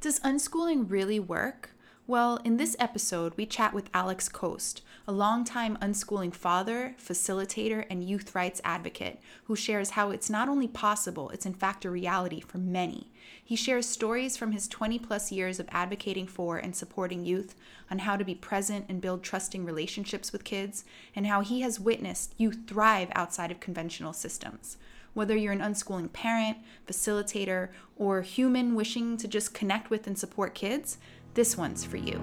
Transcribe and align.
Does 0.00 0.18
unschooling 0.20 0.90
really 0.90 1.20
work? 1.20 1.72
Well, 2.06 2.38
in 2.42 2.56
this 2.56 2.74
episode, 2.78 3.34
we 3.36 3.44
chat 3.44 3.74
with 3.74 3.90
Alex 3.92 4.30
Khost, 4.30 4.80
a 5.06 5.12
longtime 5.12 5.76
unschooling 5.76 6.34
father, 6.34 6.94
facilitator, 6.98 7.84
and 7.90 8.02
youth 8.02 8.34
rights 8.34 8.62
advocate 8.64 9.20
who 9.44 9.54
shares 9.54 9.90
how 9.90 10.10
it's 10.10 10.30
not 10.30 10.48
only 10.48 10.68
possible, 10.68 11.28
it's 11.28 11.44
in 11.44 11.52
fact 11.52 11.84
a 11.84 11.90
reality 11.90 12.40
for 12.40 12.56
many. 12.56 13.12
He 13.44 13.56
shares 13.56 13.84
stories 13.84 14.38
from 14.38 14.52
his 14.52 14.68
20 14.68 14.98
plus 15.00 15.30
years 15.30 15.60
of 15.60 15.68
advocating 15.70 16.26
for 16.26 16.56
and 16.56 16.74
supporting 16.74 17.26
youth 17.26 17.54
on 17.90 17.98
how 17.98 18.16
to 18.16 18.24
be 18.24 18.34
present 18.34 18.86
and 18.88 19.02
build 19.02 19.22
trusting 19.22 19.66
relationships 19.66 20.32
with 20.32 20.44
kids, 20.44 20.82
and 21.14 21.26
how 21.26 21.42
he 21.42 21.60
has 21.60 21.78
witnessed 21.78 22.34
youth 22.38 22.60
thrive 22.66 23.10
outside 23.14 23.50
of 23.50 23.60
conventional 23.60 24.14
systems. 24.14 24.78
Whether 25.12 25.36
you're 25.36 25.52
an 25.52 25.60
unschooling 25.60 26.12
parent, 26.12 26.58
facilitator, 26.86 27.70
or 27.96 28.22
human 28.22 28.76
wishing 28.76 29.16
to 29.16 29.26
just 29.26 29.52
connect 29.52 29.90
with 29.90 30.06
and 30.06 30.16
support 30.16 30.54
kids, 30.54 30.98
this 31.34 31.56
one's 31.56 31.84
for 31.84 31.96
you. 31.96 32.20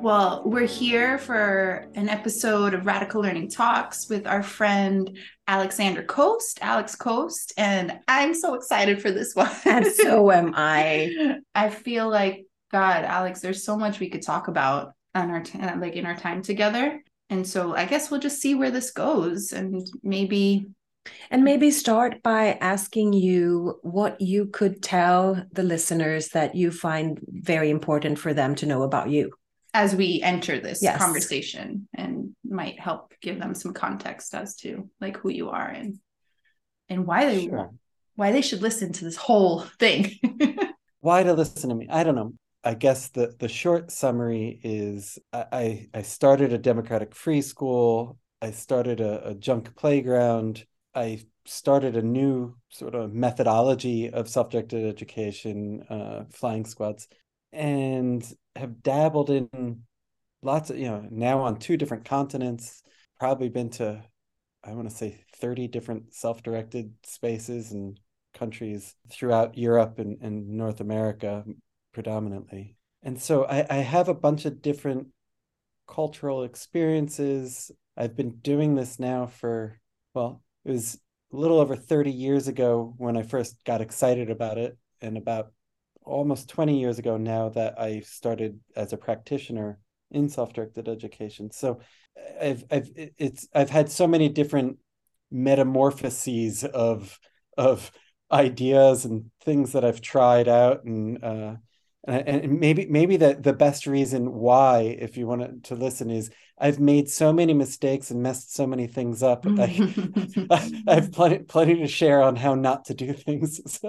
Well, 0.00 0.42
we're 0.46 0.66
here 0.66 1.18
for 1.18 1.88
an 1.94 2.08
episode 2.08 2.72
of 2.72 2.86
Radical 2.86 3.20
Learning 3.20 3.50
Talks 3.50 4.08
with 4.08 4.26
our 4.28 4.44
friend 4.44 5.18
Alexander 5.48 6.02
Khost, 6.02 6.58
Alex 6.60 6.94
Khost, 6.94 7.52
and 7.56 7.98
I'm 8.06 8.34
so 8.34 8.54
excited 8.54 9.00
for 9.00 9.10
this 9.10 9.34
one. 9.34 9.50
and 9.64 9.86
so 9.86 10.30
am 10.30 10.52
I. 10.54 11.38
I 11.54 11.70
feel 11.70 12.08
like 12.08 12.44
God, 12.70 13.04
Alex, 13.04 13.40
there's 13.40 13.64
so 13.64 13.76
much 13.76 13.98
we 13.98 14.10
could 14.10 14.22
talk 14.22 14.48
about 14.48 14.92
on 15.14 15.30
our 15.30 15.42
t- 15.42 15.58
uh, 15.58 15.78
like 15.78 15.96
in 15.96 16.06
our 16.06 16.16
time 16.16 16.42
together. 16.42 17.02
And 17.30 17.46
so 17.46 17.74
I 17.74 17.86
guess 17.86 18.10
we'll 18.10 18.20
just 18.20 18.40
see 18.40 18.54
where 18.54 18.70
this 18.70 18.90
goes 18.90 19.52
and 19.52 19.86
maybe 20.02 20.66
and 21.30 21.42
maybe 21.42 21.70
start 21.70 22.22
by 22.22 22.58
asking 22.60 23.14
you 23.14 23.78
what 23.82 24.20
you 24.20 24.46
could 24.46 24.82
tell 24.82 25.42
the 25.52 25.62
listeners 25.62 26.28
that 26.28 26.54
you 26.54 26.70
find 26.70 27.18
very 27.26 27.70
important 27.70 28.18
for 28.18 28.34
them 28.34 28.54
to 28.56 28.66
know 28.66 28.82
about 28.82 29.08
you 29.08 29.30
as 29.74 29.94
we 29.94 30.20
enter 30.22 30.58
this 30.60 30.82
yes. 30.82 30.98
conversation 30.98 31.88
and 31.94 32.30
might 32.44 32.80
help 32.80 33.12
give 33.20 33.38
them 33.38 33.54
some 33.54 33.72
context 33.72 34.34
as 34.34 34.56
to 34.56 34.88
like 35.00 35.16
who 35.18 35.30
you 35.30 35.50
are 35.50 35.68
and 35.68 35.98
and 36.88 37.06
why 37.06 37.26
they 37.26 37.46
sure. 37.46 37.70
why 38.16 38.32
they 38.32 38.40
should 38.40 38.62
listen 38.62 38.92
to 38.92 39.04
this 39.04 39.16
whole 39.16 39.60
thing 39.78 40.12
why 41.00 41.22
to 41.22 41.34
listen 41.34 41.68
to 41.68 41.74
me 41.74 41.86
i 41.90 42.02
don't 42.02 42.14
know 42.14 42.32
I 42.64 42.74
guess 42.74 43.08
the 43.08 43.34
the 43.38 43.48
short 43.48 43.90
summary 43.90 44.60
is 44.62 45.18
I 45.32 45.88
I 45.94 46.02
started 46.02 46.52
a 46.52 46.58
democratic 46.58 47.14
free 47.14 47.40
school. 47.40 48.18
I 48.42 48.50
started 48.50 49.00
a, 49.00 49.28
a 49.28 49.34
junk 49.34 49.74
playground. 49.76 50.66
I 50.94 51.24
started 51.46 51.96
a 51.96 52.02
new 52.02 52.56
sort 52.68 52.94
of 52.94 53.14
methodology 53.14 54.10
of 54.10 54.28
self-directed 54.28 54.84
education, 54.86 55.82
uh, 55.88 56.24
flying 56.30 56.64
squads, 56.64 57.08
and 57.58 58.24
have 58.56 58.82
dabbled 58.82 59.30
in 59.30 59.82
lots 60.42 60.70
of 60.70 60.78
you 60.78 60.86
know 60.86 61.06
now 61.10 61.40
on 61.40 61.58
two 61.58 61.76
different 61.76 62.04
continents. 62.04 62.82
Probably 63.18 63.48
been 63.48 63.70
to 63.70 64.02
I 64.64 64.72
want 64.72 64.88
to 64.88 64.94
say 64.94 65.24
thirty 65.36 65.66
different 65.66 66.14
self-directed 66.14 66.94
spaces 67.04 67.72
and 67.72 67.98
countries 68.32 68.94
throughout 69.10 69.58
Europe 69.58 69.98
and, 69.98 70.22
and 70.22 70.48
North 70.50 70.80
America, 70.80 71.44
predominantly. 71.92 72.76
And 73.02 73.20
so 73.20 73.44
I, 73.44 73.66
I 73.68 73.76
have 73.76 74.08
a 74.08 74.14
bunch 74.14 74.44
of 74.44 74.62
different 74.62 75.08
cultural 75.88 76.44
experiences. 76.44 77.70
I've 77.96 78.16
been 78.16 78.36
doing 78.36 78.74
this 78.76 79.00
now 79.00 79.26
for, 79.26 79.80
well, 80.14 80.42
it 80.64 80.70
was 80.70 80.98
a 81.32 81.36
little 81.36 81.58
over 81.58 81.74
30 81.74 82.12
years 82.12 82.46
ago 82.46 82.94
when 82.98 83.16
I 83.16 83.22
first 83.22 83.64
got 83.64 83.80
excited 83.80 84.30
about 84.30 84.58
it, 84.58 84.76
and 85.00 85.16
about 85.16 85.52
almost 86.08 86.48
20 86.48 86.78
years 86.78 86.98
ago 86.98 87.16
now 87.16 87.48
that 87.50 87.78
I 87.80 88.00
started 88.00 88.58
as 88.76 88.92
a 88.92 88.96
practitioner 88.96 89.78
in 90.10 90.28
self-directed 90.28 90.88
education. 90.88 91.50
So 91.50 91.80
I've 92.40 92.64
I've 92.70 92.90
it's 92.96 93.48
I've 93.54 93.70
had 93.70 93.90
so 93.90 94.06
many 94.06 94.28
different 94.28 94.78
metamorphoses 95.30 96.64
of 96.64 97.18
of 97.56 97.90
ideas 98.30 99.04
and 99.04 99.30
things 99.42 99.72
that 99.72 99.84
I've 99.84 100.00
tried 100.00 100.48
out 100.48 100.84
and 100.84 101.22
uh, 101.22 101.54
Uh, 102.08 102.22
and 102.26 102.58
maybe 102.58 102.86
maybe 102.86 103.18
the 103.18 103.36
the 103.38 103.52
best 103.52 103.86
reason 103.86 104.32
why 104.32 104.96
if 104.98 105.18
you 105.18 105.26
want 105.26 105.62
to 105.62 105.74
listen 105.74 106.08
is 106.08 106.30
i've 106.58 106.80
made 106.80 107.06
so 107.06 107.34
many 107.34 107.52
mistakes 107.52 108.10
and 108.10 108.22
messed 108.22 108.54
so 108.54 108.66
many 108.66 108.86
things 108.86 109.22
up. 109.22 109.44
I, 109.46 109.92
I, 110.88 110.94
have 110.94 111.12
plenty 111.12 111.40
plenty 111.40 111.74
to 111.74 111.86
share 111.86 112.22
on 112.22 112.34
how 112.34 112.54
not 112.54 112.86
to 112.86 112.94
do 112.94 113.12
things 113.12 113.60
so. 113.80 113.88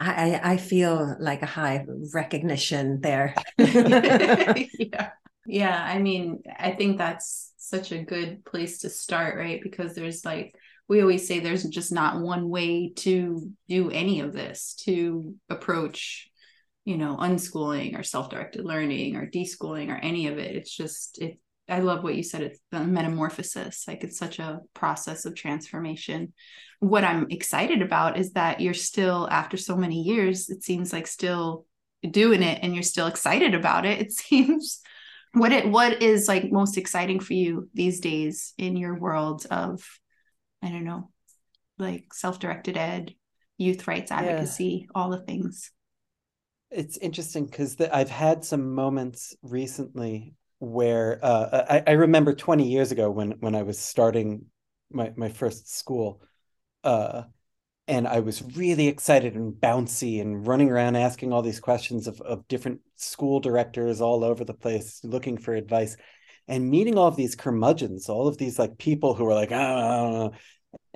i 0.00 0.40
i 0.42 0.56
feel 0.56 1.16
like 1.20 1.42
a 1.42 1.46
high 1.46 1.86
recognition 2.12 3.00
there. 3.00 3.36
Yeah. 3.56 5.10
Yeah 5.46 5.84
i 5.84 5.98
mean 6.00 6.42
i 6.58 6.72
think 6.72 6.98
that's 6.98 7.52
such 7.58 7.92
a 7.92 8.02
good 8.02 8.44
place 8.44 8.80
to 8.80 8.90
start 8.90 9.36
right? 9.36 9.62
Because 9.62 9.94
there's 9.94 10.24
like 10.24 10.54
we 10.90 11.00
always 11.00 11.28
say 11.28 11.38
there's 11.38 11.62
just 11.62 11.92
not 11.92 12.20
one 12.20 12.50
way 12.50 12.92
to 12.96 13.52
do 13.68 13.90
any 13.90 14.20
of 14.20 14.32
this 14.32 14.74
to 14.74 15.36
approach 15.48 16.28
you 16.84 16.96
know 16.96 17.16
unschooling 17.16 17.96
or 17.96 18.02
self-directed 18.02 18.64
learning 18.64 19.14
or 19.14 19.30
deschooling 19.30 19.88
or 19.88 19.96
any 19.96 20.26
of 20.26 20.36
it. 20.38 20.56
It's 20.56 20.76
just 20.76 21.22
it 21.22 21.38
i 21.68 21.78
love 21.78 22.02
what 22.02 22.16
you 22.16 22.24
said 22.24 22.42
it's 22.42 22.58
the 22.72 22.80
metamorphosis 22.80 23.84
like 23.86 24.02
it's 24.02 24.18
such 24.18 24.40
a 24.40 24.58
process 24.74 25.24
of 25.24 25.36
transformation. 25.36 26.32
What 26.80 27.04
i'm 27.04 27.28
excited 27.30 27.82
about 27.82 28.18
is 28.18 28.32
that 28.32 28.60
you're 28.60 28.74
still 28.74 29.28
after 29.30 29.56
so 29.56 29.76
many 29.76 30.02
years 30.02 30.50
it 30.50 30.64
seems 30.64 30.92
like 30.92 31.06
still 31.06 31.66
doing 32.10 32.42
it 32.42 32.58
and 32.62 32.74
you're 32.74 32.82
still 32.82 33.06
excited 33.06 33.54
about 33.54 33.86
it. 33.86 34.00
It 34.00 34.12
seems 34.24 34.80
what 35.34 35.52
it 35.52 35.68
what 35.68 36.02
is 36.02 36.26
like 36.26 36.50
most 36.50 36.76
exciting 36.76 37.20
for 37.20 37.34
you 37.34 37.70
these 37.74 38.00
days 38.00 38.54
in 38.58 38.76
your 38.76 38.98
world 38.98 39.46
of 39.52 39.80
I 40.62 40.70
don't 40.70 40.84
know, 40.84 41.10
like 41.78 42.12
self 42.12 42.38
directed 42.38 42.76
ed, 42.76 43.14
youth 43.58 43.86
rights 43.86 44.10
advocacy, 44.10 44.82
yeah. 44.82 44.92
all 44.94 45.10
the 45.10 45.20
things. 45.20 45.70
It's 46.70 46.96
interesting 46.98 47.46
because 47.46 47.76
I've 47.80 48.10
had 48.10 48.44
some 48.44 48.74
moments 48.74 49.34
recently 49.42 50.34
where 50.60 51.18
uh, 51.22 51.66
I, 51.68 51.82
I, 51.86 51.92
remember 51.92 52.34
20 52.34 52.68
years 52.68 52.92
ago 52.92 53.10
when 53.10 53.32
when 53.40 53.54
I 53.54 53.62
was 53.62 53.78
starting 53.78 54.46
my 54.90 55.12
my 55.16 55.30
first 55.30 55.74
school, 55.74 56.22
uh, 56.84 57.22
and 57.88 58.06
I 58.06 58.20
was 58.20 58.42
really 58.56 58.86
excited 58.86 59.34
and 59.34 59.54
bouncy 59.54 60.20
and 60.20 60.46
running 60.46 60.70
around 60.70 60.96
asking 60.96 61.32
all 61.32 61.42
these 61.42 61.60
questions 61.60 62.06
of 62.06 62.20
of 62.20 62.46
different 62.46 62.80
school 62.96 63.40
directors 63.40 64.00
all 64.00 64.22
over 64.22 64.44
the 64.44 64.54
place, 64.54 65.00
looking 65.02 65.38
for 65.38 65.54
advice 65.54 65.96
and 66.50 66.68
meeting 66.68 66.98
all 66.98 67.06
of 67.06 67.16
these 67.16 67.36
curmudgeons, 67.36 68.08
all 68.08 68.26
of 68.26 68.36
these 68.36 68.58
like 68.58 68.76
people 68.76 69.14
who 69.14 69.24
are 69.26 69.34
like, 69.34 69.52
ah, 69.52 70.30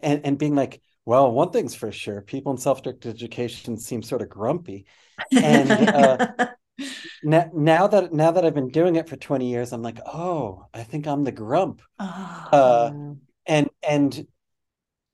and, 0.03 0.21
and 0.25 0.37
being 0.37 0.57
like, 0.57 0.83
well, 1.07 1.31
one 1.31 1.51
thing's 1.51 1.77
for 1.77 1.93
sure, 1.93 2.21
people 2.23 2.53
in 2.53 2.59
self-directed 2.59 3.09
education 3.15 3.79
seem 3.79 4.03
sort 4.03 4.21
of 4.21 4.29
grumpy. 4.29 4.87
And 5.31 5.71
uh, 5.71 6.27
now, 7.23 7.51
now 7.55 7.87
that 7.87 8.13
now 8.13 8.33
that 8.33 8.45
I've 8.45 8.55
been 8.55 8.71
doing 8.71 8.97
it 8.97 9.09
for 9.09 9.17
20 9.17 9.49
years, 9.49 9.73
I'm 9.73 9.83
like, 9.83 10.01
oh, 10.05 10.67
I 10.75 10.83
think 10.83 11.07
I'm 11.07 11.23
the 11.23 11.33
grump. 11.33 11.83
Oh. 12.01 12.49
Uh, 12.53 12.93
and 13.47 13.71
and 13.87 14.27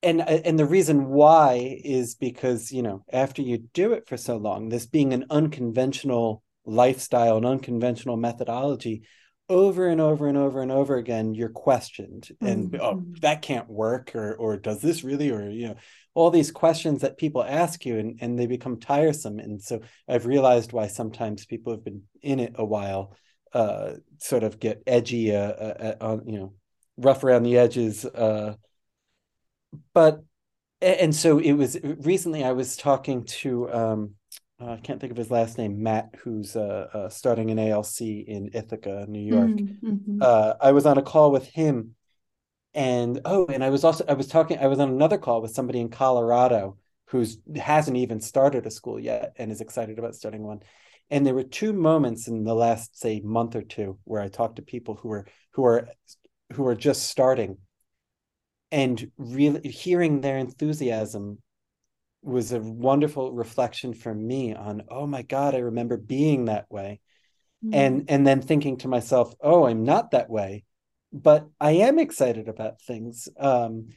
and 0.02 0.22
and 0.22 0.58
the 0.58 0.64
reason 0.64 1.08
why 1.08 1.80
is 1.84 2.14
because 2.14 2.72
you 2.72 2.82
know 2.82 3.04
after 3.12 3.42
you 3.42 3.58
do 3.74 3.92
it 3.92 4.08
for 4.08 4.16
so 4.16 4.36
long 4.38 4.68
this 4.68 4.86
being 4.86 5.12
an 5.12 5.26
unconventional 5.28 6.42
lifestyle 6.64 7.36
an 7.36 7.44
unconventional 7.44 8.16
methodology 8.16 9.02
over 9.50 9.88
and 9.88 10.00
over 10.00 10.28
and 10.28 10.38
over 10.38 10.62
and 10.62 10.70
over 10.70 10.96
again 10.96 11.34
you're 11.34 11.48
questioned 11.48 12.28
and 12.40 12.76
oh, 12.76 12.94
mm-hmm. 12.94 13.12
oh 13.12 13.14
that 13.20 13.42
can't 13.42 13.68
work 13.68 14.14
or 14.14 14.36
or 14.36 14.56
does 14.56 14.80
this 14.80 15.02
really 15.02 15.28
or 15.30 15.50
you 15.50 15.68
know 15.68 15.74
all 16.14 16.30
these 16.30 16.52
questions 16.52 17.00
that 17.00 17.18
people 17.18 17.42
ask 17.42 17.84
you 17.84 17.98
and, 17.98 18.18
and 18.20 18.38
they 18.38 18.46
become 18.46 18.78
tiresome 18.78 19.40
and 19.40 19.60
so 19.60 19.80
i've 20.08 20.24
realized 20.24 20.72
why 20.72 20.86
sometimes 20.86 21.46
people 21.46 21.72
have 21.72 21.84
been 21.84 22.02
in 22.22 22.38
it 22.38 22.54
a 22.54 22.64
while 22.64 23.12
uh 23.52 23.94
sort 24.18 24.44
of 24.44 24.60
get 24.60 24.84
edgy 24.86 25.34
uh, 25.34 25.40
uh, 25.40 25.94
uh 26.00 26.04
on 26.04 26.28
you 26.28 26.38
know 26.38 26.54
rough 26.96 27.24
around 27.24 27.42
the 27.42 27.58
edges 27.58 28.04
uh 28.04 28.54
but 29.92 30.22
and 30.80 31.14
so 31.14 31.40
it 31.40 31.52
was 31.54 31.76
recently 31.82 32.44
i 32.44 32.52
was 32.52 32.76
talking 32.76 33.24
to 33.24 33.68
um 33.72 34.14
I 34.60 34.76
can't 34.76 35.00
think 35.00 35.10
of 35.10 35.16
his 35.16 35.30
last 35.30 35.56
name, 35.56 35.82
Matt, 35.82 36.14
who's 36.22 36.54
uh, 36.54 36.88
uh, 36.92 37.08
starting 37.08 37.50
an 37.50 37.58
ALC 37.58 38.00
in 38.00 38.50
Ithaca, 38.52 39.06
New 39.08 39.20
York. 39.20 39.50
Mm-hmm. 39.50 40.18
Uh, 40.20 40.54
I 40.60 40.72
was 40.72 40.84
on 40.84 40.98
a 40.98 41.02
call 41.02 41.30
with 41.32 41.46
him, 41.46 41.94
and 42.74 43.20
oh, 43.24 43.46
and 43.46 43.64
I 43.64 43.70
was 43.70 43.84
also 43.84 44.04
I 44.06 44.12
was 44.12 44.28
talking 44.28 44.58
I 44.58 44.66
was 44.66 44.78
on 44.78 44.90
another 44.90 45.18
call 45.18 45.40
with 45.40 45.52
somebody 45.52 45.80
in 45.80 45.88
Colorado 45.88 46.76
who's 47.06 47.38
hasn't 47.56 47.96
even 47.96 48.20
started 48.20 48.66
a 48.66 48.70
school 48.70 49.00
yet 49.00 49.34
and 49.36 49.50
is 49.50 49.60
excited 49.60 49.98
about 49.98 50.14
starting 50.14 50.42
one, 50.42 50.60
And 51.10 51.26
there 51.26 51.34
were 51.34 51.42
two 51.42 51.72
moments 51.72 52.28
in 52.28 52.44
the 52.44 52.54
last, 52.54 53.00
say, 53.00 53.20
month 53.20 53.56
or 53.56 53.62
two 53.62 53.98
where 54.04 54.22
I 54.22 54.28
talked 54.28 54.56
to 54.56 54.62
people 54.62 54.94
who 54.94 55.10
are 55.10 55.26
who 55.52 55.64
are 55.64 55.88
who 56.52 56.66
are 56.66 56.76
just 56.76 57.04
starting 57.04 57.58
and 58.70 59.10
really 59.16 59.68
hearing 59.68 60.20
their 60.20 60.38
enthusiasm 60.38 61.38
was 62.22 62.52
a 62.52 62.60
wonderful 62.60 63.32
reflection 63.32 63.94
for 63.94 64.14
me 64.14 64.54
on 64.54 64.82
oh 64.88 65.06
my 65.06 65.22
god 65.22 65.54
i 65.54 65.58
remember 65.58 65.96
being 65.96 66.46
that 66.46 66.70
way. 66.70 67.00
Mm-hmm. 67.64 67.74
and 67.74 68.10
and 68.10 68.26
then 68.26 68.40
thinking 68.40 68.78
to 68.78 68.88
myself 68.88 69.34
oh 69.40 69.66
i'm 69.66 69.84
not 69.84 70.12
that 70.12 70.30
way. 70.30 70.64
But 71.12 71.48
i 71.60 71.72
am 71.72 71.98
excited 71.98 72.48
about 72.48 72.80
things. 72.80 73.28
Um, 73.38 73.88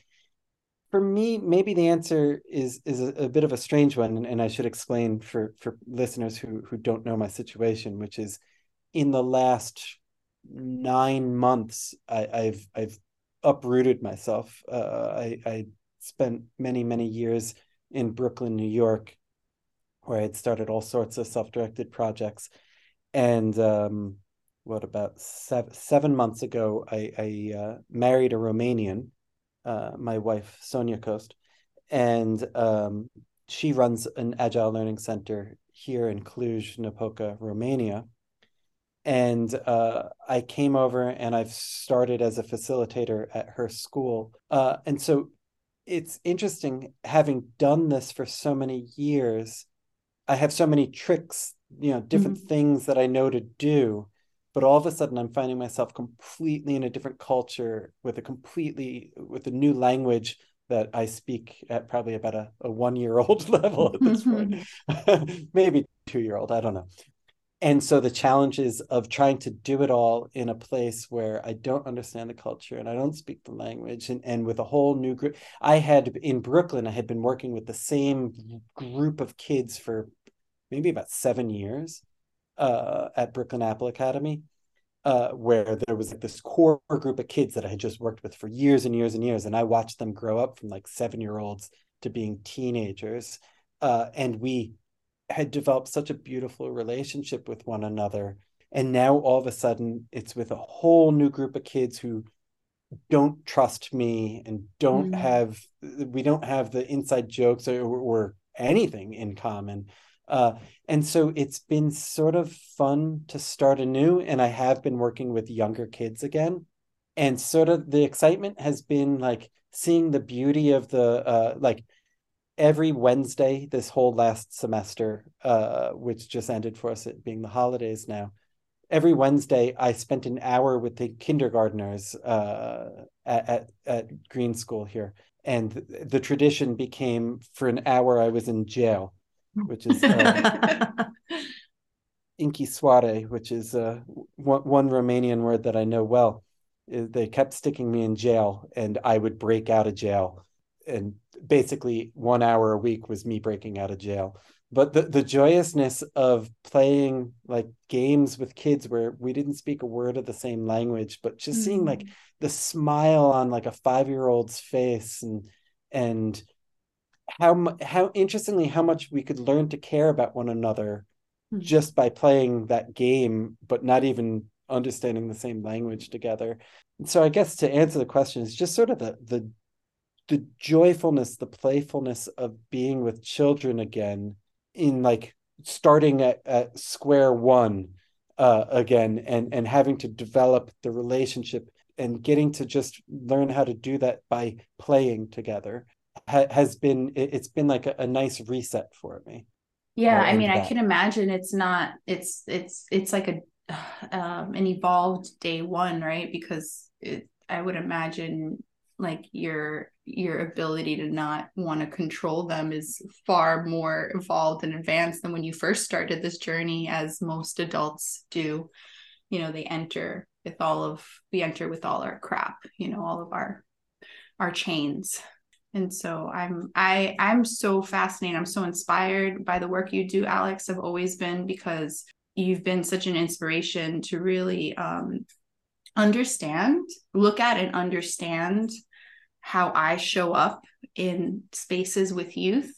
for 0.92 1.02
me 1.02 1.38
maybe 1.38 1.74
the 1.74 1.88
answer 1.88 2.42
is 2.50 2.80
is 2.86 3.02
a, 3.02 3.24
a 3.24 3.30
bit 3.30 3.44
of 3.44 3.52
a 3.52 3.58
strange 3.58 3.98
one 3.98 4.16
and, 4.18 4.28
and, 4.28 4.42
i 4.42 4.48
should 4.48 4.68
explain 4.68 5.19
for 5.19 5.56
for 5.60 5.76
listeners 5.88 6.38
who 6.38 6.62
who 6.68 6.78
don't 6.78 7.04
know 7.04 7.18
my 7.18 7.28
situation 7.28 7.98
which 7.98 8.19
is 8.19 8.38
in 8.94 9.10
the 9.10 9.24
last 9.24 9.98
nine 10.54 11.36
months 11.36 11.96
I, 12.08 12.28
i've 12.31 12.68
i've 12.76 13.00
uprooted 13.44 14.02
myself. 14.02 14.64
Uh, 14.72 15.14
i 15.18 15.40
i 15.46 15.66
spent 16.00 16.44
many 16.58 16.84
many 16.84 17.08
years 17.08 17.56
in 17.94 18.12
Brooklyn, 18.12 18.56
New 18.56 18.68
York, 18.68 19.16
where 20.01 20.19
I 20.19 20.24
had 20.24 20.36
started 20.36 20.69
all 20.69 20.81
sorts 20.81 21.18
of 21.18 21.28
self-directed 21.28 21.92
projects. 21.92 22.50
And 23.13 23.57
um, 23.60 24.18
what 24.63 24.84
about 24.84 25.22
seven, 25.22 25.74
seven 25.74 26.16
months 26.16 26.44
ago, 26.44 26.84
I, 26.92 27.12
I 27.18 27.57
uh, 27.57 27.78
married 27.90 28.34
a 28.34 28.38
Romanian, 28.38 29.07
uh, 29.63 29.92
my 29.98 30.18
wife 30.18 30.57
Sonia 30.62 30.98
Khost, 30.98 31.34
and 31.90 32.44
um, 32.56 33.10
she 33.48 33.72
runs 33.72 34.07
an 34.18 34.36
agile 34.40 34.72
learning 34.72 34.98
center 34.98 35.57
here 35.72 36.10
in 36.10 36.24
Cluj-Napoca, 36.24 37.38
Romania. 37.40 38.06
And 39.06 39.54
uh, 39.54 40.10
I 40.28 40.42
came 40.42 40.75
over 40.78 41.10
and 41.10 41.36
I've 41.36 41.51
started 41.51 42.22
as 42.22 42.38
a 42.38 42.44
facilitator 42.44 43.28
at 43.34 43.50
her 43.57 43.68
school. 43.68 44.31
Uh, 44.50 44.78
and 44.86 45.01
so 45.01 45.30
it's 45.85 46.19
interesting 46.24 46.94
having 47.03 47.50
done 47.57 47.89
this 47.89 48.12
for 48.12 48.25
so 48.25 48.56
many 48.56 48.88
years 48.95 49.65
i 50.27 50.35
have 50.35 50.53
so 50.53 50.65
many 50.65 50.88
tricks 50.88 51.53
you 51.80 51.91
know 51.91 52.01
different 52.01 52.38
mm-hmm. 52.38 52.47
things 52.47 52.85
that 52.85 52.97
i 52.97 53.06
know 53.06 53.30
to 53.30 53.41
do 53.41 54.07
but 54.53 54.63
all 54.63 54.77
of 54.77 54.85
a 54.85 54.91
sudden 54.91 55.18
i'm 55.18 55.33
finding 55.33 55.57
myself 55.57 55.94
completely 55.94 56.75
in 56.75 56.83
a 56.83 56.89
different 56.89 57.19
culture 57.19 57.94
with 58.03 58.18
a 58.18 58.21
completely 58.21 59.12
with 59.18 59.47
a 59.47 59.51
new 59.51 59.74
language 59.74 60.38
that 60.69 60.89
i 60.94 61.06
speak 61.06 61.65
at 61.69 61.89
probably 61.89 62.13
about 62.13 62.35
a, 62.35 62.51
a 62.62 62.71
one 62.71 62.95
year 62.95 63.19
old 63.19 63.47
level 63.50 63.91
at 63.94 64.01
this 64.01 64.24
point. 64.24 64.56
Maybe 65.53 65.85
two 66.06 66.19
year 66.19 66.38
old 66.38 66.51
i 66.51 66.62
don't 66.62 66.74
know 66.74 66.88
and 67.63 67.81
so 67.81 68.01
the 68.01 68.12
challenges 68.12 68.81
of 68.81 69.07
trying 69.07 69.38
to 69.38 69.50
do 69.50 69.83
it 69.83 69.89
all 69.89 70.30
in 70.33 70.50
a 70.50 70.56
place 70.56 71.10
where 71.10 71.42
I 71.45 71.54
don't 71.54 71.88
understand 71.88 72.30
the 72.30 72.33
culture 72.33 72.77
and 72.77 72.89
I 72.89 72.94
don't 72.94 73.15
speak 73.15 73.45
the 73.45 73.54
language 73.54 74.10
and, 74.10 74.19
and 74.25 74.45
with 74.45 74.60
a 74.60 74.65
whole 74.65 74.95
new 74.95 75.15
group. 75.15 75.38
I 75.62 75.77
had 75.77 76.10
in 76.21 76.42
Brooklyn, 76.42 76.86
I 76.86 76.92
had 76.92 77.07
been 77.07 77.21
working 77.21 77.54
with 77.54 77.65
the 77.65 77.74
same 77.74 78.62
group 78.75 79.21
of 79.21 79.38
kids 79.38 79.77
for 79.77 80.10
maybe 80.71 80.89
about 80.89 81.10
seven 81.10 81.50
years 81.50 82.01
uh, 82.57 83.07
at 83.15 83.33
Brooklyn 83.33 83.62
Apple 83.62 83.88
Academy, 83.88 84.42
uh, 85.06 85.30
where 85.30 85.77
there 85.88 85.95
was 85.95 86.12
like 86.12 86.19
this 86.19 86.42
core 86.42 86.81
group 86.89 87.18
of 87.18 87.30
kids 87.30 87.54
that 87.54 87.66
I 87.66 87.69
had 87.69 87.80
just 87.80 88.01
worked 88.01 88.24
with 88.24 88.36
for 88.36 88.50
years 88.50 88.86
and 88.86 88.94
years 88.94 89.16
and 89.16 89.24
years. 89.24 89.45
And 89.45 89.56
I 89.56 89.63
watched 89.63 90.00
them 90.00 90.12
grow 90.12 90.38
up 90.38 90.59
from 90.59 90.68
like 90.68 90.86
seven 90.86 91.21
year 91.21 91.38
olds 91.39 91.69
to 92.01 92.09
being 92.09 92.42
teenagers. 92.44 93.39
Uh, 93.80 94.07
and 94.16 94.42
we 94.42 94.74
had 95.33 95.51
developed 95.51 95.88
such 95.88 96.09
a 96.09 96.13
beautiful 96.13 96.71
relationship 96.71 97.50
with 97.50 97.65
one 97.65 97.83
another 97.83 98.38
and 98.71 98.91
now 98.91 99.18
all 99.18 99.39
of 99.39 99.47
a 99.47 99.51
sudden 99.51 100.07
it's 100.12 100.35
with 100.35 100.51
a 100.51 100.56
whole 100.56 101.12
new 101.12 101.30
group 101.30 101.56
of 101.56 101.63
kids 101.63 101.97
who 101.97 102.24
don't 103.09 103.45
trust 103.45 103.94
me 103.94 104.44
and 104.45 104.65
don't 104.80 105.12
mm. 105.12 105.18
have 105.18 105.59
we 105.81 106.21
don't 106.21 106.44
have 106.44 106.71
the 106.71 106.88
inside 106.88 107.27
jokes 107.27 107.68
or, 107.68 107.83
or 107.83 108.35
anything 108.57 109.13
in 109.13 109.35
common 109.35 109.85
uh, 110.27 110.53
and 110.88 111.06
so 111.06 111.33
it's 111.35 111.59
been 111.59 111.91
sort 111.91 112.35
of 112.35 112.51
fun 112.51 113.21
to 113.27 113.39
start 113.39 113.80
anew 113.80 114.19
and 114.19 114.41
i 114.41 114.47
have 114.47 114.83
been 114.83 114.97
working 114.97 115.33
with 115.33 115.50
younger 115.50 115.88
kids 115.88 116.24
again 116.24 116.65
and 117.18 117.39
sort 117.41 117.69
of 117.69 117.89
the 117.89 118.03
excitement 118.03 118.59
has 118.59 118.81
been 118.81 119.18
like 119.18 119.50
seeing 119.71 120.12
the 120.12 120.19
beauty 120.19 120.71
of 120.71 120.88
the 120.89 121.27
uh, 121.27 121.56
like 121.57 121.83
every 122.58 122.92
Wednesday 122.92 123.68
this 123.70 123.90
whole 123.90 124.14
last 124.14 124.58
semester, 124.58 125.26
uh, 125.44 125.90
which 125.92 126.30
just 126.30 126.50
ended 126.50 126.78
for 126.78 126.92
us 126.92 127.08
it 127.08 127.24
being 127.24 127.42
the 127.42 127.48
holidays 127.48 128.08
now. 128.08 128.32
Every 128.90 129.14
Wednesday, 129.14 129.74
I 129.78 129.94
spent 129.94 130.26
an 130.26 130.40
hour 130.42 130.78
with 130.78 130.98
the 130.98 131.10
kindergartners 131.10 132.16
uh, 132.16 133.06
at, 133.26 133.50
at, 133.50 133.70
at 133.88 134.30
Green 134.30 134.54
School 134.54 134.86
here, 134.86 135.14
and 135.44 135.72
the 135.72 136.20
tradition 136.20 136.76
became 136.76 137.40
for 137.54 137.68
an 137.68 137.82
hour 137.86 138.22
I 138.22 138.30
was 138.30 138.48
in 138.48 138.68
jail, 138.68 139.14
which 139.56 139.88
is 139.88 140.04
uh, 140.04 140.92
Inchisoare, 142.40 143.28
which 143.30 143.52
is 143.52 143.74
uh, 143.74 144.02
one, 144.36 144.62
one 144.62 144.90
Romanian 144.90 145.42
word 145.42 145.64
that 145.64 145.76
I 145.76 145.86
know 145.86 146.04
well. 146.04 146.44
They 146.88 147.28
kept 147.28 147.54
sticking 147.54 147.92
me 147.92 148.04
in 148.04 148.16
jail, 148.16 148.70
and 148.76 149.00
I 149.04 149.18
would 149.18 149.40
break 149.40 149.70
out 149.70 149.88
of 149.88 149.96
jail 149.96 150.46
and 150.88 151.15
basically 151.45 152.12
one 152.13 152.44
hour 152.44 152.74
a 152.74 152.77
week 152.77 153.09
was 153.09 153.25
me 153.25 153.39
breaking 153.39 153.80
out 153.80 153.91
of 153.91 153.97
jail 153.97 154.38
but 154.74 154.91
the, 154.91 155.03
the 155.03 155.21
joyousness 155.21 156.01
of 156.15 156.50
playing 156.63 157.33
like 157.47 157.68
games 157.89 158.39
with 158.39 158.56
kids 158.56 158.89
where 158.89 159.15
we 159.19 159.31
didn't 159.31 159.53
speak 159.53 159.83
a 159.83 159.88
word 159.88 160.18
of 160.18 160.25
the 160.25 160.33
same 160.33 160.65
language 160.65 161.19
but 161.21 161.38
just 161.38 161.59
mm-hmm. 161.59 161.65
seeing 161.65 161.85
like 161.85 162.00
mm. 162.00 162.09
the 162.39 162.50
smile 162.50 163.25
on 163.25 163.51
like 163.51 163.68
a 163.68 163.71
five 163.71 164.09
year 164.09 164.27
old's 164.27 164.59
face 164.59 165.21
and 165.21 165.50
and 165.91 166.41
how 167.39 167.77
how 167.81 168.12
interestingly 168.13 168.68
how 168.68 168.81
much 168.81 169.09
we 169.12 169.21
could 169.21 169.39
learn 169.39 169.69
to 169.69 169.77
care 169.77 170.09
about 170.09 170.35
one 170.35 170.50
another 170.50 171.06
mm-hmm. 171.53 171.62
just 171.62 171.95
by 171.95 172.09
playing 172.09 172.65
that 172.68 172.94
game 172.94 173.57
but 173.65 173.83
not 173.83 174.03
even 174.03 174.45
understanding 174.69 175.27
the 175.27 175.35
same 175.35 175.62
language 175.62 176.09
together 176.09 176.57
so 177.06 177.21
i 177.21 177.30
guess 177.30 177.57
to 177.57 177.71
answer 177.71 178.00
the 178.00 178.06
question 178.06 178.41
is 178.41 178.56
just 178.56 178.74
sort 178.74 178.89
of 178.89 178.97
the 178.97 179.18
the 179.24 179.50
the 180.28 180.46
joyfulness, 180.60 181.38
the 181.38 181.46
playfulness 181.46 182.28
of 182.28 182.58
being 182.70 183.02
with 183.02 183.24
children 183.24 183.80
again 183.80 184.36
in 184.74 185.04
like 185.04 185.36
starting 185.64 186.22
at, 186.22 186.42
at 186.46 186.78
square 186.80 187.34
one 187.34 187.90
uh, 188.38 188.66
again 188.70 189.24
and 189.28 189.54
and 189.54 189.68
having 189.68 189.98
to 189.98 190.08
develop 190.08 190.72
the 190.81 190.92
relationship 190.92 191.70
and 191.97 192.24
getting 192.24 192.52
to 192.52 192.66
just 192.66 193.02
learn 193.07 193.50
how 193.50 193.64
to 193.64 193.74
do 193.74 193.97
that 194.00 194.21
by 194.30 194.56
playing 194.80 195.30
together 195.30 195.86
ha- 196.28 196.47
has 196.50 196.76
been 196.76 197.12
it, 197.16 197.33
has 197.33 197.47
been 197.47 197.68
like 197.68 197.86
a, 197.86 197.95
a, 198.00 198.07
nice 198.07 198.42
reset 198.50 198.94
for 198.95 199.21
me 199.28 199.45
yeah 199.95 200.19
i 200.19 200.36
mean 200.36 200.50
that. 200.50 200.64
i 200.64 200.68
can 200.68 200.80
imagine 200.80 201.30
it's 201.30 201.54
not 201.54 201.92
it's 202.07 202.44
it's 202.47 202.86
it's 202.92 203.14
like 203.14 203.28
a 203.28 203.40
um, 204.12 204.56
an 204.56 204.66
evolved 204.66 205.28
day 205.40 205.62
one 205.62 206.02
right 206.02 206.31
because 206.31 206.90
it, 207.00 207.30
i 207.47 207.62
would 207.62 207.76
imagine 207.76 208.57
like 209.04 209.26
your 209.31 209.92
your 210.06 210.40
ability 210.40 210.98
to 210.98 211.10
not 211.10 211.50
want 211.56 211.80
to 211.81 211.88
control 211.88 212.48
them 212.48 212.72
is 212.72 213.02
far 213.26 213.66
more 213.66 214.12
evolved 214.16 214.64
and 214.64 214.74
advanced 214.74 215.22
than 215.22 215.31
when 215.31 215.44
you 215.44 215.54
first 215.54 215.86
started 215.86 216.22
this 216.22 216.38
journey 216.38 216.88
as 216.88 217.22
most 217.22 217.60
adults 217.60 218.26
do. 218.31 218.69
You 219.30 219.40
know 219.40 219.52
they 219.52 219.64
enter 219.64 220.28
with 220.45 220.56
all 220.60 220.83
of 220.83 221.07
we 221.31 221.42
enter 221.42 221.69
with 221.69 221.86
all 221.86 222.02
our 222.02 222.19
crap 222.19 222.57
you 222.78 222.90
know 222.90 223.06
all 223.06 223.22
of 223.22 223.31
our 223.31 223.64
our 224.40 224.52
chains. 224.52 225.22
And 225.76 225.92
so 225.92 226.30
i'm 226.31 226.72
i 226.76 227.16
i'm 227.18 227.44
so 227.44 227.81
fascinated 227.81 228.38
i'm 228.38 228.45
so 228.45 228.64
inspired 228.64 229.44
by 229.44 229.57
the 229.57 229.68
work 229.68 229.92
you 229.92 230.07
do 230.07 230.26
alex. 230.26 230.69
I've 230.69 230.80
always 230.80 231.16
been 231.16 231.48
because 231.48 232.06
you've 232.36 232.64
been 232.64 232.83
such 232.83 233.07
an 233.07 233.16
inspiration 233.16 234.02
to 234.04 234.19
really 234.19 234.76
um 234.78 235.26
understand 235.95 236.88
look 237.14 237.40
at 237.40 237.57
and 237.57 237.76
understand 237.76 238.72
how 239.45 239.73
I 239.76 239.97
show 239.97 240.31
up 240.31 240.64
in 240.95 241.44
spaces 241.52 242.14
with 242.14 242.38
youth 242.38 242.73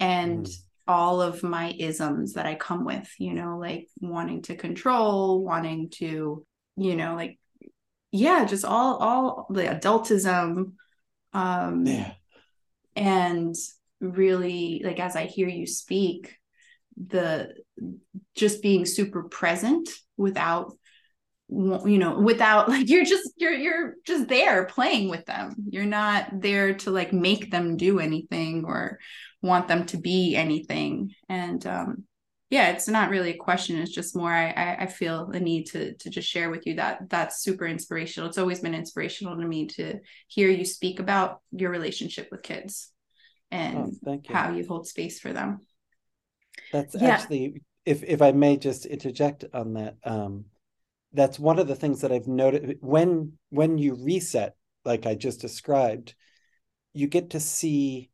and 0.00 0.44
mm. 0.44 0.54
all 0.88 1.22
of 1.22 1.44
my 1.44 1.72
isms 1.78 2.32
that 2.32 2.46
I 2.46 2.56
come 2.56 2.84
with, 2.84 3.08
you 3.18 3.32
know, 3.32 3.58
like 3.58 3.86
wanting 4.00 4.42
to 4.42 4.56
control, 4.56 5.44
wanting 5.44 5.88
to, 5.98 6.44
you 6.76 6.96
know, 6.96 7.14
like 7.14 7.38
yeah, 8.10 8.44
just 8.44 8.64
all 8.64 8.96
all 8.96 9.46
the 9.50 9.62
adultism 9.62 10.72
um 11.32 11.86
yeah. 11.86 12.12
and 12.96 13.54
really 14.00 14.82
like 14.84 14.98
as 14.98 15.14
I 15.14 15.26
hear 15.26 15.46
you 15.46 15.64
speak 15.64 16.34
the 16.96 17.54
just 18.34 18.62
being 18.62 18.84
super 18.84 19.22
present 19.22 19.88
without 20.16 20.72
you 21.50 21.98
know 21.98 22.18
without 22.18 22.68
like 22.68 22.88
you're 22.88 23.04
just 23.04 23.30
you're 23.36 23.52
you're 23.52 23.94
just 24.06 24.28
there 24.28 24.64
playing 24.64 25.08
with 25.08 25.26
them. 25.26 25.54
You're 25.68 25.84
not 25.84 26.40
there 26.40 26.74
to 26.74 26.90
like 26.90 27.12
make 27.12 27.50
them 27.50 27.76
do 27.76 27.98
anything 27.98 28.64
or 28.64 28.98
want 29.42 29.68
them 29.68 29.86
to 29.86 29.96
be 29.96 30.36
anything. 30.36 31.12
And 31.28 31.64
um 31.66 32.04
yeah 32.50 32.70
it's 32.70 32.88
not 32.88 33.10
really 33.10 33.30
a 33.30 33.38
question. 33.38 33.78
It's 33.78 33.92
just 33.92 34.16
more 34.16 34.32
I, 34.32 34.76
I 34.80 34.86
feel 34.86 35.26
the 35.26 35.40
need 35.40 35.66
to 35.68 35.94
to 35.94 36.10
just 36.10 36.28
share 36.28 36.50
with 36.50 36.66
you 36.66 36.76
that 36.76 37.08
that's 37.08 37.42
super 37.42 37.66
inspirational. 37.66 38.28
It's 38.28 38.38
always 38.38 38.60
been 38.60 38.74
inspirational 38.74 39.36
to 39.36 39.46
me 39.46 39.66
to 39.68 40.00
hear 40.28 40.48
you 40.48 40.64
speak 40.64 41.00
about 41.00 41.40
your 41.52 41.70
relationship 41.70 42.28
with 42.30 42.42
kids 42.42 42.92
and 43.50 43.96
oh, 44.06 44.12
you. 44.12 44.20
how 44.28 44.52
you 44.52 44.66
hold 44.66 44.86
space 44.86 45.18
for 45.18 45.32
them. 45.32 45.58
That's 46.72 46.94
yeah. 46.94 47.08
actually 47.08 47.62
if 47.86 48.02
if 48.04 48.22
i 48.22 48.30
may 48.32 48.56
just 48.56 48.86
interject 48.86 49.44
on 49.52 49.74
that 49.74 49.96
um 50.04 50.44
that's 51.12 51.38
one 51.38 51.58
of 51.58 51.68
the 51.68 51.74
things 51.74 52.00
that 52.00 52.12
i've 52.12 52.28
noted 52.28 52.78
when 52.80 53.32
when 53.50 53.78
you 53.78 53.94
reset 53.94 54.54
like 54.84 55.06
i 55.06 55.14
just 55.14 55.40
described 55.40 56.14
you 56.92 57.06
get 57.06 57.30
to 57.30 57.40
see 57.40 58.10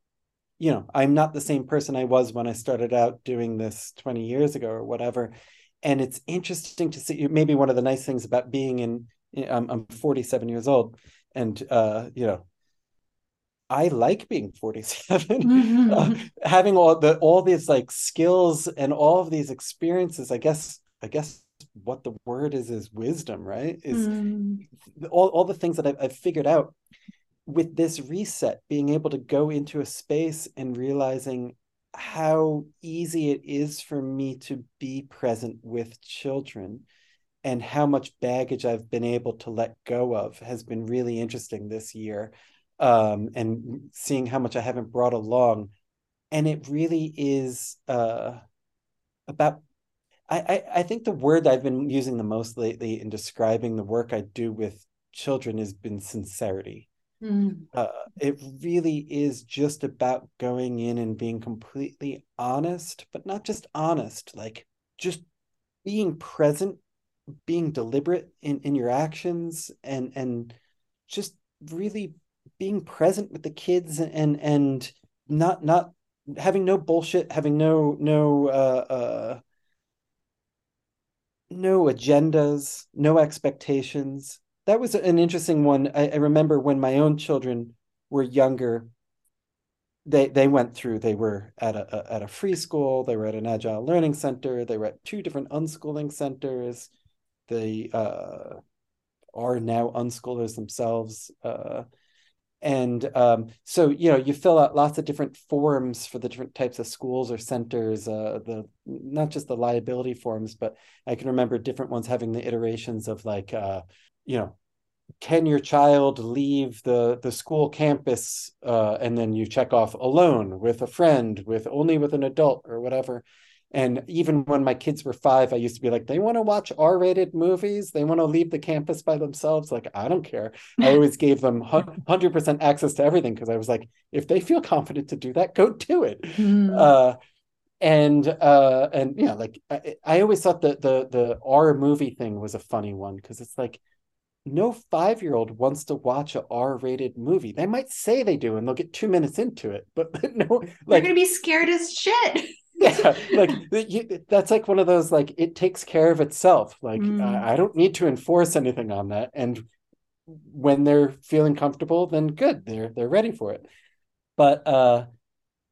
you 0.58 0.70
know 0.70 0.86
i'm 0.94 1.14
not 1.14 1.32
the 1.32 1.40
same 1.40 1.66
person 1.66 1.96
i 1.96 2.04
was 2.04 2.32
when 2.32 2.46
i 2.46 2.52
started 2.52 2.92
out 2.92 3.22
doing 3.24 3.56
this 3.56 3.92
20 3.98 4.26
years 4.26 4.56
ago 4.56 4.68
or 4.68 4.84
whatever 4.84 5.32
and 5.82 6.00
it's 6.00 6.20
interesting 6.26 6.90
to 6.90 7.00
see 7.00 7.26
maybe 7.28 7.54
one 7.54 7.70
of 7.70 7.76
the 7.76 7.82
nice 7.82 8.04
things 8.04 8.24
about 8.24 8.50
being 8.50 8.78
in 8.78 9.06
i'm, 9.50 9.70
I'm 9.70 9.86
47 9.86 10.48
years 10.48 10.68
old 10.68 10.96
and 11.34 11.62
uh 11.70 12.08
you 12.14 12.26
know 12.26 12.46
I 13.68 13.88
like 13.88 14.28
being 14.28 14.52
47. 14.52 15.26
Mm-hmm. 15.46 15.92
uh, 15.92 16.14
having 16.42 16.76
all 16.76 16.98
the 16.98 17.18
all 17.18 17.42
these 17.42 17.68
like 17.68 17.90
skills 17.90 18.68
and 18.68 18.92
all 18.92 19.20
of 19.20 19.30
these 19.30 19.50
experiences, 19.50 20.30
I 20.30 20.38
guess 20.38 20.80
I 21.02 21.08
guess 21.08 21.42
what 21.84 22.04
the 22.04 22.12
word 22.24 22.54
is 22.54 22.70
is 22.70 22.92
wisdom, 22.92 23.42
right? 23.42 23.78
Is 23.82 24.08
mm. 24.08 24.66
all, 25.10 25.28
all 25.28 25.44
the 25.44 25.54
things 25.54 25.76
that 25.76 25.86
I've, 25.86 25.96
I've 26.00 26.16
figured 26.16 26.46
out 26.46 26.74
with 27.46 27.76
this 27.76 28.00
reset, 28.00 28.60
being 28.68 28.88
able 28.90 29.10
to 29.10 29.18
go 29.18 29.50
into 29.50 29.80
a 29.80 29.86
space 29.86 30.48
and 30.56 30.76
realizing 30.76 31.54
how 31.94 32.66
easy 32.82 33.30
it 33.30 33.42
is 33.44 33.80
for 33.80 34.00
me 34.02 34.36
to 34.36 34.64
be 34.78 35.06
present 35.08 35.58
with 35.62 36.00
children 36.02 36.80
and 37.44 37.62
how 37.62 37.86
much 37.86 38.18
baggage 38.20 38.64
I've 38.64 38.90
been 38.90 39.04
able 39.04 39.34
to 39.34 39.50
let 39.50 39.76
go 39.84 40.14
of 40.14 40.38
has 40.40 40.64
been 40.64 40.86
really 40.86 41.20
interesting 41.20 41.68
this 41.68 41.94
year. 41.94 42.32
Um, 42.78 43.30
and 43.34 43.88
seeing 43.92 44.26
how 44.26 44.38
much 44.38 44.56
I 44.56 44.60
haven't 44.60 44.92
brought 44.92 45.14
along. 45.14 45.70
And 46.30 46.46
it 46.46 46.68
really 46.68 47.10
is 47.16 47.76
uh, 47.88 48.32
about 49.28 49.62
I, 50.28 50.38
I, 50.38 50.62
I 50.76 50.82
think 50.82 51.04
the 51.04 51.12
word 51.12 51.46
I've 51.46 51.62
been 51.62 51.88
using 51.88 52.16
the 52.16 52.24
most 52.24 52.58
lately 52.58 53.00
in 53.00 53.08
describing 53.08 53.76
the 53.76 53.84
work 53.84 54.12
I 54.12 54.22
do 54.22 54.52
with 54.52 54.84
children 55.12 55.58
has 55.58 55.72
been 55.72 56.00
sincerity. 56.00 56.88
Mm. 57.22 57.66
Uh, 57.72 57.86
it 58.20 58.38
really 58.62 58.98
is 58.98 59.42
just 59.42 59.84
about 59.84 60.28
going 60.38 60.78
in 60.78 60.98
and 60.98 61.16
being 61.16 61.40
completely 61.40 62.24
honest, 62.38 63.06
but 63.12 63.24
not 63.24 63.44
just 63.44 63.66
honest, 63.74 64.36
like 64.36 64.66
just 64.98 65.22
being 65.84 66.16
present, 66.16 66.76
being 67.46 67.70
deliberate 67.72 68.28
in, 68.42 68.60
in 68.60 68.74
your 68.74 68.90
actions 68.90 69.70
and 69.82 70.12
and 70.14 70.54
just 71.08 71.34
really 71.70 72.14
being 72.58 72.84
present 72.84 73.32
with 73.32 73.42
the 73.42 73.50
kids 73.50 74.00
and 74.00 74.40
and 74.40 74.92
not 75.28 75.64
not 75.64 75.92
having 76.36 76.64
no 76.64 76.76
bullshit, 76.76 77.32
having 77.32 77.56
no 77.56 77.96
no 77.98 78.48
uh, 78.48 78.84
uh 78.90 79.40
no 81.50 81.84
agendas, 81.84 82.86
no 82.94 83.18
expectations, 83.18 84.40
that 84.66 84.80
was 84.80 84.94
an 84.94 85.18
interesting 85.18 85.64
one. 85.64 85.90
I, 85.94 86.08
I 86.08 86.16
remember 86.16 86.58
when 86.58 86.80
my 86.80 86.96
own 86.96 87.16
children 87.16 87.74
were 88.10 88.22
younger, 88.22 88.86
they 90.06 90.28
they 90.28 90.46
went 90.48 90.74
through 90.74 91.00
they 91.00 91.14
were 91.14 91.52
at 91.58 91.74
a, 91.74 91.96
a, 91.96 92.14
at 92.14 92.22
a 92.22 92.28
free 92.28 92.54
school 92.54 93.02
they 93.02 93.16
were 93.16 93.26
at 93.26 93.34
an 93.34 93.46
agile 93.46 93.84
learning 93.84 94.14
center 94.14 94.64
they 94.64 94.78
were 94.78 94.86
at 94.86 95.04
two 95.04 95.20
different 95.20 95.50
unschooling 95.50 96.12
centers 96.12 96.88
they 97.48 97.90
uh, 97.92 98.54
are 99.34 99.60
now 99.60 99.90
unschoolers 99.96 100.54
themselves 100.54 101.30
uh, 101.42 101.82
and 102.66 103.08
um, 103.16 103.46
so 103.62 103.90
you 103.90 104.10
know 104.10 104.16
you 104.16 104.32
fill 104.32 104.58
out 104.58 104.74
lots 104.74 104.98
of 104.98 105.04
different 105.04 105.36
forms 105.36 106.04
for 106.04 106.18
the 106.18 106.28
different 106.28 106.52
types 106.52 106.80
of 106.80 106.86
schools 106.86 107.30
or 107.30 107.38
centers 107.38 108.08
uh, 108.08 108.40
the 108.44 108.64
not 108.84 109.30
just 109.30 109.46
the 109.46 109.56
liability 109.56 110.14
forms 110.14 110.56
but 110.56 110.76
i 111.06 111.14
can 111.14 111.28
remember 111.28 111.58
different 111.58 111.92
ones 111.92 112.08
having 112.08 112.32
the 112.32 112.46
iterations 112.46 113.06
of 113.06 113.24
like 113.24 113.54
uh, 113.54 113.82
you 114.24 114.36
know 114.36 114.56
can 115.20 115.46
your 115.46 115.60
child 115.60 116.18
leave 116.18 116.82
the 116.82 117.20
the 117.22 117.30
school 117.30 117.68
campus 117.68 118.50
uh, 118.64 118.94
and 119.00 119.16
then 119.16 119.32
you 119.32 119.46
check 119.46 119.72
off 119.72 119.94
alone 119.94 120.58
with 120.58 120.82
a 120.82 120.88
friend 120.88 121.44
with 121.46 121.68
only 121.70 121.98
with 121.98 122.14
an 122.14 122.24
adult 122.24 122.64
or 122.66 122.80
whatever 122.80 123.22
and 123.72 124.02
even 124.06 124.44
when 124.44 124.62
my 124.64 124.74
kids 124.74 125.04
were 125.04 125.12
five 125.12 125.52
i 125.52 125.56
used 125.56 125.76
to 125.76 125.82
be 125.82 125.90
like 125.90 126.06
they 126.06 126.18
want 126.18 126.36
to 126.36 126.42
watch 126.42 126.72
r-rated 126.78 127.34
movies 127.34 127.90
they 127.90 128.04
want 128.04 128.20
to 128.20 128.24
leave 128.24 128.50
the 128.50 128.58
campus 128.58 129.02
by 129.02 129.16
themselves 129.16 129.72
like 129.72 129.88
i 129.94 130.08
don't 130.08 130.24
care 130.24 130.52
i 130.80 130.88
always 130.90 131.16
gave 131.16 131.40
them 131.40 131.62
100% 131.62 132.62
access 132.62 132.94
to 132.94 133.04
everything 133.04 133.34
because 133.34 133.48
i 133.48 133.56
was 133.56 133.68
like 133.68 133.88
if 134.12 134.28
they 134.28 134.40
feel 134.40 134.60
confident 134.60 135.08
to 135.08 135.16
do 135.16 135.32
that 135.32 135.54
go 135.54 135.70
do 135.70 136.04
it 136.04 136.22
mm. 136.22 136.76
uh, 136.76 137.16
and 137.80 138.26
uh 138.26 138.88
and 138.92 139.14
yeah 139.18 139.34
like 139.34 139.60
I, 139.70 139.96
I 140.04 140.20
always 140.22 140.40
thought 140.40 140.62
that 140.62 140.80
the 140.80 141.08
the 141.10 141.38
r 141.44 141.74
movie 141.74 142.14
thing 142.14 142.40
was 142.40 142.54
a 142.54 142.58
funny 142.58 142.94
one 142.94 143.16
because 143.16 143.40
it's 143.40 143.58
like 143.58 143.80
no 144.46 144.72
five 144.90 145.22
year 145.22 145.34
old 145.34 145.50
wants 145.50 145.84
to 145.84 145.94
watch 145.94 146.36
a 146.36 146.44
R 146.50 146.78
rated 146.78 147.18
movie. 147.18 147.52
They 147.52 147.66
might 147.66 147.90
say 147.90 148.22
they 148.22 148.36
do 148.36 148.56
and 148.56 148.66
they'll 148.66 148.74
get 148.74 148.92
two 148.92 149.08
minutes 149.08 149.38
into 149.38 149.72
it, 149.72 149.86
but 149.94 150.08
no, 150.34 150.46
like, 150.46 150.70
they're 150.86 151.00
going 151.00 151.14
to 151.14 151.14
be 151.14 151.26
scared 151.26 151.68
as 151.68 151.92
shit. 151.92 152.46
yeah, 152.80 153.16
like 153.32 153.50
you, 153.72 154.24
that's 154.28 154.50
like 154.50 154.68
one 154.68 154.78
of 154.78 154.86
those, 154.86 155.10
like, 155.10 155.34
it 155.38 155.54
takes 155.54 155.82
care 155.82 156.10
of 156.10 156.20
itself. 156.20 156.76
Like, 156.82 157.00
mm. 157.00 157.22
I, 157.22 157.52
I 157.52 157.56
don't 157.56 157.74
need 157.74 157.94
to 157.96 158.06
enforce 158.06 158.54
anything 158.54 158.92
on 158.92 159.08
that. 159.08 159.30
And 159.32 159.64
when 160.26 160.84
they're 160.84 161.10
feeling 161.22 161.56
comfortable, 161.56 162.06
then 162.06 162.28
good, 162.28 162.66
they're, 162.66 162.90
they're 162.90 163.08
ready 163.08 163.32
for 163.32 163.52
it. 163.52 163.64
But, 164.36 164.66
uh, 164.66 165.06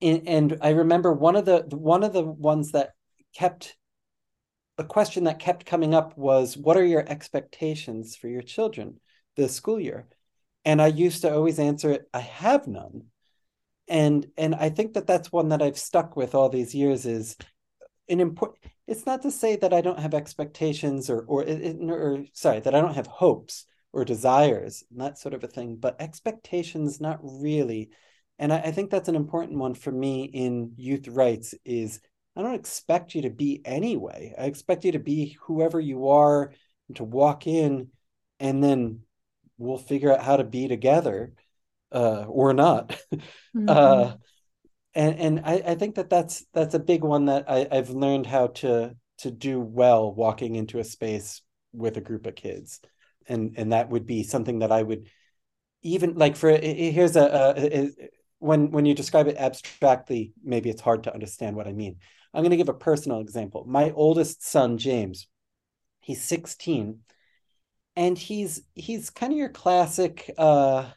in, 0.00 0.26
and 0.26 0.58
I 0.62 0.70
remember 0.70 1.12
one 1.12 1.37
of 1.37 1.44
the, 1.44 1.66
one 1.70 2.04
of 2.04 2.12
the 2.12 2.23
ones 2.23 2.73
that 2.73 2.90
kept 3.37 3.76
a 4.78 4.84
question 4.84 5.25
that 5.25 5.38
kept 5.38 5.66
coming 5.66 5.94
up 5.94 6.16
was 6.16 6.56
what 6.56 6.76
are 6.76 6.84
your 6.84 7.04
expectations 7.08 8.16
for 8.16 8.28
your 8.28 8.42
children 8.42 8.99
this 9.37 9.54
school 9.54 9.78
year 9.78 10.06
and 10.64 10.82
i 10.82 10.87
used 10.87 11.23
to 11.23 11.32
always 11.32 11.58
answer 11.58 11.90
it 11.90 12.08
i 12.12 12.20
have 12.20 12.66
none 12.66 13.04
and 13.88 14.26
and 14.37 14.55
i 14.55 14.69
think 14.69 14.95
that 14.95 15.07
that's 15.07 15.33
one 15.33 15.49
that 15.49 15.62
i've 15.62 15.79
stuck 15.79 16.17
with 16.17 16.35
all 16.35 16.49
these 16.49 16.75
years 16.75 17.07
is 17.07 17.37
an 18.09 18.21
important 18.21 18.59
it's 18.87 19.07
not 19.07 19.23
to 19.23 19.31
say 19.31 19.57
that 19.57 19.73
i 19.73 19.81
don't 19.81 20.00
have 20.00 20.14
expectations 20.14 21.11
or 21.11 21.25
or, 21.26 21.43
or 21.43 22.25
sorry 22.33 22.61
that 22.61 22.75
i 22.75 22.81
don't 22.81 22.95
have 22.95 23.07
hopes 23.07 23.67
or 23.93 24.05
desires 24.05 24.83
and 24.91 25.00
that 25.00 25.19
sort 25.19 25.35
of 25.35 25.45
a 25.45 25.49
thing 25.49 25.76
but 25.76 26.00
expectations 26.00 27.00
not 27.00 27.19
really 27.23 27.91
and 28.38 28.53
I, 28.53 28.59
I 28.59 28.71
think 28.73 28.91
that's 28.91 29.09
an 29.09 29.17
important 29.17 29.59
one 29.59 29.75
for 29.75 29.93
me 29.93 30.25
in 30.25 30.73
youth 30.76 31.09
rights 31.09 31.55
is 31.64 32.00
I 32.37 32.43
don't 32.43 32.55
expect 32.55 33.14
you 33.14 33.23
to 33.23 33.31
be 33.31 33.62
anyway. 33.64 34.35
I 34.37 34.47
expect 34.47 34.85
you 34.85 34.93
to 34.93 34.99
be 34.99 35.37
whoever 35.43 35.79
you 35.79 36.09
are 36.09 36.53
and 36.88 36.97
to 36.97 37.05
walk 37.05 37.47
in 37.47 37.88
and 38.41 38.62
then 38.62 39.00
we'll 39.57 39.79
figure 39.79 40.12
out 40.12 40.23
how 40.23 40.37
to 40.37 40.45
be 40.45 40.67
together 40.67 41.33
uh, 41.95 42.25
or 42.29 42.53
not. 42.53 42.99
Mm-hmm. 43.57 43.69
Uh, 43.69 44.15
and 44.97 45.19
and 45.21 45.41
I, 45.45 45.63
I 45.65 45.75
think 45.77 45.95
that 45.95 46.11
that's 46.11 46.45
that's 46.53 46.75
a 46.75 46.81
big 46.81 47.05
one 47.05 47.27
that 47.27 47.45
I, 47.49 47.69
I've 47.71 47.91
learned 47.91 48.27
how 48.27 48.49
to 48.49 48.97
to 49.19 49.31
do 49.31 49.61
well 49.61 50.13
walking 50.13 50.57
into 50.57 50.81
a 50.81 50.85
space 50.85 51.41
with 51.73 51.97
a 51.97 52.01
group 52.01 52.27
of 52.27 52.35
kids. 52.35 52.81
And 53.29 53.55
and 53.57 53.73
that 53.73 53.91
would 53.91 54.07
be 54.07 54.23
something 54.23 54.61
that 54.61 54.73
I 54.73 54.83
would 54.83 55.09
even 55.83 56.15
like 56.15 56.37
for 56.37 56.51
here's 56.51 57.17
a, 57.17 57.23
a, 57.23 57.79
a 57.79 57.91
when 58.39 58.71
when 58.71 58.87
you 58.87 58.95
describe 58.95 59.27
it 59.27 59.37
abstractly, 59.37 60.33
maybe 60.43 60.71
it's 60.71 60.83
hard 60.83 61.05
to 61.05 61.15
understand 61.15 61.57
what 61.57 61.69
I 61.69 61.73
mean. 61.73 61.97
I'm 62.33 62.43
going 62.43 62.51
to 62.51 62.57
give 62.57 62.69
a 62.69 62.75
personal 62.75 63.21
example. 63.21 63.65
My 63.67 63.93
oldest 63.93 64.45
son, 64.45 64.77
James, 64.77 65.29
he's 66.01 66.23
16, 66.23 67.01
and 67.97 68.19
he's 68.19 68.63
he's 68.75 69.11
kind 69.11 69.33
of 69.33 69.39
your 69.39 69.49
classic 69.49 70.31
uh, 70.37 70.91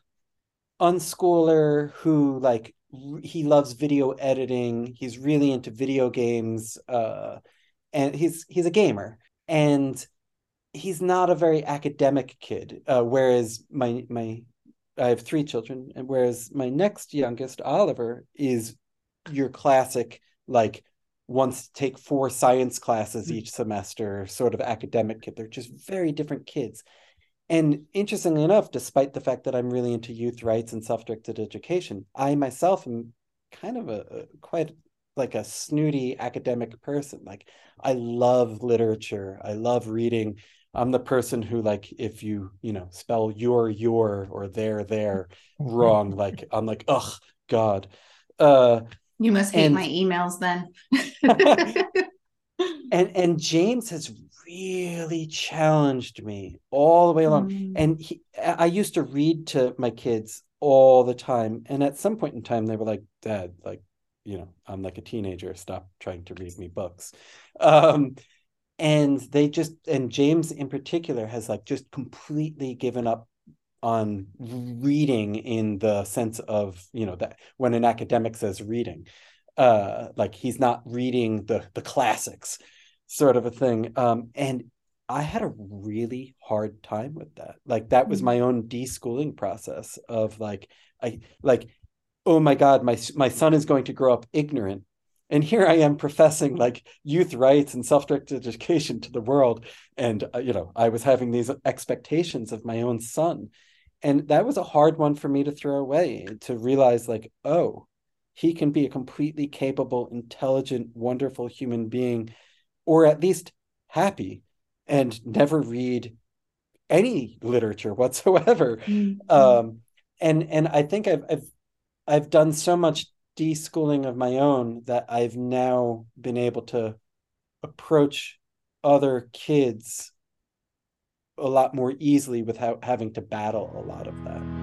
unschooler 0.80 1.92
who 1.92 2.40
like 2.40 2.76
he 3.22 3.44
loves 3.44 3.74
video 3.74 4.12
editing. 4.12 4.96
He's 4.98 5.18
really 5.18 5.52
into 5.52 5.72
video 5.72 6.10
games, 6.10 6.78
uh, 6.88 7.40
and 7.94 8.16
he's 8.16 8.46
he's 8.50 8.66
a 8.66 8.72
gamer, 8.72 9.18
and 9.48 10.06
he's 10.74 11.02
not 11.02 11.30
a 11.30 11.36
very 11.36 11.64
academic 11.66 12.38
kid. 12.40 12.82
Uh, 12.88 13.04
whereas 13.04 13.64
my 13.70 14.06
my 14.10 14.44
I 14.98 15.10
have 15.10 15.22
three 15.22 15.44
children, 15.44 15.92
and 15.96 16.08
whereas 16.08 16.50
my 16.54 16.70
next 16.70 17.14
youngest, 17.14 17.62
Oliver, 17.62 18.26
is 18.36 18.76
your 19.32 19.50
classic 19.50 20.22
like 20.48 20.84
wants 21.28 21.68
to 21.68 21.74
take 21.74 22.00
four 22.00 22.30
science 22.30 22.80
classes 22.80 23.28
mm-hmm. 23.28 23.40
each 23.40 23.52
semester, 23.52 24.26
sort 24.28 24.54
of 24.54 24.62
academic 24.62 25.22
kid. 25.22 25.36
They're 25.36 25.48
just 25.48 25.72
very 25.88 26.12
different 26.12 26.46
kids. 26.46 26.84
And 27.50 27.86
interestingly 27.94 28.44
enough, 28.44 28.72
despite 28.72 29.14
the 29.14 29.22
fact 29.22 29.46
that 29.46 29.56
I'm 29.56 29.70
really 29.70 29.94
into 29.94 30.12
youth 30.12 30.44
rights 30.44 30.74
and 30.74 30.84
self-directed 30.84 31.40
education, 31.40 32.06
I 32.14 32.36
myself 32.36 32.86
am 32.88 33.14
kind 33.52 33.78
of 33.78 33.88
a, 33.88 34.02
a 34.02 34.38
quite 34.42 34.76
like 35.16 35.36
a 35.36 35.44
snooty 35.44 36.18
academic 36.18 36.82
person. 36.82 37.22
Like 37.26 37.48
i 37.80 37.94
love 37.94 38.64
literature. 38.64 39.40
I 39.44 39.54
love 39.54 39.88
reading. 39.88 40.40
I'm 40.74 40.92
the 40.92 41.00
person 41.00 41.42
who 41.42 41.62
like 41.62 41.92
if 41.98 42.22
you 42.24 42.52
you 42.62 42.74
know 42.74 42.88
spell 42.92 43.32
your 43.36 43.70
your 43.70 44.28
or 44.30 44.48
their 44.48 44.84
there 44.84 45.28
wrong 45.60 46.12
like 46.16 46.44
i'm 46.52 46.66
like 46.66 46.84
ugh 46.88 47.14
god. 47.50 47.88
Uh 48.40 48.82
you 49.20 49.32
must 49.32 49.54
hate 49.54 49.66
and- 49.66 49.76
my 49.76 49.88
emails 49.88 50.40
then. 50.40 50.68
and 52.92 53.16
and 53.16 53.40
james 53.40 53.90
has 53.90 54.12
really 54.48 55.28
challenged 55.28 56.24
me 56.24 56.58
all 56.72 57.08
the 57.08 57.14
way 57.14 57.26
along. 57.26 57.50
Mm. 57.50 57.74
and 57.76 58.00
he, 58.00 58.22
i 58.42 58.66
used 58.66 58.94
to 58.94 59.04
read 59.04 59.48
to 59.48 59.76
my 59.78 59.90
kids 59.90 60.44
all 60.60 61.04
the 61.04 61.14
time. 61.14 61.64
And 61.68 61.84
at 61.84 61.98
some 61.98 62.18
point 62.18 62.34
in 62.34 62.42
time 62.42 62.66
they 62.66 62.76
were 62.76 62.86
like 62.86 63.04
dad 63.22 63.54
like 63.64 63.82
you 64.24 64.38
know 64.38 64.50
i'm 64.66 64.82
like 64.82 64.98
a 64.98 65.02
teenager. 65.02 65.54
Stop 65.56 65.90
trying 66.00 66.24
to 66.26 66.34
read 66.34 66.58
me 66.58 66.68
books. 66.68 67.14
Um 67.60 68.16
and 68.80 69.20
they 69.20 69.50
just 69.50 69.74
and 69.88 70.12
james 70.12 70.52
in 70.52 70.70
particular 70.70 71.26
has 71.26 71.50
like 71.50 71.66
just 71.66 71.90
completely 71.92 72.76
given 72.76 73.08
up 73.08 73.28
on 73.82 74.28
reading 74.40 75.36
in 75.36 75.80
the 75.80 76.04
sense 76.04 76.40
of 76.40 76.86
you 76.94 77.06
know 77.06 77.16
that 77.16 77.40
when 77.58 77.74
an 77.74 77.86
academic 77.86 78.36
says 78.36 78.62
reading 78.62 79.08
uh 79.58 80.10
like 80.16 80.36
he's 80.36 80.60
not 80.60 80.82
reading 80.86 81.46
the 81.46 81.64
the 81.74 81.82
classics 81.82 82.60
sort 83.08 83.38
of 83.38 83.46
a 83.46 83.52
thing. 83.52 83.94
Um 83.96 84.30
and 84.36 84.66
i 85.10 85.22
had 85.22 85.42
a 85.42 85.54
really 85.58 86.36
hard 86.42 86.84
time 86.84 87.14
with 87.14 87.34
that. 87.36 87.56
Like 87.66 87.90
that 87.90 88.08
was 88.10 88.22
Mm. 88.22 88.26
my 88.26 88.40
own 88.42 88.64
deschooling 88.64 89.36
process 89.38 89.98
of 90.10 90.40
like 90.40 90.70
i 91.02 91.20
like 91.42 91.70
oh 92.26 92.40
my 92.40 92.56
god 92.56 92.84
my 92.84 92.98
my 93.16 93.30
son 93.30 93.54
is 93.54 93.66
going 93.66 93.86
to 93.86 93.94
grow 93.94 94.14
up 94.14 94.26
ignorant. 94.34 94.84
And 95.30 95.44
here 95.44 95.66
i 95.66 95.76
am 95.76 95.96
professing 95.98 96.56
like 96.56 96.86
youth 97.04 97.34
rights 97.34 97.74
and 97.74 97.86
self-directed 97.86 98.46
education 98.46 99.00
to 99.02 99.12
the 99.12 99.22
world. 99.22 99.66
And 99.98 100.24
uh, 100.36 100.40
you 100.40 100.54
know 100.54 100.72
i 100.76 100.90
was 100.90 101.04
having 101.04 101.32
these 101.32 101.52
expectations 101.66 102.52
of 102.52 102.66
my 102.66 102.82
own 102.82 103.00
son. 103.00 103.50
And 104.04 104.28
that 104.28 104.46
was 104.46 104.58
a 104.58 104.64
hard 104.64 104.98
one 105.00 105.16
for 105.16 105.28
me 105.30 105.44
to 105.46 105.52
throw 105.52 105.78
away 105.78 106.28
to 106.42 106.58
realize 106.58 107.08
like 107.08 107.32
oh 107.46 107.88
he 108.34 108.54
can 108.54 108.72
be 108.72 108.86
a 108.86 108.90
completely 108.90 109.48
capable 109.48 110.10
intelligent 110.12 110.90
wonderful 110.94 111.48
human 111.48 111.88
being 111.90 112.34
or 112.88 113.06
at 113.06 113.22
least 113.22 113.54
happy 113.90 114.44
and 114.88 115.24
never 115.28 115.62
read 115.62 116.18
any 116.90 117.38
literature 117.44 117.94
whatsoever 118.02 118.78
Mm. 118.88 119.20
um 119.30 119.80
and 120.22 120.44
and 120.50 120.68
i 120.70 120.84
think 120.84 121.08
i've 121.08 121.26
i've 121.30 121.48
i've 122.08 122.30
done 122.30 122.54
so 122.54 122.78
much 122.78 123.08
deschooling 123.38 124.08
of 124.08 124.18
my 124.18 124.38
own 124.38 124.84
that 124.86 125.06
i've 125.10 125.36
now 125.38 126.08
been 126.20 126.38
able 126.38 126.64
to 126.64 126.96
approach 127.64 128.40
other 128.84 129.30
kids 129.34 130.12
a 131.38 131.48
lot 131.48 131.76
more 131.76 131.94
easily 132.00 132.42
without 132.42 132.84
having 132.84 133.14
to 133.14 133.22
battle 133.22 133.72
a 133.76 133.86
lot 133.88 134.08
of 134.08 134.16
that 134.24 134.57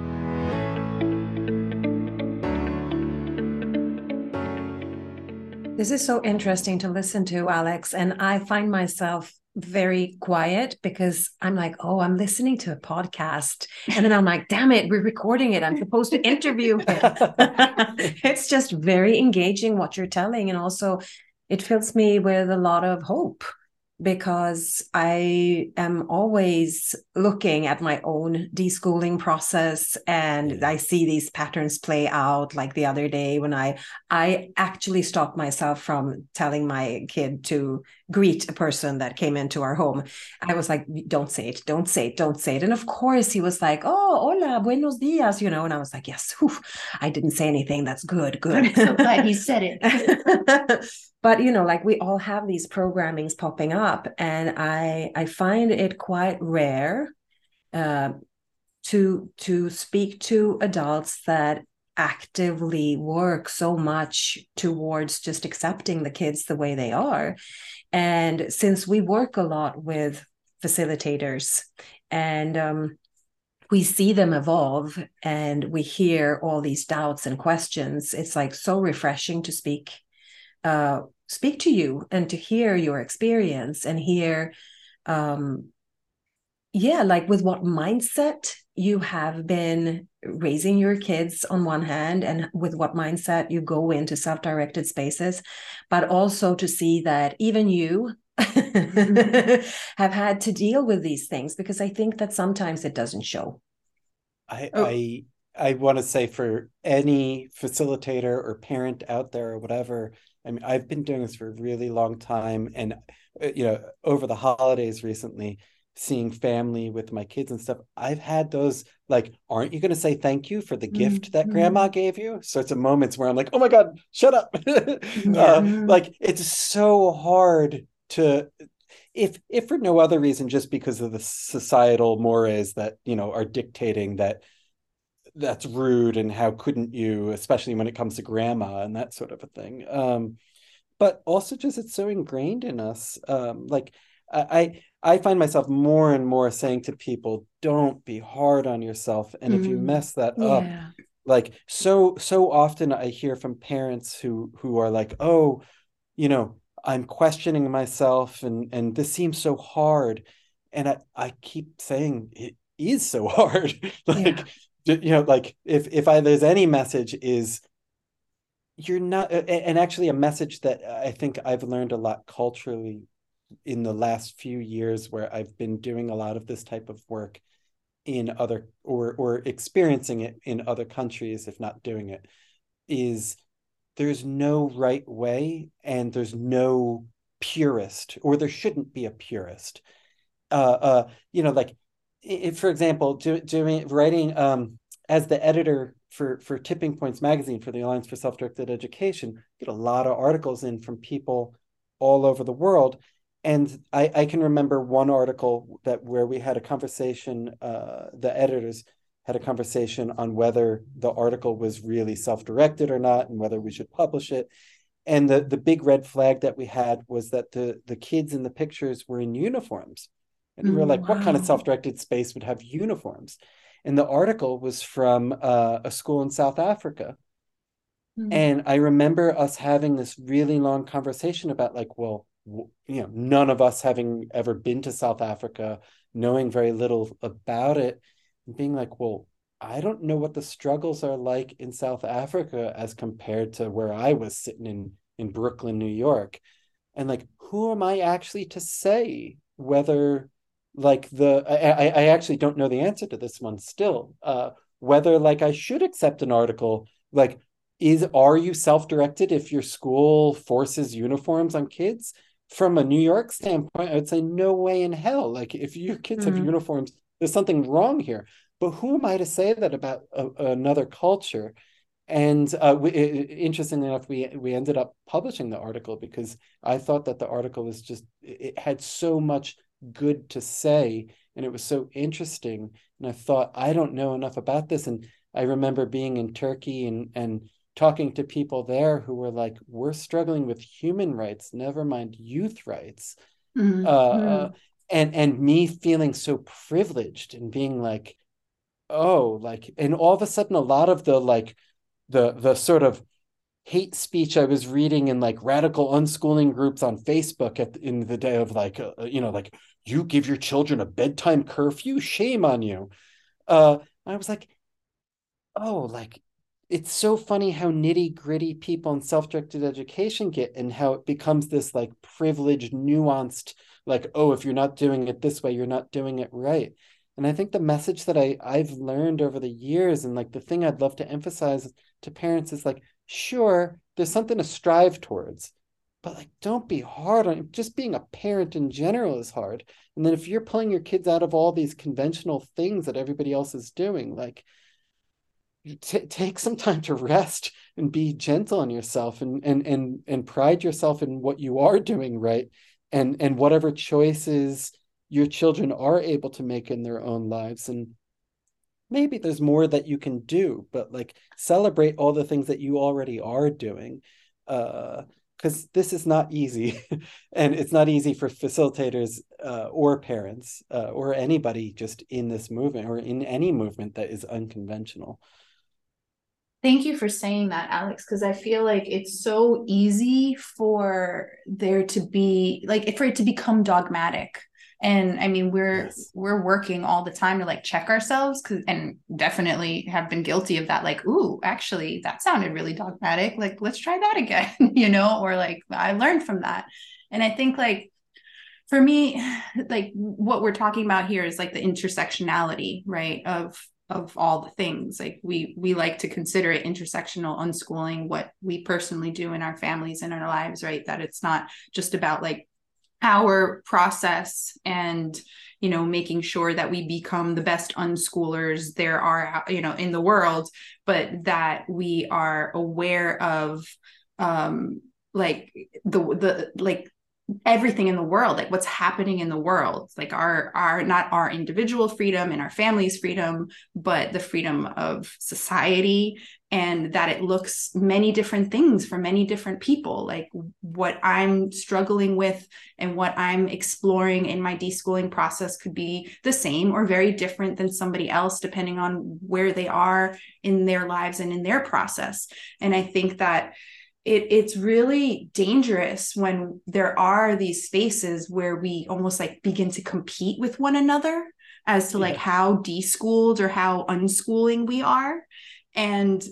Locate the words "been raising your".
89.46-90.96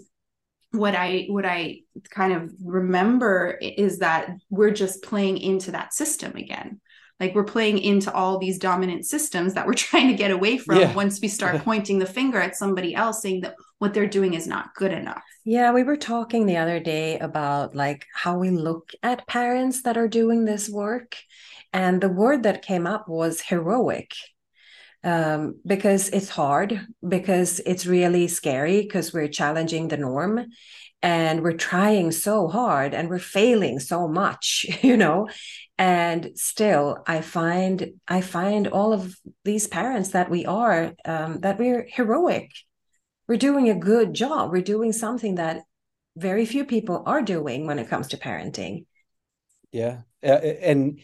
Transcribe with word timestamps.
what 0.75 0.95
i 0.95 1.27
what 1.29 1.45
i 1.45 1.81
kind 2.09 2.33
of 2.33 2.51
remember 2.65 3.59
is 3.61 3.99
that 3.99 4.31
we're 4.49 4.71
just 4.71 5.03
playing 5.03 5.37
into 5.37 5.73
that 5.73 5.95
system 5.95 6.35
again. 6.37 6.81
Like 7.21 7.35
we're 7.35 7.45
playing 7.45 7.79
into 7.79 8.13
all 8.13 8.39
these 8.39 8.59
dominant 8.59 9.07
systems 9.07 9.55
that 9.55 9.67
we're 9.67 9.75
trying 9.75 10.09
to 10.09 10.15
get 10.15 10.31
away 10.31 10.59
from 10.59 10.79
yeah. 10.79 10.95
once 10.95 11.21
we 11.21 11.29
start 11.29 11.63
pointing 11.65 11.99
the 11.99 12.07
finger 12.07 12.39
at 12.39 12.57
somebody 12.57 12.95
else 12.95 13.23
saying 13.23 13.43
that 13.43 13.55
what 13.79 13.95
they're 13.95 14.07
doing 14.07 14.35
is 14.35 14.47
not 14.47 14.75
good 14.75 14.93
enough 14.93 15.23
yeah 15.45 15.73
we 15.73 15.83
were 15.83 15.97
talking 15.97 16.47
the 16.47 16.57
other 16.57 16.81
day 16.81 17.19
about 17.19 17.75
like 17.75 18.07
how 18.15 18.39
we 18.39 18.51
look 18.51 18.91
at 19.03 19.27
parents 19.27 19.83
that 19.83 19.97
are 19.97 20.09
doing 20.09 20.45
this 20.45 20.69
work 20.69 21.17
and 21.73 22.01
the 22.01 22.09
word 22.09 22.43
that 22.43 22.63
came 22.63 22.87
up 22.87 23.09
was 23.09 23.41
heroic 23.41 24.15
um, 25.05 25.57
because 25.67 26.09
it's 26.11 26.29
hard, 26.29 26.87
because 27.07 27.61
it's 27.67 27.87
really 27.87 28.29
scary, 28.29 28.83
because 28.83 29.13
we're 29.13 29.29
challenging 29.29 29.89
the 29.89 29.97
norm 29.97 30.47
and 31.03 31.43
we're 31.43 31.57
trying 31.57 32.13
so 32.13 32.47
hard 32.47 32.95
and 32.95 33.09
we're 33.09 33.19
failing 33.19 33.81
so 33.81 34.07
much, 34.07 34.67
you 34.83 34.97
know. 34.97 35.29
And 35.79 36.31
still, 36.37 36.99
I 37.07 37.23
find 37.23 37.95
I 38.07 38.21
find 38.21 38.69
all 38.69 38.93
of 38.93 39.17
these 39.45 39.67
parents 39.67 40.11
that 40.11 40.31
we 40.31 40.47
are 40.47 40.93
um, 41.05 41.41
that 41.41 41.59
we're 41.59 41.89
heroic. 41.91 42.51
We're 43.33 43.39
doing 43.39 43.71
a 43.71 43.75
good 43.75 44.13
job. 44.13 44.53
We're 44.53 44.61
doing 44.61 44.93
something 44.93 45.37
that 45.37 45.63
very 46.17 46.45
few 46.45 46.67
people 46.67 47.03
are 47.07 47.23
doing 47.23 47.67
when 47.67 47.79
it 47.79 47.89
comes 47.89 48.09
to 48.09 48.19
parenting. 48.19 48.85
Yeah, 49.71 50.03
uh, 50.23 50.27
and 50.27 51.01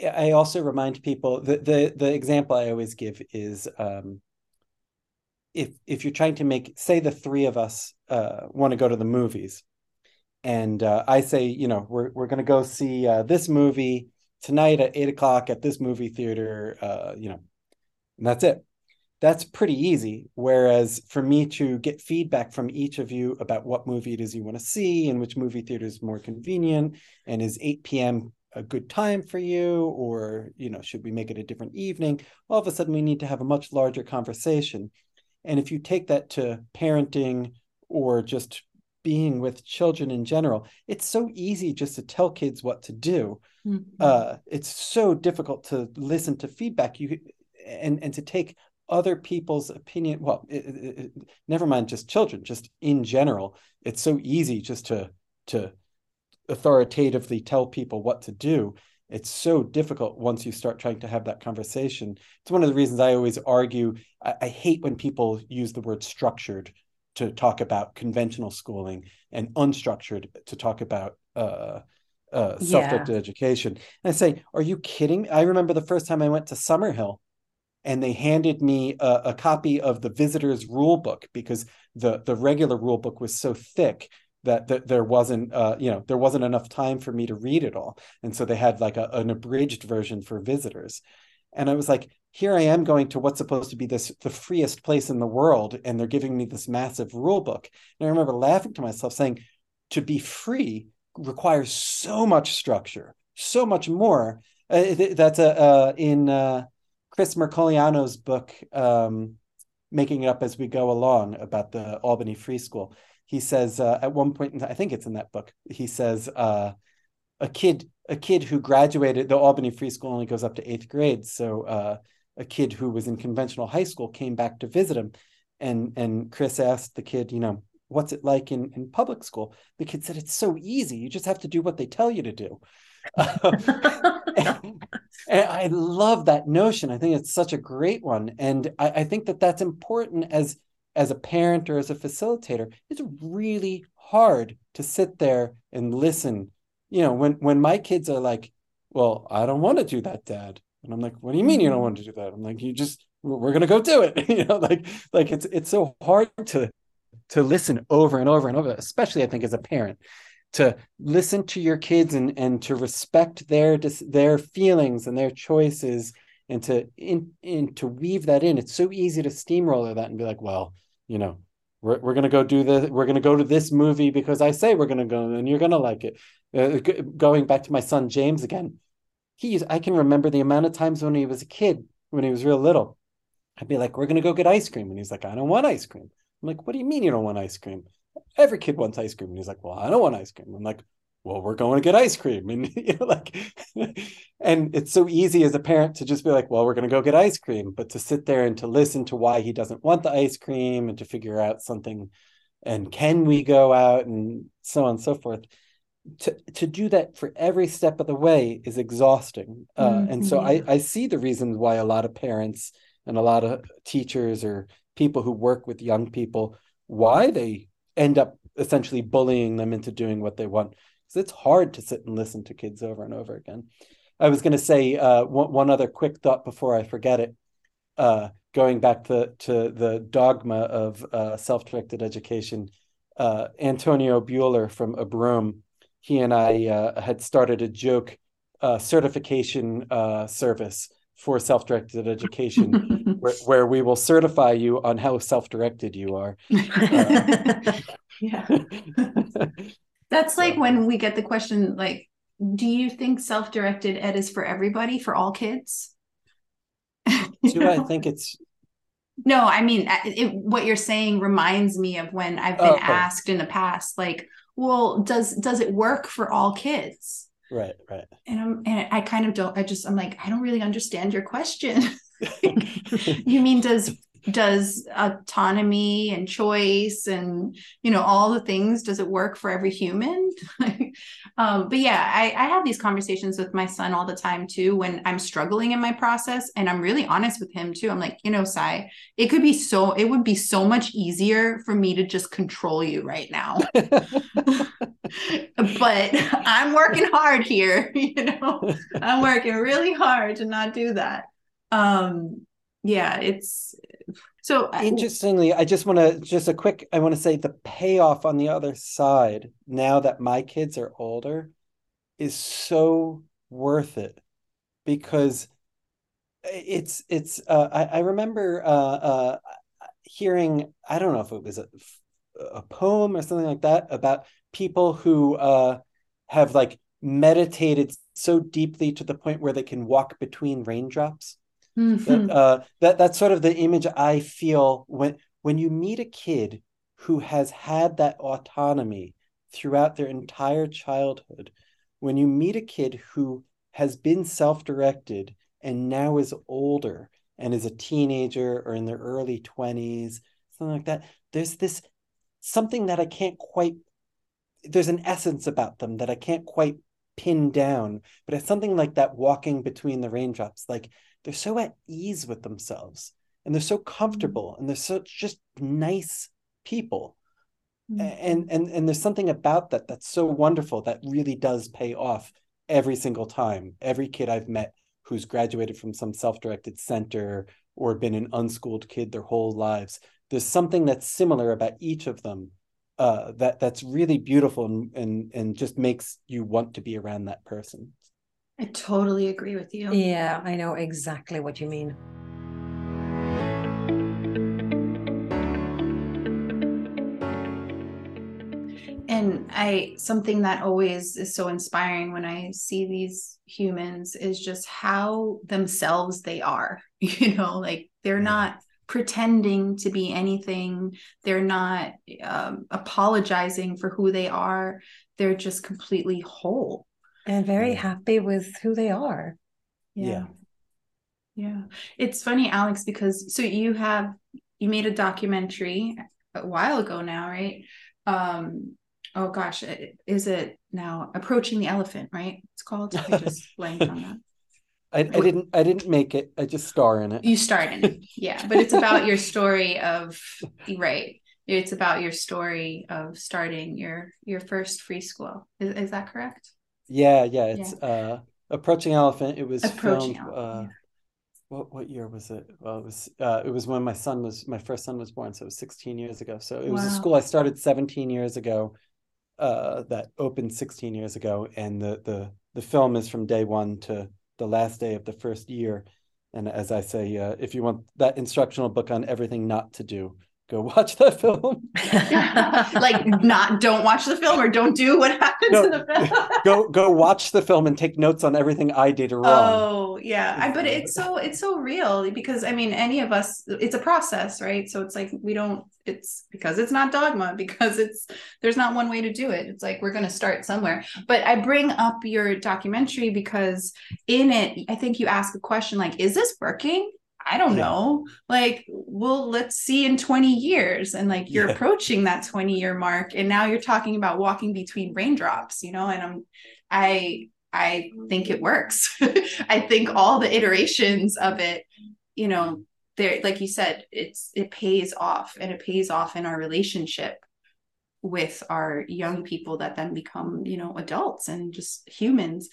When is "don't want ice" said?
185.34-185.86, 187.10-187.58, 189.90-190.32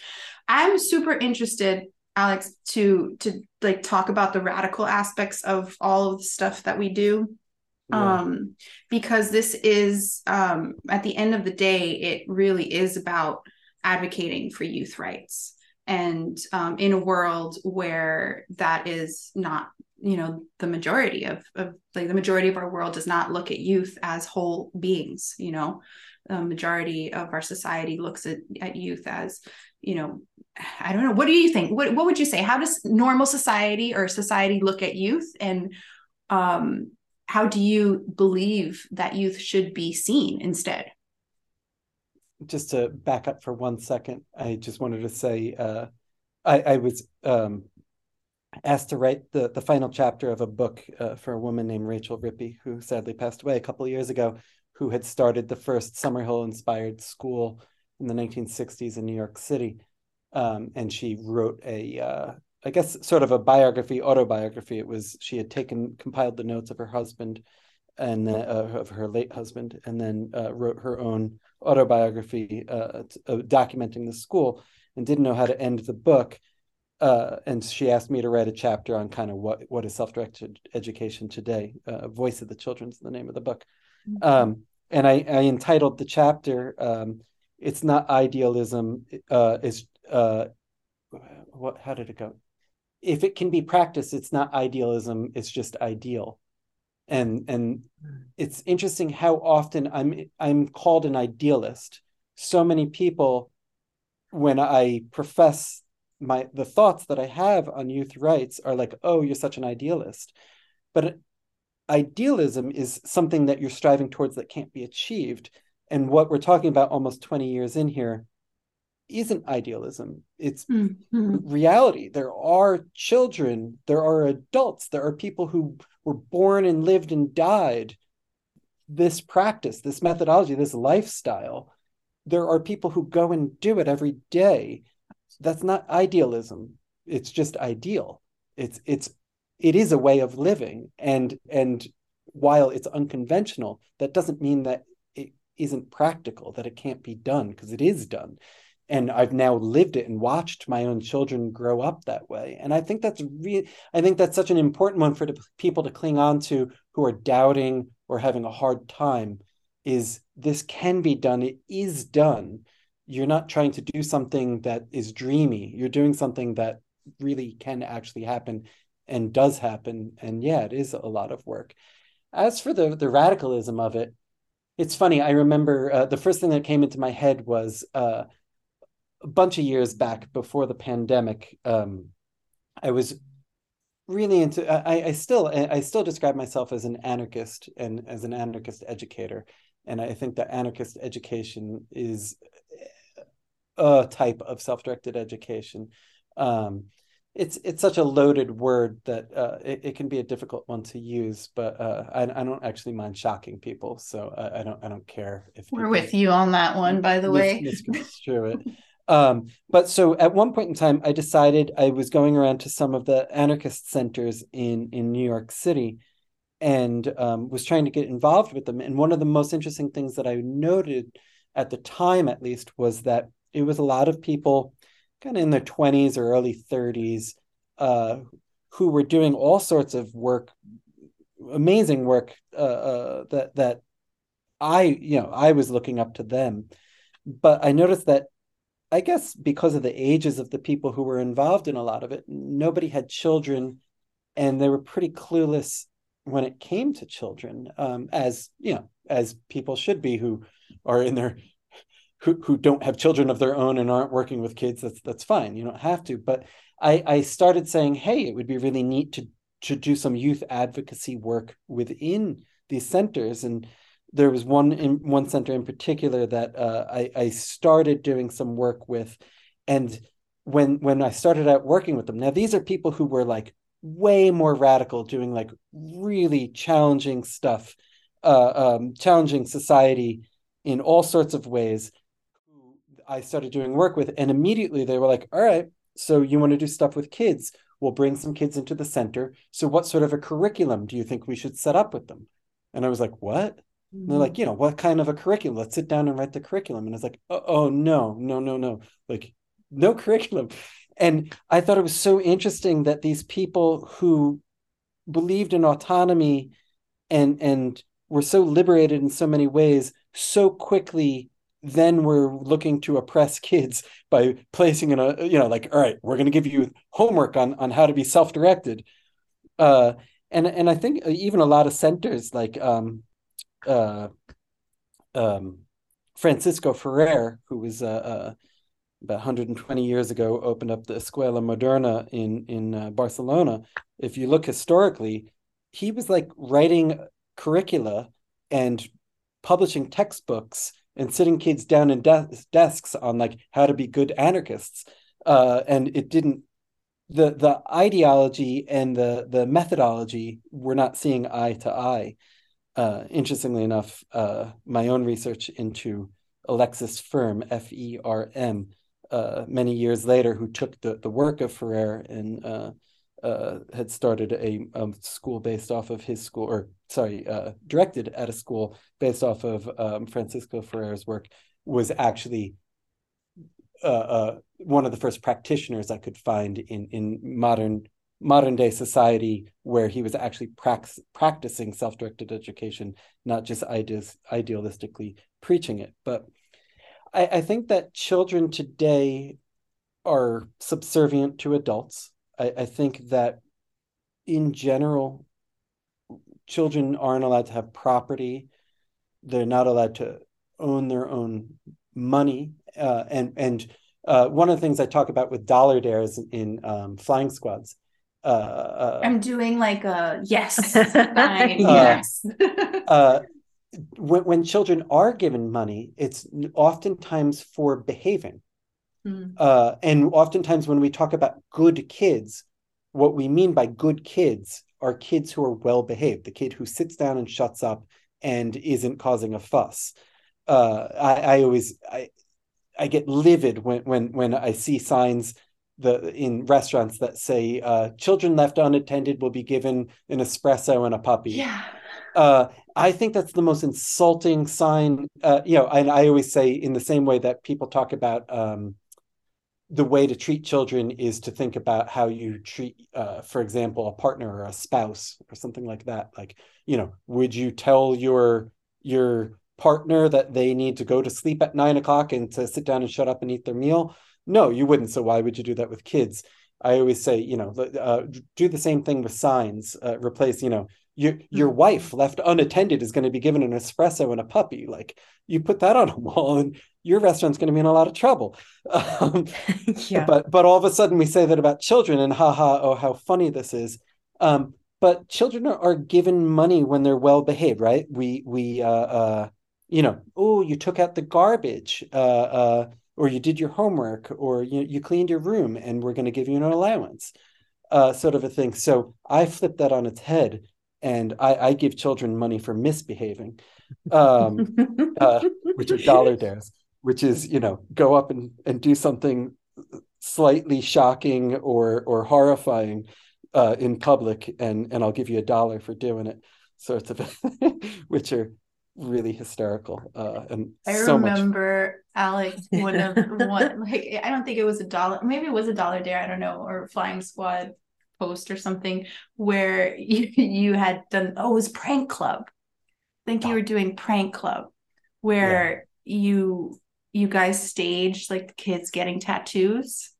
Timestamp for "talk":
3.82-4.10, 404.86-405.10, 420.90-421.14, 447.68-447.94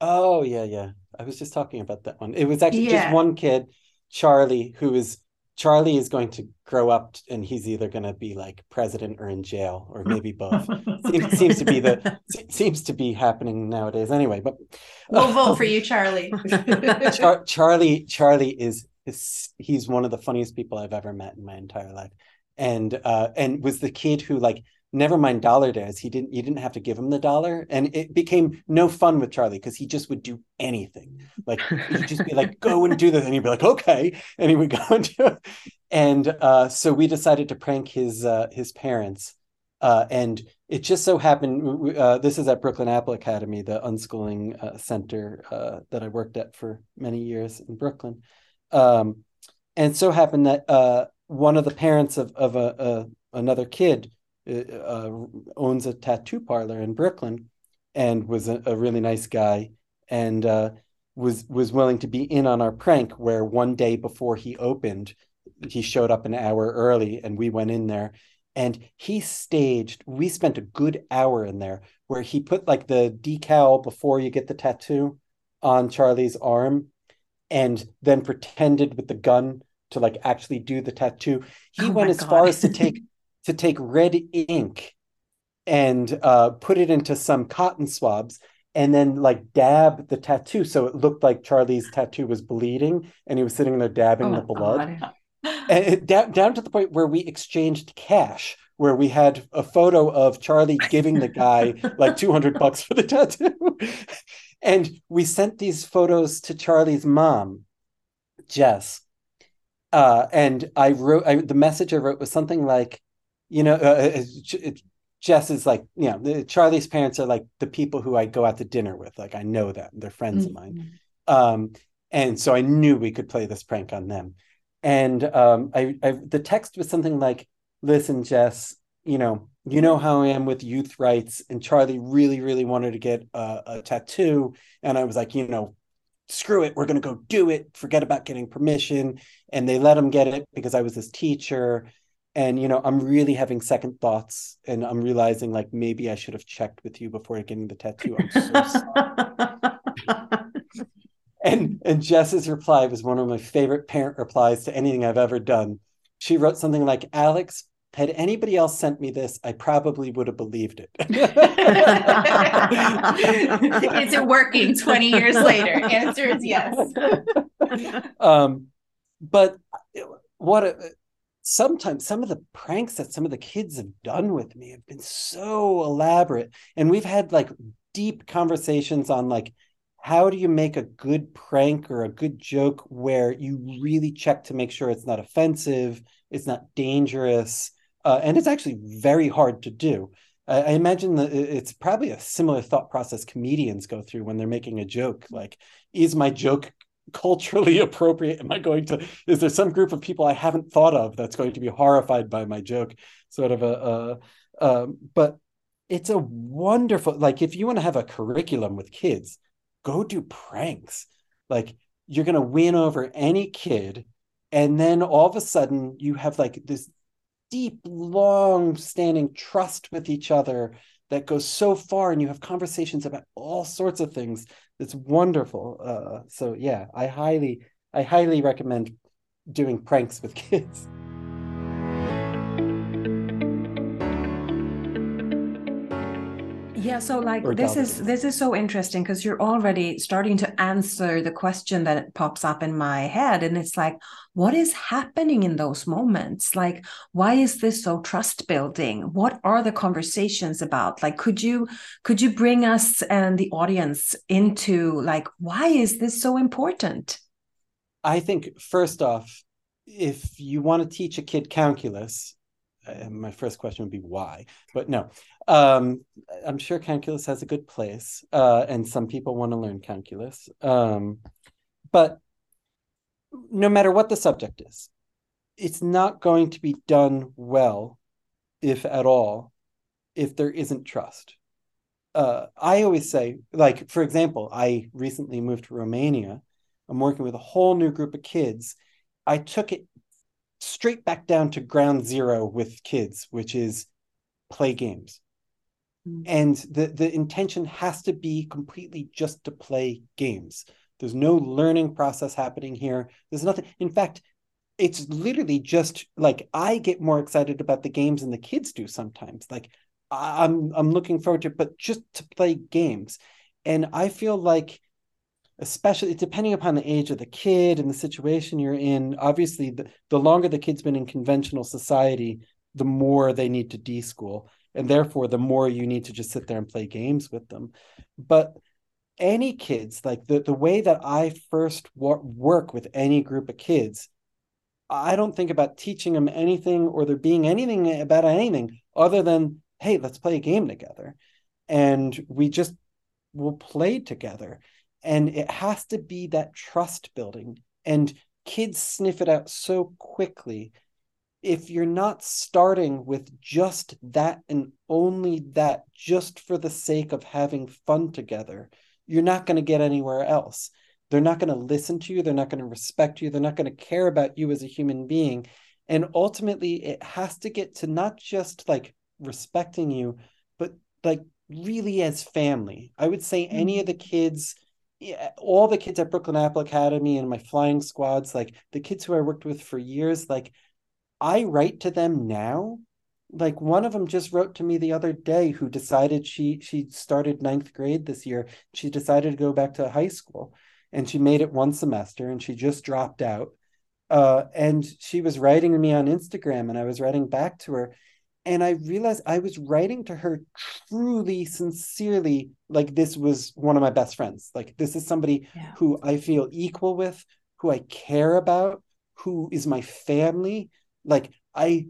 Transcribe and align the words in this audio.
Oh 0.00 0.42
yeah 0.42 0.64
yeah. 0.64 0.90
I 1.18 1.22
was 1.22 1.38
just 1.38 1.54
talking 1.54 1.80
about 1.80 2.04
that 2.04 2.20
one. 2.20 2.34
It 2.34 2.44
was 2.44 2.62
actually 2.62 2.90
yeah. 2.90 3.04
just 3.04 3.14
one 3.14 3.34
kid 3.34 3.66
charlie 4.08 4.72
who 4.78 4.90
was 4.90 5.18
Charlie 5.56 5.96
is 5.96 6.10
going 6.10 6.28
to 6.32 6.46
grow 6.66 6.90
up 6.90 7.16
and 7.30 7.44
he's 7.44 7.66
either 7.66 7.88
going 7.88 8.02
to 8.02 8.12
be 8.12 8.34
like 8.34 8.62
president 8.70 9.16
or 9.20 9.28
in 9.28 9.42
jail 9.42 9.86
or 9.90 10.04
maybe 10.04 10.32
both. 10.32 10.68
seems, 11.10 11.38
seems, 11.38 11.58
to 11.58 11.64
be 11.64 11.80
the 11.80 12.18
seems 12.50 12.82
to 12.84 12.92
be 12.92 13.14
happening 13.14 13.70
nowadays 13.70 14.10
anyway. 14.10 14.40
But 14.40 14.56
we'll 15.08 15.32
vote 15.32 15.56
for 15.56 15.64
you, 15.64 15.80
Charlie. 15.80 16.32
Char- 17.14 17.44
Charlie 17.44 18.04
Charlie 18.04 18.50
is, 18.50 18.86
is 19.06 19.50
he's 19.56 19.88
one 19.88 20.04
of 20.04 20.10
the 20.10 20.18
funniest 20.18 20.56
people 20.56 20.76
I've 20.76 20.92
ever 20.92 21.14
met 21.14 21.36
in 21.36 21.44
my 21.44 21.56
entire 21.56 21.92
life, 21.92 22.12
and 22.58 22.92
uh, 23.04 23.28
and 23.34 23.62
was 23.62 23.80
the 23.80 23.90
kid 23.90 24.20
who 24.20 24.38
like 24.38 24.62
never 24.92 25.18
mind 25.18 25.42
dollar 25.42 25.72
dares 25.72 25.98
he 25.98 26.08
didn't 26.08 26.32
you 26.32 26.42
didn't 26.42 26.58
have 26.58 26.72
to 26.72 26.80
give 26.80 26.98
him 26.98 27.10
the 27.10 27.18
dollar. 27.18 27.66
And 27.70 27.94
it 27.94 28.14
became 28.14 28.62
no 28.68 28.88
fun 28.88 29.20
with 29.20 29.30
charlie 29.30 29.58
because 29.58 29.76
he 29.76 29.86
just 29.86 30.08
would 30.08 30.22
do 30.22 30.40
anything. 30.58 31.22
Like 31.46 31.60
he'd 31.90 32.08
just 32.08 32.24
be 32.24 32.34
like 32.34 32.60
go 32.60 32.84
and 32.84 32.98
do 32.98 33.10
this 33.10 33.24
and 33.24 33.34
he'd 33.34 33.42
be 33.42 33.48
like 33.48 33.62
okay 33.62 34.20
and 34.38 34.50
he 34.50 34.56
would 34.56 34.70
go 34.78 34.84
and 34.90 35.16
do 35.16 35.26
it. 35.26 35.46
And 35.90 36.28
uh, 36.28 36.68
so 36.68 36.92
we 36.92 37.06
decided 37.06 37.48
to 37.50 37.54
prank 37.56 37.88
his 37.88 38.24
uh, 38.24 38.48
his 38.52 38.72
parents 38.72 39.34
uh, 39.80 40.06
and 40.10 40.42
it 40.68 40.82
just 40.82 41.04
so 41.04 41.18
happened 41.18 41.96
uh, 41.96 42.18
this 42.18 42.38
is 42.38 42.48
at 42.48 42.62
brooklyn 42.62 42.88
apple 42.88 43.12
academy 43.12 43.60
the 43.60 43.78
unschooling 43.80 44.60
uh, 44.62 44.78
center 44.78 45.44
uh, 45.50 45.80
that 45.90 46.02
i 46.02 46.08
worked 46.08 46.38
at 46.38 46.56
for 46.56 46.80
many 46.96 47.22
years 47.22 47.60
in 47.60 47.76
brooklyn. 47.76 48.22
Um, 48.72 49.24
and 49.76 49.94
so 49.94 50.10
happened 50.10 50.46
that 50.46 51.10
one 51.28 51.56
of 51.56 51.64
the 51.64 51.70
parents 51.70 52.16
of, 52.16 52.32
of 52.34 52.56
a, 52.56 52.74
a 52.78 53.38
another 53.38 53.66
kid 53.66 54.10
uh, 54.48 55.10
owns 55.56 55.86
a 55.86 55.94
tattoo 55.94 56.40
parlor 56.40 56.80
in 56.80 56.94
Brooklyn 56.94 57.50
and 57.94 58.28
was 58.28 58.48
a, 58.48 58.62
a 58.66 58.76
really 58.76 59.00
nice 59.00 59.26
guy 59.26 59.70
and 60.08 60.44
uh, 60.44 60.70
was 61.14 61.44
was 61.48 61.72
willing 61.72 61.98
to 61.98 62.06
be 62.06 62.22
in 62.22 62.46
on 62.46 62.60
our 62.60 62.72
prank 62.72 63.12
where 63.12 63.44
one 63.44 63.74
day 63.74 63.96
before 63.96 64.36
he 64.36 64.56
opened 64.56 65.14
he 65.68 65.82
showed 65.82 66.10
up 66.10 66.26
an 66.26 66.34
hour 66.34 66.72
early 66.72 67.20
and 67.24 67.38
we 67.38 67.50
went 67.50 67.70
in 67.70 67.86
there 67.86 68.12
and 68.54 68.78
he 68.96 69.20
staged 69.20 70.04
we 70.06 70.28
spent 70.28 70.58
a 70.58 70.62
good 70.62 71.04
hour 71.10 71.44
in 71.44 71.58
there 71.58 71.82
where 72.06 72.22
he 72.22 72.40
put 72.40 72.68
like 72.68 72.86
the 72.86 73.16
decal 73.20 73.82
before 73.82 74.20
you 74.20 74.30
get 74.30 74.46
the 74.46 74.54
tattoo 74.54 75.18
on 75.62 75.88
Charlie's 75.88 76.36
arm 76.36 76.88
and 77.50 77.84
then 78.02 78.20
pretended 78.20 78.96
with 78.96 79.08
the 79.08 79.14
gun 79.14 79.62
to 79.90 80.00
like 80.00 80.18
actually 80.22 80.58
do 80.58 80.80
the 80.82 80.92
tattoo 80.92 81.42
he 81.72 81.86
oh 81.86 81.92
went 81.92 82.10
as 82.10 82.18
God. 82.18 82.28
far 82.28 82.46
as 82.46 82.60
to 82.60 82.68
take 82.68 83.02
to 83.46 83.54
take 83.54 83.76
red 83.80 84.14
ink 84.32 84.92
and 85.66 86.18
uh, 86.22 86.50
put 86.50 86.78
it 86.78 86.90
into 86.90 87.16
some 87.16 87.46
cotton 87.46 87.86
swabs 87.86 88.38
and 88.74 88.94
then 88.94 89.16
like 89.16 89.52
dab 89.52 90.08
the 90.08 90.16
tattoo 90.16 90.64
so 90.64 90.86
it 90.86 90.94
looked 90.94 91.22
like 91.22 91.42
Charlie's 91.42 91.90
tattoo 91.90 92.26
was 92.26 92.42
bleeding 92.42 93.10
and 93.26 93.38
he 93.38 93.42
was 93.42 93.54
sitting 93.54 93.78
there 93.78 93.88
dabbing 93.88 94.34
oh, 94.34 94.36
the 94.36 94.42
blood. 94.42 95.00
and 95.42 95.84
it, 95.84 96.06
down, 96.06 96.30
down 96.30 96.54
to 96.54 96.60
the 96.60 96.70
point 96.70 96.92
where 96.92 97.06
we 97.06 97.20
exchanged 97.20 97.94
cash 97.96 98.56
where 98.76 98.94
we 98.94 99.08
had 99.08 99.46
a 99.52 99.62
photo 99.62 100.08
of 100.08 100.40
Charlie 100.40 100.78
giving 100.90 101.18
the 101.18 101.28
guy 101.28 101.74
like 101.98 102.16
200 102.16 102.58
bucks 102.58 102.82
for 102.82 102.94
the 102.94 103.02
tattoo. 103.02 103.78
and 104.62 104.90
we 105.08 105.24
sent 105.24 105.58
these 105.58 105.84
photos 105.84 106.42
to 106.42 106.54
Charlie's 106.54 107.06
mom, 107.06 107.62
Jess. 108.48 109.00
Uh, 109.92 110.26
and 110.32 110.70
I 110.76 110.92
wrote 110.92 111.26
I, 111.26 111.36
the 111.36 111.54
message 111.54 111.94
I 111.94 111.98
wrote 111.98 112.20
was 112.20 112.30
something 112.30 112.66
like, 112.66 113.00
you 113.48 113.62
know, 113.62 113.74
uh, 113.74 114.10
uh 114.16 114.22
it, 114.52 114.80
Jess 115.20 115.50
is 115.50 115.66
like, 115.66 115.84
you 115.96 116.10
know, 116.10 116.44
Charlie's 116.44 116.86
parents 116.86 117.18
are 117.18 117.26
like 117.26 117.46
the 117.58 117.66
people 117.66 118.02
who 118.02 118.16
I 118.16 118.26
go 118.26 118.44
out 118.44 118.58
to 118.58 118.64
dinner 118.64 118.96
with. 118.96 119.18
Like 119.18 119.34
I 119.34 119.42
know 119.42 119.72
them; 119.72 119.90
they're 119.92 120.10
friends 120.10 120.46
mm-hmm. 120.46 120.56
of 120.56 120.62
mine. 120.62 120.72
Mm-hmm. 121.28 121.34
Um, 121.34 121.72
and 122.10 122.38
so 122.38 122.54
I 122.54 122.60
knew 122.60 122.96
we 122.96 123.10
could 123.10 123.28
play 123.28 123.46
this 123.46 123.62
prank 123.62 123.92
on 123.92 124.08
them. 124.08 124.34
And 124.82 125.24
um, 125.24 125.70
I, 125.74 125.96
I, 126.02 126.12
the 126.12 126.38
text 126.38 126.76
was 126.76 126.88
something 126.88 127.18
like, 127.18 127.48
"Listen, 127.82 128.22
Jess, 128.22 128.76
you 129.04 129.18
know, 129.18 129.48
you 129.64 129.80
know 129.80 129.96
how 129.96 130.22
I 130.22 130.28
am 130.28 130.44
with 130.44 130.62
youth 130.62 130.98
rights, 130.98 131.42
and 131.50 131.62
Charlie 131.62 131.98
really, 131.98 132.40
really 132.40 132.64
wanted 132.64 132.92
to 132.92 132.98
get 132.98 133.26
a, 133.34 133.62
a 133.66 133.82
tattoo, 133.82 134.54
and 134.82 134.96
I 134.96 135.04
was 135.04 135.16
like, 135.16 135.34
you 135.34 135.48
know, 135.48 135.74
screw 136.28 136.62
it, 136.62 136.76
we're 136.76 136.86
going 136.86 137.00
to 137.00 137.08
go 137.08 137.16
do 137.26 137.50
it. 137.50 137.70
Forget 137.74 138.02
about 138.04 138.26
getting 138.26 138.48
permission." 138.48 139.18
And 139.52 139.68
they 139.68 139.78
let 139.78 139.98
him 139.98 140.10
get 140.10 140.28
it 140.28 140.46
because 140.54 140.74
I 140.74 140.82
was 140.82 140.94
his 140.94 141.10
teacher. 141.10 141.86
And 142.36 142.60
you 142.60 142.68
know, 142.68 142.80
I'm 142.84 143.00
really 143.00 143.34
having 143.34 143.60
second 143.60 144.00
thoughts, 144.00 144.58
and 144.66 144.84
I'm 144.84 145.00
realizing 145.00 145.50
like 145.50 145.72
maybe 145.72 146.10
I 146.10 146.14
should 146.14 146.34
have 146.34 146.44
checked 146.44 146.84
with 146.84 147.00
you 147.00 147.10
before 147.10 147.42
getting 147.42 147.66
the 147.66 147.74
tattoo. 147.74 148.16
I'm 148.18 148.30
so 148.30 148.52
sorry. 148.62 148.84
and 151.44 151.80
and 151.84 152.02
Jess's 152.02 152.48
reply 152.48 152.86
was 152.86 153.02
one 153.02 153.18
of 153.18 153.26
my 153.26 153.38
favorite 153.38 153.88
parent 153.88 154.18
replies 154.18 154.64
to 154.64 154.76
anything 154.76 155.04
I've 155.04 155.18
ever 155.18 155.40
done. 155.40 155.80
She 156.18 156.36
wrote 156.36 156.58
something 156.58 156.84
like, 156.84 157.08
"Alex, 157.14 157.64
had 157.96 158.10
anybody 158.10 158.54
else 158.56 158.78
sent 158.78 159.00
me 159.00 159.10
this, 159.10 159.40
I 159.42 159.52
probably 159.52 160.10
would 160.10 160.26
have 160.26 160.36
believed 160.36 160.80
it. 160.80 160.90
is 164.02 164.12
it 164.12 164.26
working 164.26 164.76
20 164.76 165.08
years 165.08 165.34
later? 165.34 165.72
Answer 165.72 166.28
is 166.28 166.44
yes. 166.44 166.76
um, 168.20 168.66
but 169.22 169.56
what 170.36 170.64
a, 170.64 170.76
sometimes 171.48 172.04
some 172.04 172.24
of 172.24 172.28
the 172.28 172.42
pranks 172.52 172.94
that 172.94 173.12
some 173.12 173.24
of 173.24 173.30
the 173.30 173.38
kids 173.38 173.76
have 173.76 173.86
done 174.02 174.32
with 174.32 174.56
me 174.56 174.72
have 174.72 174.84
been 174.84 174.98
so 174.98 175.84
elaborate. 175.84 176.52
And 176.74 176.90
we've 176.90 177.04
had 177.04 177.30
like 177.30 177.48
deep 177.94 178.26
conversations 178.26 179.10
on 179.10 179.28
like 179.28 179.54
how 180.02 180.28
do 180.28 180.36
you 180.36 180.48
make 180.48 180.76
a 180.76 180.82
good 180.82 181.34
prank 181.34 181.88
or 181.88 182.02
a 182.02 182.08
good 182.08 182.40
joke 182.40 182.84
where 182.88 183.30
you 183.30 183.78
really 183.80 184.10
check 184.10 184.42
to 184.44 184.54
make 184.54 184.72
sure 184.72 184.90
it's 184.90 185.06
not 185.06 185.20
offensive, 185.20 186.02
it's 186.32 186.48
not 186.48 186.64
dangerous, 186.74 187.70
uh, 188.04 188.18
and 188.24 188.36
it's 188.36 188.48
actually 188.48 188.78
very 188.80 189.28
hard 189.28 189.62
to 189.62 189.70
do. 189.70 190.10
I, 190.48 190.62
I 190.62 190.70
imagine 190.70 191.14
that 191.14 191.32
it's 191.32 191.72
probably 191.72 192.10
a 192.10 192.18
similar 192.18 192.60
thought 192.60 192.90
process 192.90 193.24
comedians 193.24 193.86
go 193.86 194.02
through 194.02 194.24
when 194.24 194.36
they're 194.36 194.48
making 194.48 194.80
a 194.80 194.84
joke. 194.84 195.26
Like, 195.30 195.56
is 195.92 196.16
my 196.16 196.30
joke 196.30 196.72
culturally 197.12 197.78
appropriate? 197.80 198.40
Am 198.40 198.52
I 198.52 198.58
going 198.58 198.86
to? 198.86 199.06
Is 199.26 199.40
there 199.40 199.50
some 199.50 199.70
group 199.70 199.92
of 199.92 200.00
people 200.00 200.26
I 200.26 200.32
haven't 200.32 200.72
thought 200.72 200.94
of 200.94 201.16
that's 201.16 201.36
going 201.36 201.52
to 201.52 201.60
be 201.60 201.68
horrified 201.68 202.30
by 202.30 202.44
my 202.44 202.60
joke? 202.60 202.94
Sort 203.28 203.52
of 203.52 203.62
a, 203.62 203.72
a 203.72 204.18
um, 204.60 204.98
but 205.14 205.38
it's 205.88 206.10
a 206.10 206.18
wonderful 206.18 207.16
like 207.16 207.42
if 207.42 207.54
you 207.54 207.66
want 207.66 207.78
to 207.78 207.82
have 207.82 207.96
a 207.96 208.02
curriculum 208.02 208.76
with 208.76 208.90
kids, 208.90 209.38
go 209.84 210.04
do 210.04 210.22
pranks. 210.22 211.06
Like 211.48 211.76
you're 212.08 212.24
going 212.24 212.34
to 212.34 212.40
win 212.40 212.74
over 212.74 213.10
any 213.14 213.48
kid 213.48 214.04
and 214.52 214.78
then 214.78 215.02
all 215.02 215.28
of 215.28 215.36
a 215.36 215.40
sudden 215.40 215.96
you 215.98 216.14
have 216.14 216.38
like 216.38 216.62
this 216.64 216.88
deep, 217.50 217.80
long 217.84 218.76
standing 218.76 219.34
trust 219.34 219.90
with 219.92 220.08
each 220.08 220.30
other 220.30 220.74
that 221.10 221.26
goes 221.26 221.44
so 221.44 221.74
far 221.74 222.10
and 222.10 222.20
you 222.20 222.28
have 222.28 222.40
conversations 222.40 223.06
about 223.06 223.24
all 223.34 223.64
sorts 223.64 224.00
of 224.00 224.12
things 224.12 224.46
it's 224.78 224.94
wonderful 224.94 225.80
uh, 225.82 226.26
so 226.28 226.54
yeah 226.54 226.86
i 226.94 227.06
highly 227.06 227.62
i 227.92 228.02
highly 228.02 228.42
recommend 228.42 228.94
doing 229.50 229.78
pranks 229.78 230.22
with 230.22 230.34
kids 230.34 230.88
yeah 236.86 236.98
so 236.98 237.18
like 237.18 237.44
this 237.56 237.76
is 237.76 238.02
this 238.02 238.24
is 238.24 238.36
so 238.36 238.54
interesting 238.54 239.02
because 239.02 239.24
you're 239.24 239.40
already 239.40 239.98
starting 239.98 240.36
to 240.36 240.60
answer 240.60 241.20
the 241.20 241.30
question 241.30 241.84
that 241.84 242.14
pops 242.14 242.44
up 242.44 242.62
in 242.62 242.76
my 242.76 243.00
head 243.02 243.42
and 243.42 243.58
it's 243.58 243.76
like 243.76 243.96
what 244.36 244.52
is 244.52 244.74
happening 244.74 245.44
in 245.44 245.56
those 245.56 245.86
moments? 245.86 246.54
Like 246.54 246.84
why 247.12 247.32
is 247.32 247.58
this 247.58 247.82
so 247.82 248.02
trust 248.02 248.46
building? 248.46 249.00
What 249.14 249.40
are 249.44 249.62
the 249.62 249.72
conversations 249.72 250.60
about? 250.60 251.02
Like 251.02 251.16
could 251.16 251.42
you 251.42 251.66
could 252.04 252.20
you 252.20 252.28
bring 252.28 252.66
us 252.66 253.00
and 253.00 253.38
the 253.38 253.50
audience 253.50 254.14
into 254.28 255.00
like 255.00 255.26
why 255.38 255.68
is 255.68 255.98
this 255.98 256.20
so 256.20 256.36
important? 256.36 257.18
I 258.04 258.20
think 258.20 258.60
first 258.60 259.00
off 259.00 259.42
if 259.86 260.38
you 260.38 260.60
want 260.60 260.82
to 260.82 260.96
teach 260.96 261.16
a 261.16 261.22
kid 261.22 261.48
calculus 261.48 262.35
my 263.10 263.30
first 263.30 263.58
question 263.58 263.84
would 263.84 263.92
be 263.92 263.98
why 263.98 264.44
but 264.74 264.88
no. 264.88 265.10
Um, 265.48 266.04
i'm 266.46 266.58
sure 266.58 266.78
calculus 266.78 267.26
has 267.26 267.42
a 267.42 267.46
good 267.46 267.66
place 267.66 268.24
uh, 268.32 268.64
and 268.68 268.86
some 268.86 269.06
people 269.06 269.36
want 269.36 269.52
to 269.52 269.58
learn 269.58 269.80
calculus 269.80 270.48
um, 270.62 271.18
but 271.92 272.18
no 273.50 273.68
matter 273.68 273.90
what 273.90 274.08
the 274.08 274.16
subject 274.16 274.62
is 274.66 274.88
it's 275.56 275.82
not 275.82 276.20
going 276.20 276.50
to 276.50 276.60
be 276.60 276.76
done 276.86 277.32
well 277.36 277.98
if 278.62 278.84
at 278.84 279.06
all 279.06 279.52
if 280.14 280.34
there 280.34 280.50
isn't 280.50 280.84
trust. 280.84 281.36
Uh, 282.14 282.46
i 282.56 282.82
always 282.82 283.10
say 283.10 283.36
like 283.52 283.90
for 283.90 284.02
example 284.02 284.48
i 284.52 284.88
recently 284.94 285.40
moved 285.40 285.64
to 285.64 285.74
romania. 285.74 286.40
I'm 286.88 287.00
working 287.00 287.24
with 287.24 287.34
a 287.34 287.38
whole 287.38 287.74
new 287.74 287.90
group 287.90 288.14
of 288.14 288.22
kids. 288.22 288.76
I 289.26 289.38
took 289.38 289.72
it 289.72 289.86
straight 290.60 291.04
back 291.04 291.26
down 291.26 291.50
to 291.52 291.60
ground 291.60 292.06
zero 292.06 292.46
with 292.46 292.82
kids, 292.82 293.26
which 293.30 293.54
is 293.54 293.86
play 294.50 294.74
games. 294.74 295.20
Mm-hmm. 296.08 296.22
And 296.26 296.56
the, 296.70 296.86
the 296.86 297.12
intention 297.12 297.64
has 297.66 298.02
to 298.02 298.12
be 298.12 298.46
completely 298.46 299.08
just 299.12 299.44
to 299.44 299.50
play 299.50 300.02
games. 300.16 300.64
There's 300.98 301.14
no 301.14 301.36
learning 301.36 301.94
process 301.94 302.34
happening 302.34 302.74
here. 302.74 303.10
There's 303.30 303.44
nothing. 303.44 303.66
In 303.78 303.90
fact, 303.90 304.22
it's 304.78 305.08
literally 305.08 305.58
just 305.58 306.06
like 306.16 306.48
I 306.52 306.78
get 306.78 307.00
more 307.00 307.18
excited 307.18 307.60
about 307.60 307.82
the 307.82 307.88
games 307.88 308.20
than 308.20 308.30
the 308.30 308.38
kids 308.38 308.72
do 308.72 308.86
sometimes. 308.86 309.46
Like 309.50 309.70
I'm 310.10 310.72
I'm 310.74 310.90
looking 310.90 311.20
forward 311.20 311.42
to, 311.42 311.50
but 311.50 311.78
just 311.78 312.00
to 312.14 312.28
play 312.36 312.54
games. 312.54 313.18
And 313.64 313.88
I 313.92 314.08
feel 314.08 314.36
like 314.36 314.80
especially 315.58 316.14
depending 316.14 316.52
upon 316.52 316.74
the 316.74 316.90
age 316.90 317.10
of 317.10 317.18
the 317.18 317.26
kid 317.26 317.78
and 317.78 317.88
the 317.88 317.94
situation 317.94 318.58
you're 318.58 318.74
in 318.74 319.16
obviously 319.18 319.70
the, 319.70 319.88
the 320.10 320.18
longer 320.18 320.48
the 320.48 320.58
kid's 320.58 320.82
been 320.82 320.96
in 320.96 321.06
conventional 321.06 321.64
society 321.64 322.40
the 322.74 322.84
more 322.84 323.32
they 323.32 323.48
need 323.48 323.70
to 323.70 323.78
deschool. 323.78 324.48
And 324.74 324.86
therefore 324.86 325.28
the 325.28 325.38
more 325.38 325.66
you 325.66 325.86
need 325.86 326.04
to 326.06 326.12
just 326.12 326.30
sit 326.30 326.46
there 326.46 326.58
and 326.58 326.68
play 326.68 326.86
games 326.86 327.32
with 327.32 327.48
them. 327.48 327.72
But 328.18 328.58
any 329.18 329.54
kids 329.54 330.04
like 330.04 330.26
the, 330.26 330.40
the 330.40 330.52
way 330.52 330.82
that 330.82 331.00
i 331.02 331.32
first 331.50 331.88
wor- 331.94 332.20
work 332.22 332.74
with 332.74 332.86
any 332.92 333.22
group 333.22 333.48
of 333.48 333.56
kids 333.56 334.10
i 334.90 335.16
don't 335.16 335.34
think 335.34 335.48
about 335.48 335.78
teaching 335.78 336.12
them 336.12 336.28
anything 336.28 336.86
or 336.86 337.06
there 337.06 337.16
being 337.16 337.46
anything 337.46 337.98
about 338.02 338.26
anything 338.26 338.78
other 338.94 339.22
than 339.22 339.62
hey 339.80 339.98
let's 339.98 340.18
play 340.18 340.36
a 340.36 340.40
game 340.40 340.68
together. 340.68 341.14
And 341.68 342.24
we 342.28 342.48
just 342.48 342.74
will 343.32 343.54
play 343.54 343.98
together 344.00 344.60
and 345.02 345.28
it 345.28 345.50
has 345.50 345.84
to 345.86 345.98
be 345.98 346.28
that 346.28 346.54
trust 346.54 347.14
building. 347.14 347.58
And 347.84 348.12
kids 348.44 348.78
sniff 348.78 349.20
it 349.20 349.28
out 349.28 349.48
so 349.50 349.94
quickly. 349.98 350.72
If 351.42 351.70
you're 351.70 351.86
not 351.86 352.24
starting 352.24 353.04
with 353.04 353.40
just 353.40 353.94
that 354.02 354.40
and 354.48 354.72
only 354.88 355.44
that 355.52 355.84
just 355.94 356.40
for 356.40 356.58
the 356.58 356.70
sake 356.70 357.12
of 357.12 357.22
having 357.22 357.68
fun 357.68 358.10
together 358.10 358.68
you're 359.06 359.22
not 359.22 359.46
going 359.46 359.56
to 359.56 359.62
get 359.62 359.80
anywhere 359.80 360.24
else. 360.24 360.70
They're 361.10 361.20
not 361.20 361.38
going 361.38 361.52
to 361.52 361.64
listen 361.64 362.00
to 362.00 362.12
you. 362.12 362.22
They're 362.22 362.34
not 362.34 362.50
going 362.50 362.62
to 362.62 362.68
respect 362.68 363.22
you. 363.22 363.30
They're 363.30 363.40
not 363.40 363.56
going 363.56 363.70
to 363.70 363.84
care 363.84 364.06
about 364.06 364.38
you 364.38 364.50
as 364.50 364.62
a 364.62 364.68
human 364.68 365.06
being. 365.06 365.46
And 365.88 366.06
ultimately 366.14 366.84
it 366.84 367.02
has 367.02 367.38
to 367.38 367.50
get 367.50 367.76
to 367.76 367.86
not 367.86 368.18
just 368.18 368.68
like 368.68 368.94
respecting 369.20 369.90
you 369.90 370.18
but 370.58 370.72
like 371.04 371.22
really 371.48 372.02
as 372.02 372.24
family. 372.24 372.92
I 372.98 373.06
would 373.06 373.22
say 373.22 373.46
any 373.46 373.74
mm-hmm. 373.74 373.80
of 373.80 373.86
the 373.86 373.94
kids 373.94 374.56
yeah, 374.98 375.30
all 375.38 375.68
the 375.68 375.78
kids 375.78 375.98
at 375.98 376.10
Brooklyn 376.10 376.36
Apple 376.36 376.62
Academy 376.62 377.18
and 377.18 377.28
my 377.28 377.38
flying 377.38 377.82
squads, 377.82 378.34
like 378.34 378.54
the 378.72 378.80
kids 378.80 379.04
who 379.04 379.14
I 379.14 379.20
worked 379.20 379.44
with 379.44 379.62
for 379.62 379.78
years, 379.78 380.28
like 380.28 380.52
I 381.20 381.44
write 381.44 381.80
to 381.80 381.90
them 381.90 382.26
now. 382.26 382.78
Like 383.30 383.60
one 383.60 383.84
of 383.84 383.92
them 383.92 384.06
just 384.06 384.32
wrote 384.32 384.54
to 384.56 384.62
me 384.62 384.78
the 384.78 384.92
other 384.92 385.12
day 385.12 385.50
who 385.50 385.68
decided 385.68 386.26
she 386.26 386.60
she 386.60 386.88
started 386.90 387.42
ninth 387.42 387.72
grade 387.72 388.06
this 388.06 388.24
year. 388.24 388.46
She 388.72 388.88
decided 388.88 389.32
to 389.32 389.36
go 389.36 389.52
back 389.52 389.74
to 389.74 389.90
high 389.90 390.08
school 390.08 390.54
and 390.92 391.08
she 391.08 391.18
made 391.18 391.40
it 391.40 391.52
one 391.52 391.72
semester 391.72 392.30
and 392.30 392.42
she 392.42 392.54
just 392.54 392.84
dropped 392.84 393.22
out. 393.22 393.48
Uh, 394.08 394.44
and 394.54 394.86
she 395.00 395.20
was 395.20 395.38
writing 395.38 395.72
to 395.72 395.78
me 395.78 395.92
on 395.92 396.06
Instagram 396.06 396.70
and 396.70 396.78
I 396.78 396.84
was 396.84 397.00
writing 397.00 397.28
back 397.28 397.58
to 397.60 397.72
her. 397.72 397.94
And 398.46 398.62
I 398.62 398.70
realized 398.70 399.22
I 399.26 399.40
was 399.40 399.58
writing 399.58 400.04
to 400.04 400.14
her 400.14 400.40
truly, 400.88 401.44
sincerely, 401.44 402.50
like 402.68 402.94
this 402.94 403.16
was 403.16 403.52
one 403.56 403.76
of 403.76 403.82
my 403.82 403.90
best 403.90 404.16
friends. 404.16 404.50
Like 404.54 404.76
this 404.76 404.94
is 404.94 405.06
somebody 405.06 405.48
Yeah. 405.54 405.72
who 405.76 405.98
I 406.02 406.16
feel 406.16 406.48
equal 406.52 406.96
with, 406.96 407.22
who 407.56 407.70
I 407.70 407.80
care 407.80 408.36
about, 408.36 408.82
who 409.14 409.48
is 409.50 409.66
my 409.66 409.80
family. 409.80 410.70
Like 411.04 411.30
I, 411.54 411.88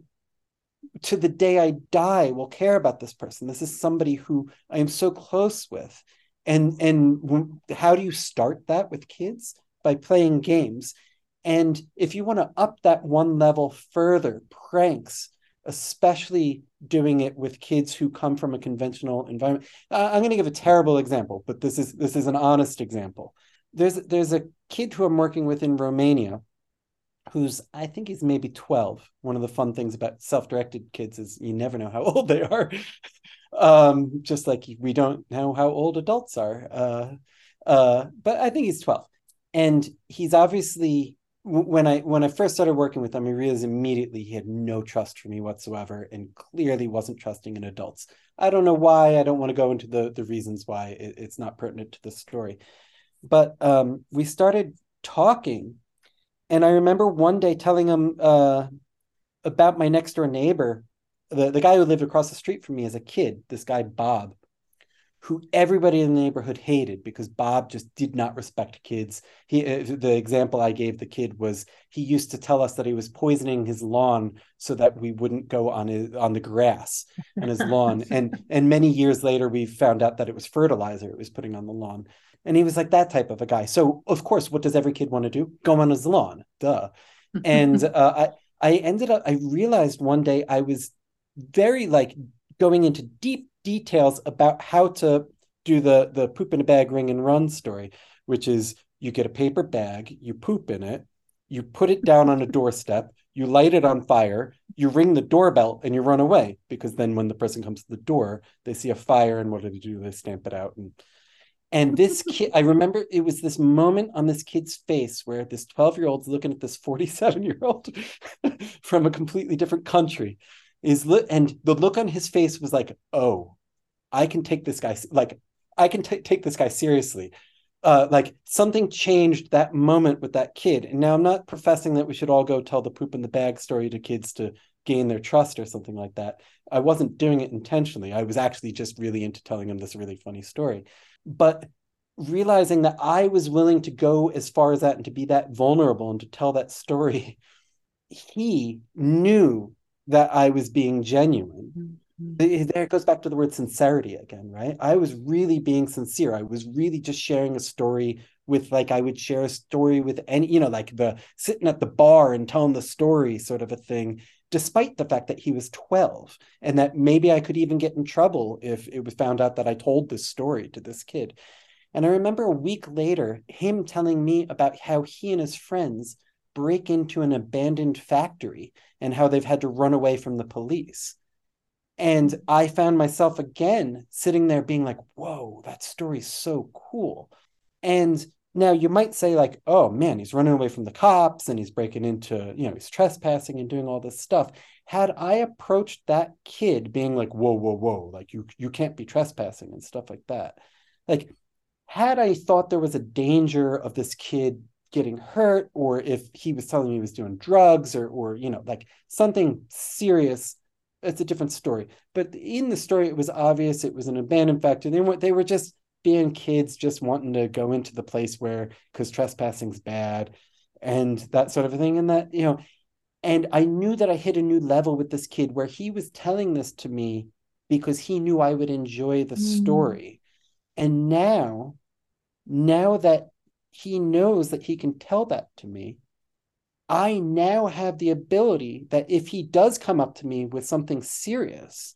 to 1.02 1.16
the 1.18 1.28
day 1.28 1.58
I 1.58 1.72
die, 1.90 2.30
will 2.30 2.48
care 2.48 2.76
about 2.76 3.00
this 3.00 3.12
person. 3.12 3.46
This 3.46 3.60
is 3.60 3.78
somebody 3.78 4.14
who 4.14 4.48
I 4.70 4.78
am 4.78 4.88
so 4.88 5.10
close 5.10 5.70
with. 5.70 6.02
And 6.46 6.80
and 6.80 7.60
how 7.70 7.96
do 7.96 8.02
you 8.02 8.12
start 8.12 8.66
that 8.68 8.90
with 8.90 9.08
kids? 9.08 9.54
By 9.84 9.96
playing 9.96 10.40
games. 10.40 10.94
And 11.44 11.80
if 11.96 12.14
you 12.14 12.24
want 12.24 12.38
to 12.38 12.50
up 12.56 12.80
that 12.82 13.04
one 13.04 13.38
level 13.38 13.74
further, 13.92 14.42
pranks, 14.70 15.28
especially 15.66 16.62
doing 16.86 17.20
it 17.20 17.36
with 17.36 17.60
kids 17.60 17.94
who 17.94 18.10
come 18.10 18.36
from 18.36 18.54
a 18.54 18.58
conventional 18.58 19.26
environment. 19.26 19.66
Uh, 19.90 20.10
I'm 20.12 20.20
going 20.20 20.30
to 20.30 20.36
give 20.36 20.46
a 20.46 20.50
terrible 20.50 20.98
example, 20.98 21.44
but 21.46 21.60
this 21.60 21.78
is 21.78 21.92
this 21.92 22.16
is 22.16 22.26
an 22.26 22.36
honest 22.36 22.80
example. 22.80 23.34
There's 23.72 23.94
there's 23.94 24.32
a 24.32 24.44
kid 24.68 24.94
who 24.94 25.04
I'm 25.04 25.16
working 25.16 25.46
with 25.46 25.62
in 25.62 25.76
Romania 25.76 26.40
who's 27.32 27.60
I 27.74 27.86
think 27.86 28.08
he's 28.08 28.22
maybe 28.22 28.48
12. 28.48 29.08
One 29.22 29.36
of 29.36 29.42
the 29.42 29.48
fun 29.48 29.74
things 29.74 29.94
about 29.94 30.22
self-directed 30.22 30.92
kids 30.92 31.18
is 31.18 31.38
you 31.40 31.52
never 31.52 31.78
know 31.78 31.90
how 31.90 32.02
old 32.04 32.28
they 32.28 32.42
are. 32.42 32.70
um, 33.56 34.20
just 34.22 34.46
like 34.46 34.64
we 34.78 34.92
don't 34.92 35.28
know 35.30 35.52
how 35.52 35.68
old 35.68 35.96
adults 35.96 36.36
are. 36.36 36.68
Uh, 36.70 37.14
uh, 37.66 38.06
but 38.22 38.38
I 38.38 38.50
think 38.50 38.66
he's 38.66 38.82
12. 38.82 39.06
And 39.54 39.88
he's 40.08 40.34
obviously 40.34 41.15
when 41.48 41.86
I 41.86 42.00
when 42.00 42.24
I 42.24 42.28
first 42.28 42.56
started 42.56 42.74
working 42.74 43.02
with 43.02 43.14
him, 43.14 43.24
I 43.24 43.30
realized 43.30 43.62
immediately 43.62 44.24
he 44.24 44.34
had 44.34 44.48
no 44.48 44.82
trust 44.82 45.20
for 45.20 45.28
me 45.28 45.40
whatsoever, 45.40 46.08
and 46.10 46.34
clearly 46.34 46.88
wasn't 46.88 47.20
trusting 47.20 47.56
in 47.56 47.62
adults. 47.62 48.08
I 48.36 48.50
don't 48.50 48.64
know 48.64 48.74
why. 48.74 49.16
I 49.16 49.22
don't 49.22 49.38
want 49.38 49.50
to 49.50 49.56
go 49.56 49.70
into 49.70 49.86
the 49.86 50.10
the 50.10 50.24
reasons 50.24 50.64
why. 50.66 50.96
It, 50.98 51.14
it's 51.18 51.38
not 51.38 51.56
pertinent 51.56 51.92
to 51.92 52.02
the 52.02 52.10
story. 52.10 52.58
But 53.22 53.54
um, 53.60 54.04
we 54.10 54.24
started 54.24 54.76
talking, 55.04 55.76
and 56.50 56.64
I 56.64 56.70
remember 56.70 57.06
one 57.06 57.38
day 57.38 57.54
telling 57.54 57.86
him 57.86 58.16
uh, 58.18 58.66
about 59.44 59.78
my 59.78 59.86
next 59.86 60.14
door 60.14 60.26
neighbor, 60.26 60.82
the 61.30 61.52
the 61.52 61.60
guy 61.60 61.76
who 61.76 61.84
lived 61.84 62.02
across 62.02 62.28
the 62.28 62.34
street 62.34 62.64
from 62.64 62.74
me 62.74 62.86
as 62.86 62.96
a 62.96 63.00
kid. 63.00 63.44
This 63.48 63.62
guy 63.62 63.84
Bob, 63.84 64.34
who 65.20 65.42
everybody 65.52 66.00
in 66.00 66.14
the 66.14 66.20
neighborhood 66.20 66.56
hated 66.56 67.02
because 67.02 67.28
Bob 67.28 67.70
just 67.70 67.92
did 67.96 68.14
not 68.14 68.36
respect 68.36 68.84
kids. 68.84 69.22
He 69.46 69.66
uh, 69.66 69.82
the 69.84 70.16
example 70.16 70.60
I 70.60 70.72
gave 70.72 70.98
the 70.98 71.06
kid 71.06 71.38
was 71.38 71.66
he 71.88 72.02
used 72.02 72.30
to 72.30 72.38
tell 72.38 72.62
us 72.62 72.74
that 72.74 72.86
he 72.86 72.92
was 72.92 73.08
poisoning 73.08 73.66
his 73.66 73.82
lawn 73.82 74.34
so 74.58 74.74
that 74.76 75.00
we 75.00 75.12
wouldn't 75.12 75.48
go 75.48 75.70
on 75.70 75.88
his 75.88 76.14
on 76.14 76.32
the 76.32 76.40
grass 76.40 77.06
on 77.40 77.48
his 77.48 77.60
lawn. 77.60 78.04
and 78.10 78.40
and 78.50 78.68
many 78.68 78.88
years 78.88 79.24
later 79.24 79.48
we 79.48 79.66
found 79.66 80.02
out 80.02 80.18
that 80.18 80.28
it 80.28 80.34
was 80.34 80.46
fertilizer 80.46 81.10
it 81.10 81.18
was 81.18 81.30
putting 81.30 81.56
on 81.56 81.66
the 81.66 81.72
lawn. 81.72 82.06
And 82.44 82.56
he 82.56 82.62
was 82.62 82.76
like 82.76 82.90
that 82.90 83.10
type 83.10 83.30
of 83.30 83.42
a 83.42 83.46
guy. 83.46 83.64
So 83.64 84.04
of 84.06 84.22
course, 84.22 84.50
what 84.50 84.62
does 84.62 84.76
every 84.76 84.92
kid 84.92 85.10
want 85.10 85.24
to 85.24 85.30
do? 85.30 85.52
Go 85.64 85.80
on 85.80 85.90
his 85.90 86.06
lawn. 86.06 86.44
Duh. 86.60 86.90
And 87.44 87.82
uh, 87.94 88.28
I 88.60 88.68
I 88.68 88.76
ended 88.76 89.10
up 89.10 89.22
I 89.26 89.38
realized 89.42 90.00
one 90.00 90.22
day 90.22 90.44
I 90.48 90.60
was 90.60 90.92
very 91.36 91.86
like 91.86 92.16
going 92.58 92.84
into 92.84 93.02
deep 93.02 93.48
details 93.64 94.20
about 94.26 94.62
how 94.62 94.88
to 94.88 95.26
do 95.64 95.80
the 95.80 96.10
the 96.12 96.28
poop 96.28 96.54
in 96.54 96.60
a 96.60 96.64
bag 96.64 96.92
ring 96.92 97.10
and 97.10 97.24
run 97.24 97.48
story 97.48 97.92
which 98.26 98.46
is 98.46 98.76
you 99.00 99.10
get 99.10 99.26
a 99.26 99.30
paper 99.30 99.62
bag 99.62 100.16
you 100.20 100.34
poop 100.34 100.70
in 100.70 100.82
it 100.82 101.04
you 101.48 101.62
put 101.62 101.90
it 101.90 102.04
down 102.04 102.28
on 102.28 102.42
a 102.42 102.46
doorstep 102.46 103.12
you 103.34 103.46
light 103.46 103.74
it 103.74 103.84
on 103.84 104.02
fire 104.02 104.54
you 104.76 104.88
ring 104.88 105.14
the 105.14 105.20
doorbell 105.20 105.80
and 105.84 105.94
you 105.94 106.02
run 106.02 106.20
away 106.20 106.58
because 106.68 106.94
then 106.94 107.14
when 107.14 107.28
the 107.28 107.34
person 107.34 107.62
comes 107.62 107.82
to 107.82 107.90
the 107.90 107.96
door 107.96 108.42
they 108.64 108.74
see 108.74 108.90
a 108.90 108.94
fire 108.94 109.38
and 109.38 109.50
what 109.50 109.62
do 109.62 109.70
they 109.70 109.78
do? 109.78 110.00
They 110.00 110.10
stamp 110.10 110.46
it 110.46 110.54
out. 110.54 110.76
And 110.76 110.92
and 111.72 111.96
this 111.96 112.22
kid 112.22 112.52
i 112.54 112.60
remember 112.60 113.04
it 113.10 113.22
was 113.22 113.40
this 113.40 113.58
moment 113.58 114.10
on 114.14 114.26
this 114.26 114.44
kid's 114.44 114.76
face 114.76 115.22
where 115.24 115.44
this 115.44 115.66
12 115.66 115.98
year 115.98 116.06
old's 116.06 116.28
looking 116.28 116.52
at 116.52 116.60
this 116.60 116.76
47 116.76 117.42
year 117.42 117.58
old 117.60 117.88
from 118.82 119.04
a 119.04 119.10
completely 119.10 119.56
different 119.56 119.84
country 119.84 120.38
is 120.86 121.04
li- 121.04 121.26
and 121.28 121.58
the 121.64 121.74
look 121.74 121.98
on 121.98 122.08
his 122.08 122.28
face 122.28 122.60
was 122.60 122.72
like 122.72 122.96
oh 123.12 123.56
i 124.12 124.26
can 124.26 124.42
take 124.42 124.64
this 124.64 124.80
guy 124.80 124.96
like 125.10 125.38
i 125.76 125.88
can 125.88 126.02
t- 126.02 126.20
take 126.20 126.42
this 126.42 126.56
guy 126.56 126.68
seriously. 126.68 127.32
Uh, 127.82 128.08
like 128.10 128.34
something 128.42 128.90
changed 128.90 129.52
that 129.52 129.72
moment 129.72 130.20
with 130.20 130.32
that 130.32 130.56
kid. 130.56 130.84
And 130.86 130.98
now 130.98 131.14
i'm 131.14 131.22
not 131.22 131.46
professing 131.46 131.94
that 131.94 132.08
we 132.08 132.14
should 132.14 132.30
all 132.30 132.42
go 132.42 132.60
tell 132.60 132.82
the 132.82 132.90
poop 132.90 133.14
in 133.14 133.22
the 133.22 133.28
bag 133.28 133.60
story 133.60 133.88
to 133.90 134.00
kids 134.00 134.32
to 134.34 134.54
gain 134.84 135.06
their 135.06 135.20
trust 135.20 135.60
or 135.60 135.66
something 135.66 135.94
like 135.94 136.14
that. 136.16 136.40
I 136.72 136.80
wasn't 136.80 137.18
doing 137.18 137.42
it 137.42 137.52
intentionally. 137.52 138.12
I 138.12 138.22
was 138.22 138.36
actually 138.36 138.72
just 138.72 138.98
really 138.98 139.22
into 139.22 139.42
telling 139.44 139.68
him 139.68 139.78
this 139.78 139.94
really 139.94 140.16
funny 140.16 140.42
story. 140.42 140.84
But 141.24 141.68
realizing 142.16 142.82
that 142.82 142.96
i 142.98 143.28
was 143.28 143.50
willing 143.50 143.82
to 143.82 143.90
go 143.90 144.30
as 144.30 144.48
far 144.48 144.72
as 144.72 144.80
that 144.80 144.96
and 144.96 145.04
to 145.04 145.10
be 145.10 145.26
that 145.26 145.50
vulnerable 145.50 146.10
and 146.10 146.20
to 146.20 146.26
tell 146.26 146.54
that 146.54 146.72
story 146.72 147.36
he 148.08 148.80
knew 148.94 149.75
that 150.08 150.34
I 150.34 150.50
was 150.50 150.70
being 150.70 151.02
genuine. 151.02 151.98
Mhm. 152.20 152.68
There 152.72 152.84
it 152.84 152.88
goes 152.90 153.04
back 153.04 153.22
to 153.22 153.28
the 153.28 153.36
word 153.36 153.52
sincerity 153.52 154.14
again, 154.14 154.50
right? 154.50 154.76
I 154.80 154.96
was 154.96 155.14
really 155.14 155.58
being 155.58 155.86
sincere. 155.86 156.34
I 156.34 156.42
was 156.42 156.66
really 156.66 156.98
just 156.98 157.20
sharing 157.20 157.56
a 157.56 157.60
story 157.60 158.20
with 158.46 158.72
like 158.72 158.90
I 158.90 159.00
would 159.00 159.18
share 159.18 159.42
a 159.42 159.48
story 159.48 160.00
with 160.00 160.20
any, 160.26 160.46
you 160.46 160.60
know, 160.60 160.68
like 160.68 160.96
the 160.96 161.18
sitting 161.36 161.68
at 161.68 161.80
the 161.80 161.86
bar 161.86 162.32
and 162.32 162.48
telling 162.48 162.72
the 162.72 162.82
story 162.82 163.38
sort 163.38 163.60
of 163.60 163.72
a 163.72 163.76
thing, 163.76 164.22
despite 164.50 164.96
the 164.96 165.04
fact 165.04 165.26
that 165.28 165.40
he 165.40 165.52
was 165.52 165.68
12 165.70 166.38
and 166.62 166.78
that 166.78 166.96
maybe 166.96 167.32
I 167.32 167.40
could 167.40 167.56
even 167.56 167.78
get 167.78 167.96
in 167.96 168.04
trouble 168.04 168.58
if 168.62 168.88
it 168.88 169.04
was 169.04 169.14
found 169.14 169.40
out 169.40 169.56
that 169.56 169.68
I 169.68 169.74
told 169.74 170.08
this 170.08 170.26
story 170.26 170.68
to 170.70 170.80
this 170.80 171.02
kid. 171.02 171.38
And 171.92 172.06
I 172.06 172.10
remember 172.10 172.44
a 172.44 172.50
week 172.50 172.86
later 172.88 173.42
him 173.48 173.84
telling 173.84 174.24
me 174.24 174.46
about 174.48 174.78
how 174.78 175.02
he 175.02 175.32
and 175.32 175.40
his 175.40 175.56
friends 175.56 176.16
break 176.56 176.88
into 176.88 177.20
an 177.20 177.32
abandoned 177.32 177.98
factory 177.98 178.72
and 179.02 179.12
how 179.12 179.28
they've 179.28 179.44
had 179.44 179.60
to 179.60 179.68
run 179.68 179.92
away 179.92 180.16
from 180.16 180.38
the 180.38 180.44
police. 180.44 181.14
And 181.98 182.34
I 182.48 182.66
found 182.66 182.96
myself 182.96 183.38
again 183.38 184.06
sitting 184.08 184.46
there 184.46 184.62
being 184.62 184.82
like, 184.82 184.96
whoa, 185.14 185.60
that 185.66 185.82
story's 185.82 186.26
so 186.26 186.70
cool. 186.72 187.30
And 187.82 188.24
now 188.54 188.72
you 188.72 188.88
might 188.88 189.14
say, 189.14 189.36
like, 189.36 189.60
oh 189.66 189.90
man, 189.90 190.18
he's 190.18 190.32
running 190.32 190.54
away 190.54 190.68
from 190.68 190.84
the 190.84 190.90
cops 190.90 191.50
and 191.50 191.58
he's 191.58 191.70
breaking 191.70 192.06
into, 192.06 192.54
you 192.56 192.68
know, 192.68 192.74
he's 192.74 192.88
trespassing 192.88 193.60
and 193.60 193.68
doing 193.68 193.86
all 193.86 194.00
this 194.00 194.18
stuff. 194.18 194.50
Had 194.86 195.12
I 195.14 195.34
approached 195.34 196.06
that 196.06 196.32
kid 196.42 196.90
being 196.90 197.16
like, 197.16 197.34
whoa, 197.34 197.52
whoa, 197.52 197.76
whoa, 197.76 198.10
like 198.14 198.32
you 198.32 198.46
you 198.56 198.70
can't 198.70 198.96
be 198.96 199.04
trespassing 199.04 199.72
and 199.72 199.84
stuff 199.84 200.08
like 200.08 200.22
that. 200.28 200.56
Like, 201.06 201.34
had 201.84 202.18
I 202.18 202.32
thought 202.32 202.70
there 202.70 202.78
was 202.78 202.94
a 202.94 202.98
danger 202.98 203.76
of 203.76 203.92
this 203.92 204.14
kid 204.14 204.62
getting 204.96 205.18
hurt 205.18 205.70
or 205.74 206.00
if 206.00 206.22
he 206.34 206.52
was 206.54 206.66
telling 206.66 206.88
me 206.88 206.94
he 206.96 207.00
was 207.00 207.12
doing 207.12 207.36
drugs 207.36 207.94
or 207.94 208.08
or 208.08 208.34
you 208.36 208.50
know 208.50 208.62
like 208.66 208.86
something 209.08 209.62
serious 209.68 210.56
it's 211.02 211.20
a 211.20 211.24
different 211.24 211.52
story. 211.52 211.88
But 212.14 212.34
in 212.34 212.68
the 212.70 212.76
story 212.76 213.08
it 213.08 213.16
was 213.16 213.30
obvious 213.30 213.84
it 213.84 213.94
was 213.94 214.08
an 214.08 214.16
abandoned 214.16 214.62
factory. 214.62 214.90
They 214.90 215.00
were 215.02 215.16
they 215.16 215.32
were 215.32 215.44
just 215.44 215.74
being 216.02 216.32
kids 216.32 216.76
just 216.76 217.02
wanting 217.02 217.34
to 217.34 217.48
go 217.48 217.72
into 217.72 217.94
the 217.94 218.02
place 218.02 218.36
where 218.40 218.70
because 218.92 219.10
trespassing's 219.10 219.80
bad 219.80 220.34
and 220.82 221.18
that 221.32 221.50
sort 221.52 221.66
of 221.66 221.74
a 221.74 221.78
thing. 221.78 221.98
And 221.98 222.10
that 222.10 222.32
you 222.34 222.42
know 222.44 222.58
and 223.22 223.46
i 223.52 223.64
knew 223.64 223.96
that 223.96 224.10
i 224.10 224.16
hit 224.16 224.36
a 224.36 224.42
new 224.42 224.60
level 224.60 224.96
with 224.96 225.10
this 225.10 225.26
kid 225.26 225.52
where 225.52 225.66
he 225.66 225.90
was 225.90 226.10
telling 226.10 226.54
this 226.54 226.72
to 226.72 226.88
me 226.88 227.28
because 227.68 227.98
he 227.98 228.20
knew 228.20 228.40
i 228.40 228.54
would 228.54 228.70
enjoy 228.70 229.24
the 229.24 229.36
Mm. 229.36 229.40
story. 229.40 230.20
And 230.76 231.08
now 231.08 231.76
now 232.46 232.98
that 232.98 233.28
he 233.76 234.00
knows 234.00 234.50
that 234.50 234.62
he 234.62 234.76
can 234.76 234.98
tell 234.98 235.26
that 235.26 235.48
to 235.58 235.66
me. 235.66 235.98
I 236.88 237.18
now 237.18 237.66
have 237.66 237.98
the 237.98 238.10
ability 238.10 238.86
that 238.90 239.10
if 239.10 239.28
he 239.28 239.42
does 239.42 239.76
come 239.76 240.00
up 240.00 240.16
to 240.16 240.26
me 240.26 240.46
with 240.46 240.66
something 240.66 241.02
serious, 241.02 241.94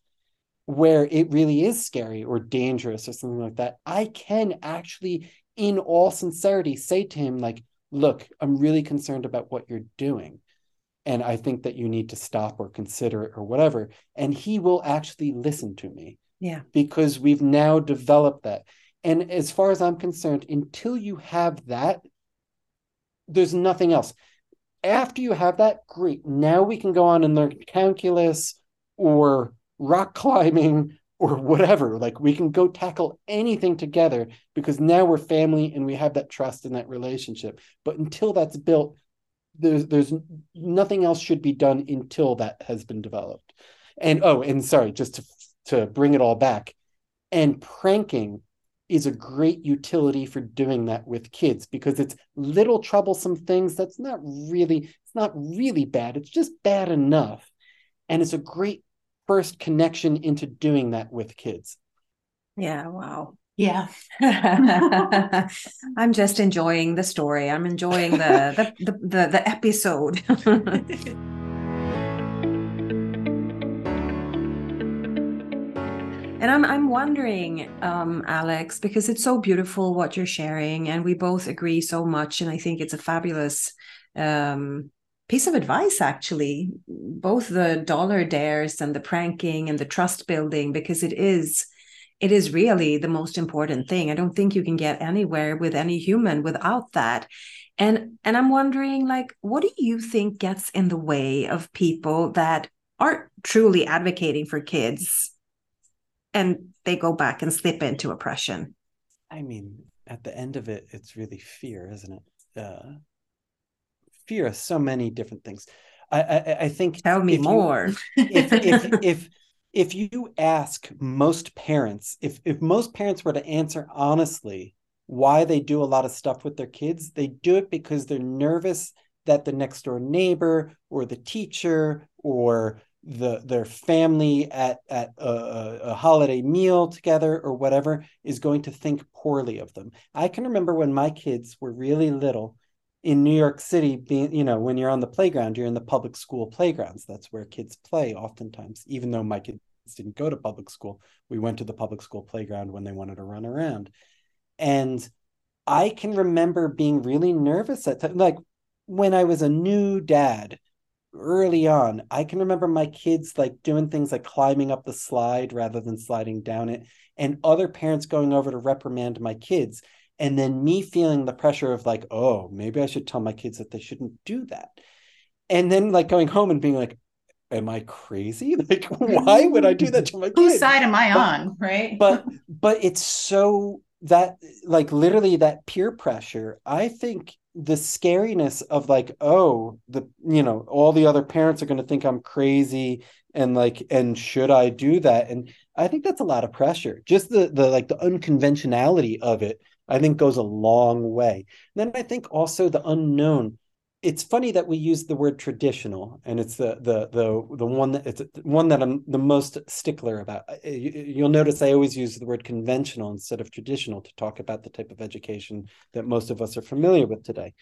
where 0.67 1.07
it 1.11 1.33
really 1.33 1.65
is 1.65 1.85
scary 1.85 2.23
or 2.25 2.39
dangerous 2.39 3.09
or 3.09 3.13
something 3.13 3.41
like 3.41 3.57
that, 3.57 3.79
I 3.87 4.07
can 4.07 4.59
actually, 4.63 5.31
in 5.57 5.79
all 5.79 6.11
sincerity, 6.11 6.77
say 6.77 7.05
to 7.05 7.19
him, 7.19 7.39
like, 7.39 7.63
look, 7.91 8.29
I'm 8.41 8.57
really 8.57 8.83
concerned 8.83 9.25
about 9.25 9.51
what 9.51 9.69
you're 9.69 9.87
doing. 9.97 10.41
And 11.07 11.23
I 11.23 11.37
think 11.37 11.63
that 11.63 11.77
you 11.77 11.89
need 11.89 12.11
to 12.11 12.17
stop 12.17 12.61
or 12.61 12.69
consider 12.69 13.25
it 13.25 13.33
or 13.35 13.43
whatever. 13.43 13.91
And 14.15 14.35
he 14.35 14.59
will 14.59 14.83
actually 14.85 15.33
listen 15.33 15.77
to 15.77 15.89
me 15.89 16.19
Yeah. 16.39 16.61
because 16.73 17.19
we've 17.19 17.43
now 17.43 17.81
developed 17.81 18.45
that. 18.45 18.65
And 19.03 19.31
as 19.31 19.51
far 19.51 19.71
as 19.71 19.81
I'm 19.81 19.97
concerned, 19.97 20.47
until 20.49 20.97
you 20.97 21.17
have 21.17 21.67
that, 21.67 22.03
there's 23.29 23.55
nothing 23.55 23.93
else. 23.93 24.13
After 24.83 25.23
you 25.23 25.33
have 25.33 25.59
that, 25.59 25.87
great. 25.87 26.27
Now 26.27 26.63
we 26.63 26.77
can 26.77 26.93
go 26.93 27.07
on 27.07 27.25
and 27.25 27.35
learn 27.35 27.55
calculus 27.67 28.55
or 28.97 29.55
rock 29.79 30.15
climbing 30.15 30.99
or 31.19 31.37
whatever. 31.37 31.99
Like 31.99 32.19
we 32.19 32.35
can 32.35 32.51
go 32.51 32.69
tackle 32.69 33.19
anything 33.29 33.77
together 33.77 34.29
because 34.55 34.81
now 34.81 35.05
we're 35.05 35.19
family 35.19 35.73
and 35.75 35.85
we 35.85 35.95
have 35.95 36.15
that 36.15 36.31
trust 36.31 36.65
in 36.65 36.73
that 36.73 36.89
relationship. 36.89 37.61
But 37.85 37.99
until 37.99 38.33
that's 38.33 38.57
built, 38.57 38.97
there's 39.59 39.87
there's 39.87 40.13
nothing 40.55 41.05
else 41.05 41.21
should 41.21 41.43
be 41.43 41.53
done 41.53 41.85
until 41.89 42.37
that 42.37 42.63
has 42.63 42.85
been 42.85 43.03
developed. 43.03 43.53
and 43.99 44.23
oh 44.25 44.43
and 44.43 44.65
sorry 44.65 44.93
just 44.93 45.17
to 45.17 45.25
to 45.67 45.87
bring 45.87 46.15
it 46.15 46.21
all 46.21 46.35
back 46.37 46.75
and 47.31 47.61
pranking 47.61 48.43
is 48.91 49.07
a 49.07 49.13
great 49.13 49.65
utility 49.65 50.27
for 50.27 50.41
doing 50.41 50.87
that 50.87 51.07
with 51.07 51.31
kids 51.31 51.67
because 51.67 52.01
it's 52.01 52.17
little 52.35 52.81
troublesome 52.81 53.37
things 53.37 53.77
that's 53.77 54.01
not 54.01 54.19
really 54.23 54.79
it's 54.79 55.15
not 55.15 55.33
really 55.35 55.85
bad. 55.85 56.17
It's 56.17 56.29
just 56.29 56.53
bad 56.65 56.89
enough. 56.89 57.49
And 58.09 58.21
it's 58.21 58.33
a 58.33 58.39
great 58.39 58.83
first 59.29 59.61
connection 59.61 60.17
into 60.19 60.47
doing 60.47 60.91
that 60.91 61.13
with 61.13 61.37
kids. 61.37 61.79
Yeah 62.57 62.89
wow. 62.89 63.35
Yeah. 63.57 63.89
I'm 64.21 66.13
just 66.13 66.41
enjoying 66.41 66.95
the 66.95 67.05
story. 67.05 67.51
I'm 67.51 67.67
enjoying 67.67 68.13
the 68.13 68.73
the 68.77 68.85
the, 68.85 68.93
the, 68.93 69.27
the 69.29 69.49
episode 69.49 70.23
And 76.41 76.51
I'm 76.51 76.65
I'm 76.65 76.89
wondering, 76.89 77.71
um, 77.83 78.25
Alex, 78.27 78.81
because 78.81 79.11
it's 79.11 79.23
so 79.23 79.39
beautiful 79.41 79.95
what 79.95 80.17
you're 80.17 80.25
sharing, 80.25 80.89
and 80.89 81.05
we 81.05 81.13
both 81.13 81.49
agree 81.49 81.83
so 81.83 82.07
much, 82.07 82.41
and 82.41 82.51
I 82.51 82.57
think 82.57 82.81
it's 82.81 82.95
a 82.95 82.99
fabulous 82.99 83.75
um, 84.17 84.91
piece 85.29 85.47
of 85.47 85.55
advice, 85.55 86.01
actually, 86.01 86.71
both 86.89 87.49
the 87.49 87.77
dollar 87.77 88.25
dares 88.25 88.81
and 88.81 88.97
the 88.97 89.01
pranking 89.01 89.69
and 89.69 89.79
the 89.79 89.85
trust 89.85 90.27
building, 90.27 90.73
because 90.73 91.03
it 91.03 91.13
is 91.13 91.67
it 92.21 92.33
is 92.33 92.55
really 92.55 92.97
the 92.97 93.09
most 93.09 93.37
important 93.37 93.87
thing. 93.87 94.11
I 94.11 94.15
don't 94.15 94.35
think 94.35 94.55
you 94.55 94.65
can 94.65 94.77
get 94.77 95.03
anywhere 95.03 95.59
with 95.59 95.75
any 95.75 95.99
human 95.99 96.43
without 96.43 96.93
that. 96.93 97.29
And 97.77 98.19
and 98.25 98.35
I'm 98.35 98.49
wondering, 98.49 99.07
like, 99.07 99.37
what 99.43 99.61
do 99.61 99.71
you 99.77 100.01
think 100.01 100.39
gets 100.39 100.71
in 100.71 100.89
the 100.89 100.97
way 100.97 101.49
of 101.49 101.71
people 101.75 102.33
that 102.33 102.71
aren't 102.99 103.29
truly 103.43 103.87
advocating 103.87 104.47
for 104.47 104.63
kids 104.63 105.33
and 106.35 106.71
they 106.85 106.97
go 106.97 107.13
back 107.13 107.43
and 107.43 107.53
slip 107.53 107.83
into 107.83 108.11
oppression. 108.11 108.75
I 109.31 109.43
mean, 109.43 109.85
at 110.07 110.25
the 110.25 110.37
end 110.37 110.57
of 110.57 110.69
it, 110.69 110.89
it's 110.91 111.17
really 111.17 111.39
fear, 111.39 111.91
isn't 111.93 112.13
it? 112.13 112.61
Uh, 112.61 112.93
fear 114.27 114.47
of 114.47 114.57
so 114.57 114.79
many 114.79 115.11
different 115.11 115.45
things. 115.45 115.67
I, 116.11 116.23
I, 116.23 116.57
I 116.63 116.69
think. 116.69 117.03
Tell 117.03 117.23
me 117.23 117.39
more. 117.39 117.91
You, 118.17 118.27
if, 118.31 118.53
if, 118.53 118.99
if 119.03 119.29
if 119.73 119.95
you 119.95 120.33
ask 120.37 120.91
most 120.99 121.55
parents, 121.55 122.19
if 122.21 122.41
if 122.45 122.61
most 122.61 122.93
parents 122.93 123.25
were 123.25 123.33
to 123.33 123.47
answer 123.47 123.87
honestly 123.93 124.75
why 125.07 125.45
they 125.45 125.61
do 125.61 125.83
a 125.83 125.87
lot 125.87 126.05
of 126.05 126.11
stuff 126.11 126.45
with 126.45 126.57
their 126.57 126.67
kids, 126.67 127.13
they 127.13 127.29
do 127.29 127.57
it 127.57 127.71
because 127.71 128.07
they're 128.07 128.19
nervous 128.19 128.93
that 129.27 129.45
the 129.45 129.53
next 129.53 129.83
door 129.83 130.01
neighbor 130.01 130.73
or 130.89 131.05
the 131.05 131.17
teacher 131.17 132.09
or 132.19 132.81
the 133.03 133.41
their 133.45 133.65
family 133.65 134.51
at 134.51 134.79
at 134.89 135.11
a, 135.17 135.79
a, 135.85 135.95
holiday 135.95 136.43
meal 136.43 136.89
together 136.89 137.41
or 137.41 137.55
whatever 137.55 138.05
is 138.25 138.41
going 138.41 138.63
to 138.63 138.71
think 138.71 139.03
poorly 139.13 139.59
of 139.59 139.73
them. 139.73 139.91
I 140.15 140.29
can 140.29 140.45
remember 140.45 140.75
when 140.75 140.93
my 140.93 141.11
kids 141.11 141.57
were 141.61 141.73
really 141.73 142.11
little 142.11 142.57
in 143.03 143.25
New 143.25 143.35
York 143.35 143.61
City, 143.61 143.97
being 143.97 144.35
you 144.35 144.45
know 144.45 144.59
when 144.59 144.77
you're 144.77 144.91
on 144.91 145.01
the 145.01 145.07
playground, 145.07 145.57
you're 145.57 145.67
in 145.67 145.75
the 145.75 145.81
public 145.81 146.15
school 146.15 146.47
playgrounds. 146.49 147.07
That's 147.07 147.33
where 147.33 147.47
kids 147.47 147.77
play 147.77 148.15
oftentimes. 148.15 148.85
Even 148.87 149.11
though 149.11 149.25
my 149.25 149.41
kids 149.41 149.61
didn't 149.97 150.17
go 150.17 150.29
to 150.29 150.37
public 150.37 150.69
school, 150.69 151.01
we 151.31 151.39
went 151.39 151.59
to 151.59 151.65
the 151.65 151.73
public 151.73 152.03
school 152.03 152.23
playground 152.23 152.71
when 152.71 152.85
they 152.85 152.93
wanted 152.93 153.17
to 153.17 153.25
run 153.25 153.47
around, 153.47 153.91
and 154.59 155.09
I 155.67 155.89
can 155.89 156.15
remember 156.15 156.69
being 156.69 157.03
really 157.03 157.33
nervous 157.33 157.89
at 157.89 158.15
like 158.15 158.37
when 158.85 159.15
I 159.15 159.25
was 159.25 159.41
a 159.41 159.49
new 159.49 160.01
dad 160.01 160.59
early 161.15 161.67
on 161.67 162.03
i 162.11 162.23
can 162.23 162.39
remember 162.39 162.69
my 162.69 162.87
kids 162.87 163.37
like 163.37 163.55
doing 163.63 163.89
things 163.89 164.13
like 164.13 164.25
climbing 164.25 164.71
up 164.71 164.85
the 164.85 164.93
slide 164.93 165.53
rather 165.53 165.81
than 165.81 165.99
sliding 165.99 166.43
down 166.43 166.69
it 166.69 166.87
and 167.17 167.39
other 167.45 167.69
parents 167.69 168.07
going 168.07 168.33
over 168.33 168.51
to 168.51 168.57
reprimand 168.57 169.21
my 169.21 169.35
kids 169.35 169.83
and 170.21 170.39
then 170.39 170.63
me 170.63 170.83
feeling 170.83 171.25
the 171.25 171.33
pressure 171.33 171.73
of 171.73 171.87
like 171.87 172.05
oh 172.11 172.49
maybe 172.53 172.81
i 172.81 172.87
should 172.87 173.07
tell 173.07 173.21
my 173.21 173.33
kids 173.33 173.59
that 173.59 173.71
they 173.71 173.81
shouldn't 173.81 174.13
do 174.25 174.47
that. 174.47 174.69
And 175.49 175.73
then 175.73 175.91
like 175.91 176.07
going 176.07 176.29
home 176.29 176.53
and 176.53 176.61
being 176.61 176.77
like 176.77 176.97
am 177.51 177.69
i 177.69 177.81
crazy? 177.81 178.55
Like 178.69 178.85
why 178.87 179.47
would 179.47 179.67
i 179.67 179.73
do 179.73 179.91
that 179.91 180.07
to 180.07 180.19
my 180.19 180.29
kids? 180.29 180.39
whose 180.39 180.59
side 180.61 180.83
am 180.83 180.95
i 180.95 181.13
but, 181.13 181.21
on 181.21 181.57
right? 181.59 181.99
but 181.99 182.25
but 182.49 182.85
it's 182.85 183.03
so 183.03 183.81
that 184.03 184.37
like 184.65 184.93
literally 184.93 185.37
that 185.37 185.67
peer 185.67 185.91
pressure 185.91 186.61
i 186.65 186.89
think 186.89 187.35
the 187.55 187.75
scariness 187.75 188.63
of 188.63 188.89
like 188.89 189.17
oh 189.21 189.79
the 189.89 190.09
you 190.25 190.43
know 190.43 190.65
all 190.69 190.93
the 190.93 191.07
other 191.07 191.23
parents 191.23 191.63
are 191.63 191.67
going 191.67 191.79
to 191.79 191.87
think 191.87 192.05
i'm 192.05 192.21
crazy 192.21 193.05
and 193.35 193.55
like 193.55 193.83
and 193.91 194.19
should 194.19 194.51
i 194.51 194.69
do 194.69 195.01
that? 195.01 195.31
And 195.31 195.53
i 195.77 195.89
think 195.89 196.05
that's 196.05 196.21
a 196.21 196.25
lot 196.25 196.45
of 196.45 196.53
pressure. 196.53 197.03
Just 197.07 197.31
the 197.31 197.49
the 197.49 197.69
like 197.69 197.89
the 197.89 198.03
unconventionality 198.03 199.21
of 199.21 199.43
it 199.43 199.61
i 199.89 199.99
think 199.99 200.17
goes 200.17 200.37
a 200.37 200.43
long 200.43 201.13
way. 201.13 201.45
And 201.77 201.93
then 201.93 202.01
i 202.01 202.07
think 202.07 202.27
also 202.31 202.69
the 202.69 202.87
unknown 202.87 203.59
it's 204.03 204.23
funny 204.23 204.53
that 204.53 204.67
we 204.67 204.79
use 204.79 205.05
the 205.05 205.17
word 205.17 205.39
traditional 205.39 206.21
and 206.25 206.41
it's 206.41 206.57
the 206.57 206.79
the 206.81 207.09
the 207.09 207.57
the 207.57 207.67
one 207.67 207.93
that 207.93 208.07
it's 208.07 208.23
one 208.43 208.69
that 208.69 208.83
I'm 208.83 209.05
the 209.07 209.19
most 209.19 209.59
stickler 209.69 210.21
about. 210.21 210.45
You'll 210.65 211.29
notice 211.29 211.61
I 211.61 211.73
always 211.73 211.97
use 211.97 212.17
the 212.17 212.25
word 212.25 212.43
conventional 212.43 213.11
instead 213.11 213.41
of 213.41 213.51
traditional 213.51 214.01
to 214.01 214.15
talk 214.17 214.41
about 214.41 214.63
the 214.63 214.71
type 214.71 214.91
of 214.91 215.03
education 215.03 215.67
that 215.93 216.07
most 216.07 216.31
of 216.31 216.41
us 216.41 216.57
are 216.57 216.63
familiar 216.63 217.07
with 217.07 217.25
today. 217.25 217.53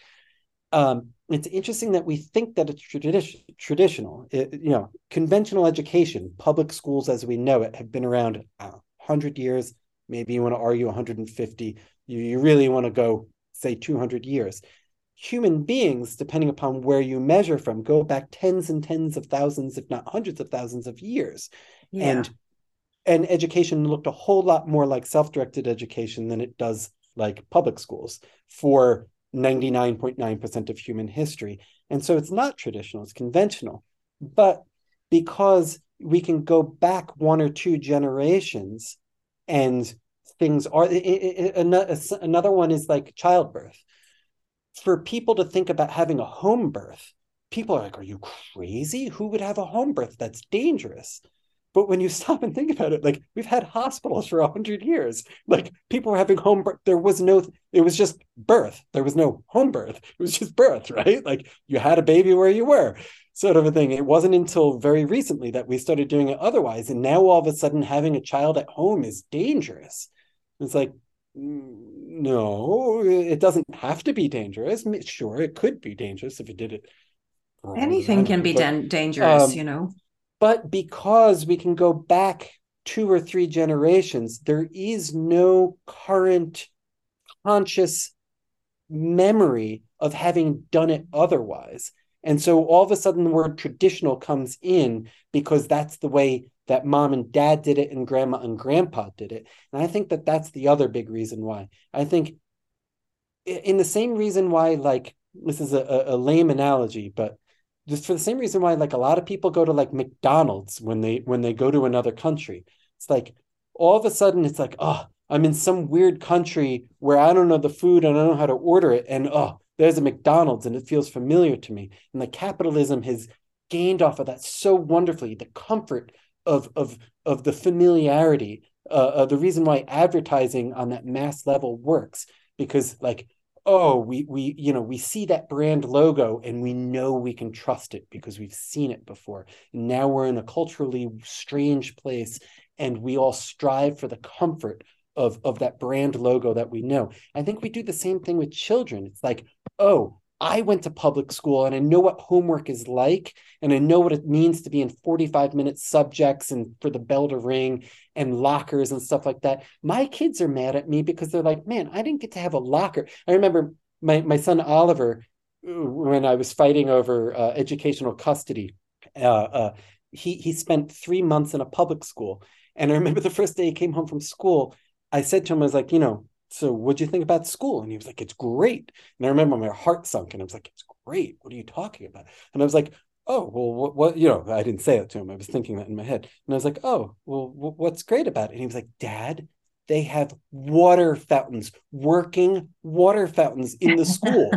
Um, 0.71 1.09
it's 1.29 1.49
interesting 1.49 1.93
that 1.93 2.05
we 2.05 2.17
think 2.17 2.55
that 2.57 2.71
it's 2.71 2.83
tradi- 2.83 3.43
traditional. 3.57 4.29
It, 4.31 4.55
you 4.55 4.71
know 4.71 4.93
conventional 5.11 5.67
education 5.67 6.35
public 6.39 6.73
schools 6.73 7.09
as 7.09 7.27
we 7.27 7.37
know 7.37 7.63
it 7.63 7.75
have 7.75 7.91
been 7.91 8.05
around 8.05 8.45
100 8.59 9.39
years. 9.39 9.75
Maybe 10.09 10.35
you 10.35 10.43
want 10.43 10.55
to 10.55 10.61
argue 10.61 10.87
150 10.87 11.79
you, 12.07 12.19
you 12.19 12.39
really 12.39 12.69
want 12.69 12.87
to 12.87 12.91
go 12.91 13.27
say 13.53 13.75
200 13.75 14.25
years 14.25 14.63
human 15.21 15.65
beings, 15.65 16.15
depending 16.15 16.49
upon 16.49 16.81
where 16.81 17.01
you 17.01 17.19
measure 17.19 17.59
from, 17.59 17.83
go 17.83 18.05
back 18.05 18.29
tens 18.31 18.71
and 18.71 18.85
tens 18.85 19.17
of 19.17 19.27
thousands, 19.27 19.77
if 19.77 19.91
not 19.91 20.09
hundreds 20.09 20.41
of 20.41 20.49
thousands 20.49 20.87
of 20.87 21.01
years. 21.01 21.51
Yeah. 21.91 22.11
And 22.11 22.31
and 23.05 23.31
education 23.31 23.89
looked 23.89 24.07
a 24.07 24.13
whole 24.13 24.43
lot 24.43 24.69
more 24.69 24.87
like 24.87 25.07
self-directed 25.07 25.67
education 25.67 26.29
than 26.29 26.41
it 26.41 26.59
does 26.59 26.91
like 27.17 27.49
public 27.51 27.79
schools 27.79 28.21
for 28.51 29.07
99.9% 29.35 30.71
of 30.71 30.79
human 30.79 31.09
history. 31.09 31.61
And 31.89 32.05
so 32.05 32.19
it's 32.19 32.31
not 32.31 32.59
traditional, 32.59 33.03
it's 33.03 33.15
conventional. 33.15 33.83
But 34.21 34.63
because 35.11 35.81
we 35.99 36.21
can 36.21 36.45
go 36.45 36.63
back 36.63 37.17
one 37.17 37.41
or 37.41 37.49
two 37.49 37.79
generations 37.79 38.99
and 39.49 39.93
things 40.39 40.67
are 40.67 40.85
it, 40.85 41.03
it, 41.03 41.57
another 42.21 42.51
one 42.51 42.71
is 42.71 42.89
like 42.89 43.15
childbirth 43.17 43.83
for 44.83 45.03
people 45.03 45.37
to 45.37 45.45
think 45.45 45.71
about 45.71 45.91
having 45.91 46.19
a 46.19 46.25
home 46.25 46.71
birth, 46.71 47.13
people 47.51 47.77
are 47.77 47.83
like, 47.83 47.99
Are 47.99 48.03
you 48.03 48.21
crazy? 48.55 49.09
Who 49.09 49.29
would 49.29 49.41
have 49.41 49.59
a 49.59 49.65
home 49.65 49.93
birth? 49.93 50.17
That's 50.19 50.43
dangerous. 50.51 51.21
But 51.75 51.89
when 51.89 52.01
you 52.01 52.09
stop 52.19 52.43
and 52.43 52.55
think 52.55 52.71
about 52.71 52.93
it, 52.93 53.05
like 53.05 53.23
we've 53.35 53.47
had 53.47 53.63
hospitals 53.63 54.27
for 54.27 54.41
a 54.41 54.51
hundred 54.51 54.83
years. 54.83 55.25
Like 55.47 55.73
people 55.91 56.13
were 56.13 56.19
having 56.19 56.39
home 56.39 56.63
birth. 56.63 56.79
There 56.85 56.99
was 56.99 57.21
no, 57.21 57.45
it 57.73 57.83
was 57.83 57.97
just 57.97 58.19
birth. 58.37 58.83
There 58.93 59.05
was 59.05 59.17
no 59.17 59.43
home 59.47 59.71
birth. 59.71 59.97
It 59.97 60.19
was 60.19 60.37
just 60.37 60.57
birth, 60.57 60.91
right? 60.91 61.25
Like 61.25 61.51
you 61.67 61.79
had 61.79 61.99
a 61.99 62.03
baby 62.03 62.35
where 62.35 62.51
you 62.51 62.65
were, 62.65 62.97
sort 63.35 63.57
of 63.57 63.67
a 63.67 63.71
thing. 63.71 63.93
It 63.93 64.05
wasn't 64.05 64.35
until 64.35 64.79
very 64.79 65.05
recently 65.05 65.53
that 65.53 65.69
we 65.69 65.79
started 65.79 66.09
doing 66.09 66.29
it 66.29 66.39
otherwise. 66.41 66.91
And 66.91 67.03
now 67.03 67.21
all 67.21 67.39
of 67.39 67.47
a 67.47 67.53
sudden 67.53 67.83
having 67.83 68.17
a 68.17 68.21
child 68.21 68.59
at 68.59 68.69
home 68.69 69.05
is 69.05 69.23
dangerous. 69.31 70.09
It's 70.59 70.75
like, 70.75 70.93
no, 72.21 73.03
it 73.05 73.41
doesn't 73.41 73.75
have 73.75 74.05
to 74.05 74.13
be 74.13 74.29
dangerous. 74.29 74.85
Sure, 75.05 75.41
it 75.41 75.55
could 75.55 75.81
be 75.81 75.95
dangerous 75.95 76.41
if 76.41 76.49
you 76.49 76.55
did 76.55 76.73
it. 76.73 76.85
Wrong. 77.63 77.79
Anything 77.79 78.25
can 78.25 78.43
be 78.43 78.53
but, 78.53 78.89
dangerous, 78.89 79.45
um, 79.45 79.53
you 79.53 79.65
know. 79.65 79.91
But 80.41 80.71
because 80.71 81.47
we 81.47 81.57
can 81.57 81.75
go 81.75 81.93
back 81.93 82.51
two 82.85 83.11
or 83.11 83.21
three 83.21 83.47
generations, 83.47 84.41
there 84.41 84.69
is 84.73 85.15
no 85.15 85.77
current 85.87 86.69
conscious 87.45 88.13
memory 88.89 89.83
of 90.01 90.15
having 90.15 90.65
done 90.71 90.91
it 90.91 91.07
otherwise. 91.13 91.93
And 92.23 92.41
so 92.41 92.65
all 92.65 92.85
of 92.85 92.91
a 92.91 92.97
sudden 92.97 93.25
the 93.25 93.31
word 93.31 93.59
traditional 93.59 94.17
comes 94.17 94.59
in 94.63 95.11
because 95.33 95.67
that's 95.67 95.99
the 95.99 96.09
way 96.09 96.51
that 96.69 96.87
mom 96.87 97.13
and 97.13 97.33
dad 97.33 97.63
did 97.63 97.79
it 97.79 97.91
and 97.91 98.07
grandma 98.07 98.39
and 98.39 98.59
grandpa 98.59 99.11
did 99.17 99.33
it. 99.33 99.47
And 99.73 99.83
I 99.83 99.87
think 99.87 100.11
that 100.11 100.25
that's 100.25 100.51
the 100.51 100.69
other 100.69 100.89
big 100.89 101.11
reason 101.11 101.43
why. 101.43 101.69
I 101.93 102.05
think 102.05 102.37
in 103.45 103.77
the 103.77 103.85
same 103.85 104.15
reason 104.15 104.51
why, 104.51 104.75
like, 104.75 105.15
this 105.35 105.61
is 105.61 105.73
a, 105.73 106.05
a 106.07 106.17
lame 106.17 106.51
analogy, 106.51 107.13
but 107.15 107.37
just 107.89 108.07
for 108.07 108.13
the 108.13 108.19
same 108.19 108.39
reason 108.39 108.61
why, 108.61 108.75
like, 108.75 108.93
a 108.93 108.99
lot 108.99 109.19
of 109.19 109.27
people 109.27 109.51
go 109.51 109.65
to 109.65 109.73
like 109.73 109.93
McDonald's 109.93 110.81
when 110.81 111.01
they 111.01 111.23
when 111.25 111.41
they 111.41 111.55
go 111.55 111.71
to 111.71 111.87
another 111.87 112.13
country. 112.13 112.65
It's 112.99 113.09
like 113.09 113.35
all 113.75 113.97
of 113.97 114.05
a 114.05 114.11
sudden 114.11 114.45
it's 114.45 114.59
like, 114.59 114.77
oh, 114.79 115.07
I'm 115.31 115.45
in 115.45 115.55
some 115.55 115.89
weird 115.89 116.21
country 116.21 116.85
where 116.99 117.19
I 117.19 117.33
don't 117.33 117.49
know 117.49 117.59
the 117.59 117.69
food 117.69 118.05
and 118.05 118.17
I 118.17 118.21
don't 118.21 118.33
know 118.33 118.37
how 118.37 118.47
to 118.47 118.53
order 118.53 118.93
it, 118.93 119.07
and 119.09 119.29
oh, 119.29 119.61
there's 119.79 119.99
a 119.99 120.03
McDonald's 120.03 120.67
and 120.67 120.77
it 120.77 120.89
feels 120.89 121.09
familiar 121.09 121.57
to 121.57 121.73
me. 121.73 121.91
And 122.13 122.21
the 122.21 122.27
capitalism 122.27 123.03
has 123.05 123.29
gained 123.71 124.03
off 124.03 124.19
of 124.19 124.27
that 124.27 124.43
so 124.43 124.75
wonderfully 124.75 125.35
the 125.35 125.45
comfort 125.47 126.13
of 126.49 126.69
of 126.75 126.99
of 127.27 127.45
the 127.45 127.53
familiarity 127.53 128.63
uh, 128.91 128.95
uh, 128.95 129.27
the 129.27 129.37
reason 129.37 129.65
why 129.65 129.85
advertising 129.87 130.73
on 130.73 130.89
that 130.89 131.05
mass 131.05 131.47
level 131.47 131.77
works 131.77 132.27
because 132.57 132.97
like 133.01 133.29
oh 133.67 133.99
we 133.99 134.25
we 134.27 134.55
you 134.57 134.73
know 134.73 134.81
we 134.81 134.97
see 134.97 135.27
that 135.27 135.49
brand 135.49 135.85
logo 135.85 136.41
and 136.43 136.63
we 136.63 136.73
know 136.73 137.13
we 137.13 137.35
can 137.35 137.53
trust 137.53 137.95
it 137.95 138.07
because 138.11 138.39
we've 138.39 138.55
seen 138.55 138.91
it 138.91 139.05
before. 139.05 139.47
And 139.75 139.87
now 139.87 140.09
we're 140.09 140.27
in 140.27 140.39
a 140.39 140.43
culturally 140.43 141.09
strange 141.23 141.97
place 141.97 142.41
and 142.79 142.99
we 142.99 143.19
all 143.19 143.35
strive 143.35 144.01
for 144.01 144.09
the 144.09 144.17
comfort 144.17 144.85
of 145.17 145.39
of 145.45 145.59
that 145.59 145.79
brand 145.79 146.15
logo 146.15 146.55
that 146.55 146.71
we 146.71 146.81
know. 146.81 147.11
I 147.35 147.43
think 147.43 147.61
we 147.61 147.69
do 147.69 147.83
the 147.83 147.93
same 147.93 148.21
thing 148.21 148.39
with 148.39 148.51
children. 148.51 149.07
It's 149.07 149.23
like 149.23 149.45
oh 149.79 150.19
I 150.41 150.61
went 150.61 150.85
to 150.85 150.91
public 150.91 151.33
school 151.33 151.67
and 151.67 151.75
I 151.75 151.81
know 151.81 152.01
what 152.01 152.21
homework 152.21 152.71
is 152.71 152.87
like, 152.87 153.35
and 153.61 153.73
I 153.73 153.79
know 153.79 154.01
what 154.01 154.13
it 154.13 154.27
means 154.27 154.63
to 154.63 154.71
be 154.71 154.81
in 154.81 154.89
45 154.89 155.55
minute 155.55 155.79
subjects 155.79 156.53
and 156.53 156.77
for 156.81 156.91
the 156.91 157.01
bell 157.01 157.29
to 157.29 157.37
ring 157.37 157.85
and 158.15 158.41
lockers 158.41 158.93
and 158.93 159.03
stuff 159.03 159.27
like 159.27 159.41
that. 159.43 159.65
My 159.83 160.07
kids 160.07 160.41
are 160.41 160.49
mad 160.49 160.77
at 160.77 160.89
me 160.89 161.03
because 161.03 161.31
they're 161.31 161.43
like, 161.43 161.67
man, 161.67 161.91
I 161.93 162.03
didn't 162.03 162.21
get 162.21 162.33
to 162.33 162.39
have 162.39 162.55
a 162.55 162.59
locker. 162.59 163.09
I 163.27 163.33
remember 163.33 163.73
my, 164.01 164.21
my 164.21 164.37
son 164.37 164.61
Oliver, 164.61 165.25
when 165.63 166.25
I 166.25 166.37
was 166.37 166.53
fighting 166.53 166.89
over 166.89 167.37
uh, 167.37 167.51
educational 167.51 168.15
custody, 168.15 168.77
uh, 169.17 169.21
uh, 169.21 169.75
he, 170.13 170.35
he 170.35 170.53
spent 170.53 170.93
three 170.93 171.23
months 171.23 171.53
in 171.53 171.61
a 171.61 171.67
public 171.67 172.05
school. 172.05 172.43
And 172.77 172.93
I 172.93 172.95
remember 172.95 173.21
the 173.21 173.29
first 173.29 173.57
day 173.57 173.65
he 173.65 173.73
came 173.73 173.93
home 173.93 174.07
from 174.07 174.21
school, 174.21 174.77
I 175.11 175.23
said 175.23 175.47
to 175.47 175.53
him, 175.53 175.61
I 175.61 175.65
was 175.65 175.75
like, 175.75 175.91
you 175.91 175.99
know, 175.99 176.27
so 176.49 176.73
what'd 176.73 177.01
you 177.01 177.07
think 177.07 177.23
about 177.23 177.47
school? 177.47 177.83
And 177.83 177.91
he 177.91 177.97
was 177.97 178.07
like, 178.07 178.21
it's 178.21 178.33
great. 178.33 178.93
And 179.19 179.27
I 179.27 179.31
remember 179.31 179.57
my 179.57 179.69
heart 179.69 180.07
sunk 180.07 180.35
and 180.35 180.43
I 180.43 180.45
was 180.45 180.55
like, 180.55 180.69
it's 180.73 180.85
great. 181.07 181.39
What 181.41 181.53
are 181.53 181.57
you 181.57 181.65
talking 181.65 182.07
about? 182.07 182.27
And 182.53 182.63
I 182.63 182.65
was 182.65 182.75
like, 182.75 182.93
oh, 183.27 183.51
well, 183.53 183.75
what, 183.75 183.97
what, 183.97 184.17
you 184.17 184.29
know, 184.29 184.45
I 184.49 184.63
didn't 184.63 184.81
say 184.81 184.97
it 184.97 185.11
to 185.11 185.19
him. 185.19 185.31
I 185.31 185.37
was 185.37 185.47
thinking 185.47 185.77
that 185.77 185.89
in 185.89 185.97
my 185.97 186.03
head. 186.03 186.29
And 186.47 186.55
I 186.55 186.57
was 186.57 186.65
like, 186.65 186.81
oh, 186.83 187.15
well, 187.27 187.53
what's 187.55 188.03
great 188.03 188.27
about 188.27 188.51
it? 188.51 188.53
And 188.53 188.61
he 188.61 188.67
was 188.67 188.75
like, 188.75 188.89
dad, 188.99 189.47
they 189.89 190.03
have 190.03 190.35
water 190.53 191.17
fountains, 191.17 191.73
working 191.91 192.69
water 192.83 193.27
fountains 193.27 193.75
in 193.81 193.97
the 193.97 194.05
school. 194.05 194.51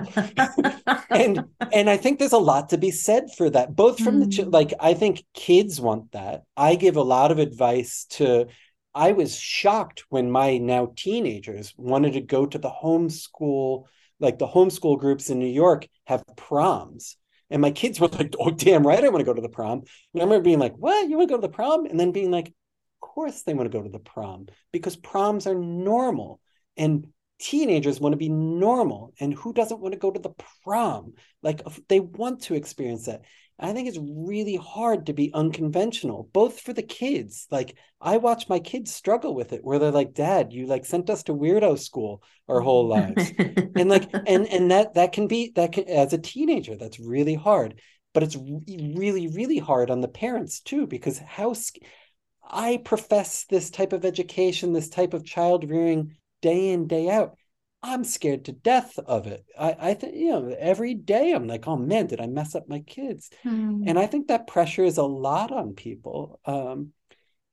and 1.10 1.46
and 1.72 1.90
I 1.90 1.96
think 1.98 2.20
there's 2.20 2.34
a 2.34 2.38
lot 2.38 2.70
to 2.70 2.78
be 2.78 2.92
said 2.92 3.28
for 3.38 3.50
that, 3.50 3.74
both 3.74 3.98
from 4.00 4.22
mm. 4.22 4.36
the 4.36 4.46
like 4.46 4.74
I 4.80 4.94
think 4.94 5.24
kids 5.34 5.80
want 5.80 6.12
that. 6.12 6.44
I 6.58 6.76
give 6.76 6.98
a 6.98 7.02
lot 7.02 7.32
of 7.32 7.40
advice 7.40 8.06
to 8.12 8.48
I 8.94 9.14
was 9.14 9.38
shocked 9.38 10.04
when 10.10 10.32
my 10.32 10.58
now 10.58 10.94
teenagers 10.96 11.74
wanted 11.78 12.14
to 12.14 12.22
go 12.22 12.46
to 12.46 12.58
the 12.58 12.70
homeschool, 12.70 13.86
like 14.20 14.38
the 14.38 14.48
homeschool 14.48 15.00
groups 15.00 15.30
in 15.30 15.40
New 15.40 15.48
York 15.48 15.88
have 16.06 16.24
proms. 16.36 17.18
And 17.50 17.62
my 17.62 17.72
kids 17.72 18.00
were 18.00 18.08
like, 18.08 18.36
oh, 18.40 18.52
damn 18.52 18.86
right, 18.86 19.04
I 19.04 19.10
want 19.10 19.20
to 19.20 19.26
go 19.26 19.34
to 19.34 19.42
the 19.42 19.50
prom. 19.50 19.84
And 20.14 20.22
I 20.22 20.26
remember 20.26 20.44
being 20.44 20.60
like, 20.60 20.76
what? 20.78 21.10
You 21.10 21.18
want 21.18 21.30
to 21.30 21.36
go 21.36 21.42
to 21.42 21.48
the 21.48 21.54
prom? 21.54 21.86
And 21.86 22.00
then 22.00 22.12
being 22.12 22.32
like, 22.32 22.48
of 22.48 22.54
course 23.02 23.44
they 23.44 23.54
want 23.54 23.72
to 23.72 23.78
go 23.78 23.84
to 23.84 23.90
the 23.90 24.00
prom 24.00 24.48
because 24.72 24.96
proms 24.96 25.48
are 25.48 25.56
normal. 25.56 26.40
And 26.78 27.08
teenagers 27.40 28.00
want 28.00 28.14
to 28.14 28.18
be 28.18 28.30
normal. 28.30 29.14
And 29.20 29.34
who 29.34 29.54
doesn't 29.54 29.80
want 29.80 29.94
to 29.94 30.00
go 30.00 30.12
to 30.12 30.20
the 30.20 30.34
prom? 30.64 31.14
Like 31.42 31.62
they 31.90 32.00
want 32.00 32.44
to 32.44 32.56
experience 32.56 33.06
that. 33.06 33.24
I 33.62 33.74
think 33.74 33.88
it's 33.88 34.00
really 34.02 34.56
hard 34.56 35.06
to 35.06 35.14
be 35.14 35.32
unconventional, 35.34 36.28
both 36.34 36.60
for 36.60 36.74
the 36.74 36.82
kids. 36.82 37.48
Like 37.52 37.78
I 38.02 38.18
watch 38.18 38.50
my 38.50 38.60
kids 38.60 38.94
struggle 38.94 39.36
with 39.36 39.54
it, 39.54 39.64
where 39.64 39.78
they're 39.78 39.92
like, 39.92 40.14
"Dad, 40.14 40.52
you 40.52 40.66
like 40.66 40.84
sent 40.84 41.10
us 41.12 41.24
to 41.24 41.36
weirdo 41.36 41.78
school 41.78 42.24
our 42.50 42.60
whole 42.60 42.88
lives," 42.88 43.32
and 43.38 43.88
like, 43.88 44.10
and 44.28 44.48
and 44.48 44.72
that 44.72 44.96
that 44.96 45.14
can 45.14 45.28
be 45.28 45.52
that 45.56 45.74
can 45.74 45.88
as 45.88 46.12
a 46.12 46.18
teenager, 46.18 46.76
that's 46.76 47.00
really 47.00 47.36
hard. 47.36 47.80
But 48.14 48.24
it's 48.24 48.36
really 48.36 49.28
really 49.28 49.60
hard 49.60 49.92
on 49.92 50.02
the 50.02 50.08
parents 50.08 50.60
too, 50.60 50.88
because 50.88 51.20
how 51.20 51.54
I 52.44 52.78
profess 52.78 53.46
this 53.46 53.70
type 53.70 53.94
of 53.94 54.04
education, 54.04 54.74
this 54.74 54.90
type 54.90 55.14
of 55.14 55.24
child 55.24 55.70
rearing 55.70 56.18
day 56.42 56.70
in 56.70 56.88
day 56.88 57.10
out, 57.10 57.36
I'm 57.84 58.04
scared 58.04 58.46
to 58.46 58.52
death 58.52 58.98
of 59.00 59.26
it. 59.28 59.44
I, 59.58 59.76
I 59.80 59.94
think, 59.96 60.16
you 60.16 60.30
know, 60.30 60.56
every 60.60 60.94
day 60.94 61.32
I'm 61.32 61.48
like, 61.48 61.68
oh 61.68 61.78
man, 61.78 62.08
did 62.08 62.22
I 62.22 62.28
mess 62.28 62.54
up 62.54 62.70
my 62.70 62.80
kids? 62.82 63.30
Mm. 63.44 63.84
And 63.88 63.98
I 63.98 64.06
think 64.06 64.28
that 64.28 64.48
pressure 64.48 64.84
is 64.84 64.98
a 64.98 65.04
lot 65.04 65.52
on 65.52 65.74
people. 65.74 66.40
Um, 66.46 66.94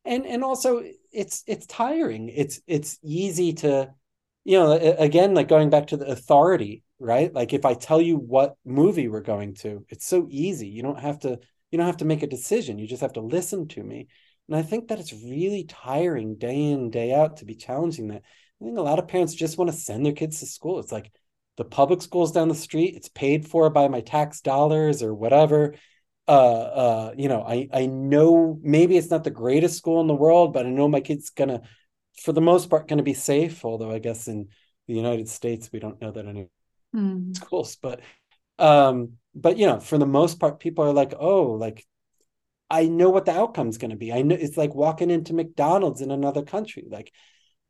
and 0.04 0.26
and 0.26 0.44
also 0.44 0.82
it's 1.12 1.44
it's 1.46 1.66
tiring. 1.66 2.28
It's 2.28 2.60
it's 2.66 2.98
easy 3.02 3.54
to, 3.54 3.92
you 4.44 4.58
know, 4.58 4.72
again, 4.72 5.34
like 5.34 5.48
going 5.48 5.70
back 5.70 5.88
to 5.88 5.96
the 5.96 6.06
authority, 6.06 6.82
right? 6.98 7.32
Like 7.32 7.52
if 7.52 7.64
I 7.64 7.74
tell 7.74 8.00
you 8.00 8.16
what 8.16 8.56
movie 8.64 9.08
we're 9.08 9.20
going 9.20 9.54
to, 9.56 9.84
it's 9.88 10.06
so 10.06 10.26
easy. 10.30 10.68
You 10.68 10.82
don't 10.82 11.00
have 11.00 11.20
to 11.20 11.38
you 11.70 11.78
don't 11.78 11.86
have 11.86 11.98
to 11.98 12.04
make 12.04 12.22
a 12.22 12.26
decision. 12.26 12.78
You 12.78 12.86
just 12.86 13.02
have 13.02 13.14
to 13.14 13.20
listen 13.20 13.68
to 13.68 13.82
me. 13.82 14.08
And 14.48 14.56
I 14.56 14.62
think 14.62 14.88
that 14.88 14.98
it's 14.98 15.12
really 15.12 15.64
tiring 15.64 16.36
day 16.36 16.70
in, 16.70 16.90
day 16.90 17.12
out 17.12 17.38
to 17.38 17.44
be 17.44 17.54
challenging 17.54 18.08
that. 18.08 18.22
I 18.60 18.64
think 18.64 18.78
a 18.78 18.82
lot 18.82 18.98
of 18.98 19.08
parents 19.08 19.34
just 19.34 19.58
want 19.58 19.70
to 19.70 19.76
send 19.76 20.04
their 20.04 20.12
kids 20.12 20.40
to 20.40 20.46
school. 20.46 20.78
It's 20.80 20.92
like 20.92 21.12
the 21.56 21.64
public 21.64 22.02
schools 22.02 22.32
down 22.32 22.48
the 22.48 22.54
street, 22.54 22.96
it's 22.96 23.08
paid 23.08 23.46
for 23.46 23.70
by 23.70 23.88
my 23.88 24.00
tax 24.00 24.40
dollars 24.40 25.02
or 25.02 25.14
whatever. 25.14 25.74
Uh, 26.26 26.30
uh, 26.30 27.14
you 27.16 27.28
know, 27.28 27.42
I 27.42 27.68
I 27.72 27.86
know 27.86 28.58
maybe 28.62 28.96
it's 28.96 29.10
not 29.10 29.24
the 29.24 29.30
greatest 29.30 29.76
school 29.76 30.00
in 30.00 30.06
the 30.06 30.14
world, 30.14 30.52
but 30.52 30.66
I 30.66 30.70
know 30.70 30.88
my 30.88 31.00
kid's 31.00 31.30
gonna, 31.30 31.62
for 32.22 32.32
the 32.32 32.40
most 32.40 32.68
part, 32.68 32.88
gonna 32.88 33.02
be 33.02 33.14
safe. 33.14 33.64
Although 33.64 33.90
I 33.90 33.98
guess 33.98 34.28
in 34.28 34.48
the 34.86 34.94
United 34.94 35.28
States 35.28 35.70
we 35.72 35.78
don't 35.78 36.00
know 36.00 36.12
that 36.12 36.26
any 36.26 36.48
mm. 36.94 37.34
schools, 37.36 37.76
but 37.76 38.00
um, 38.58 39.12
but 39.34 39.56
you 39.56 39.66
know, 39.66 39.80
for 39.80 39.98
the 39.98 40.06
most 40.06 40.38
part, 40.40 40.60
people 40.60 40.84
are 40.84 40.92
like, 40.92 41.14
oh, 41.18 41.52
like 41.52 41.86
I 42.70 42.86
know 42.86 43.10
what 43.10 43.24
the 43.24 43.32
outcome's 43.32 43.78
going 43.78 43.90
to 43.90 43.96
be. 43.96 44.12
I 44.12 44.22
know 44.22 44.34
it's 44.34 44.56
like 44.56 44.74
walking 44.74 45.10
into 45.10 45.32
McDonald's 45.32 46.02
in 46.02 46.10
another 46.10 46.42
country. 46.42 46.86
Like 46.88 47.12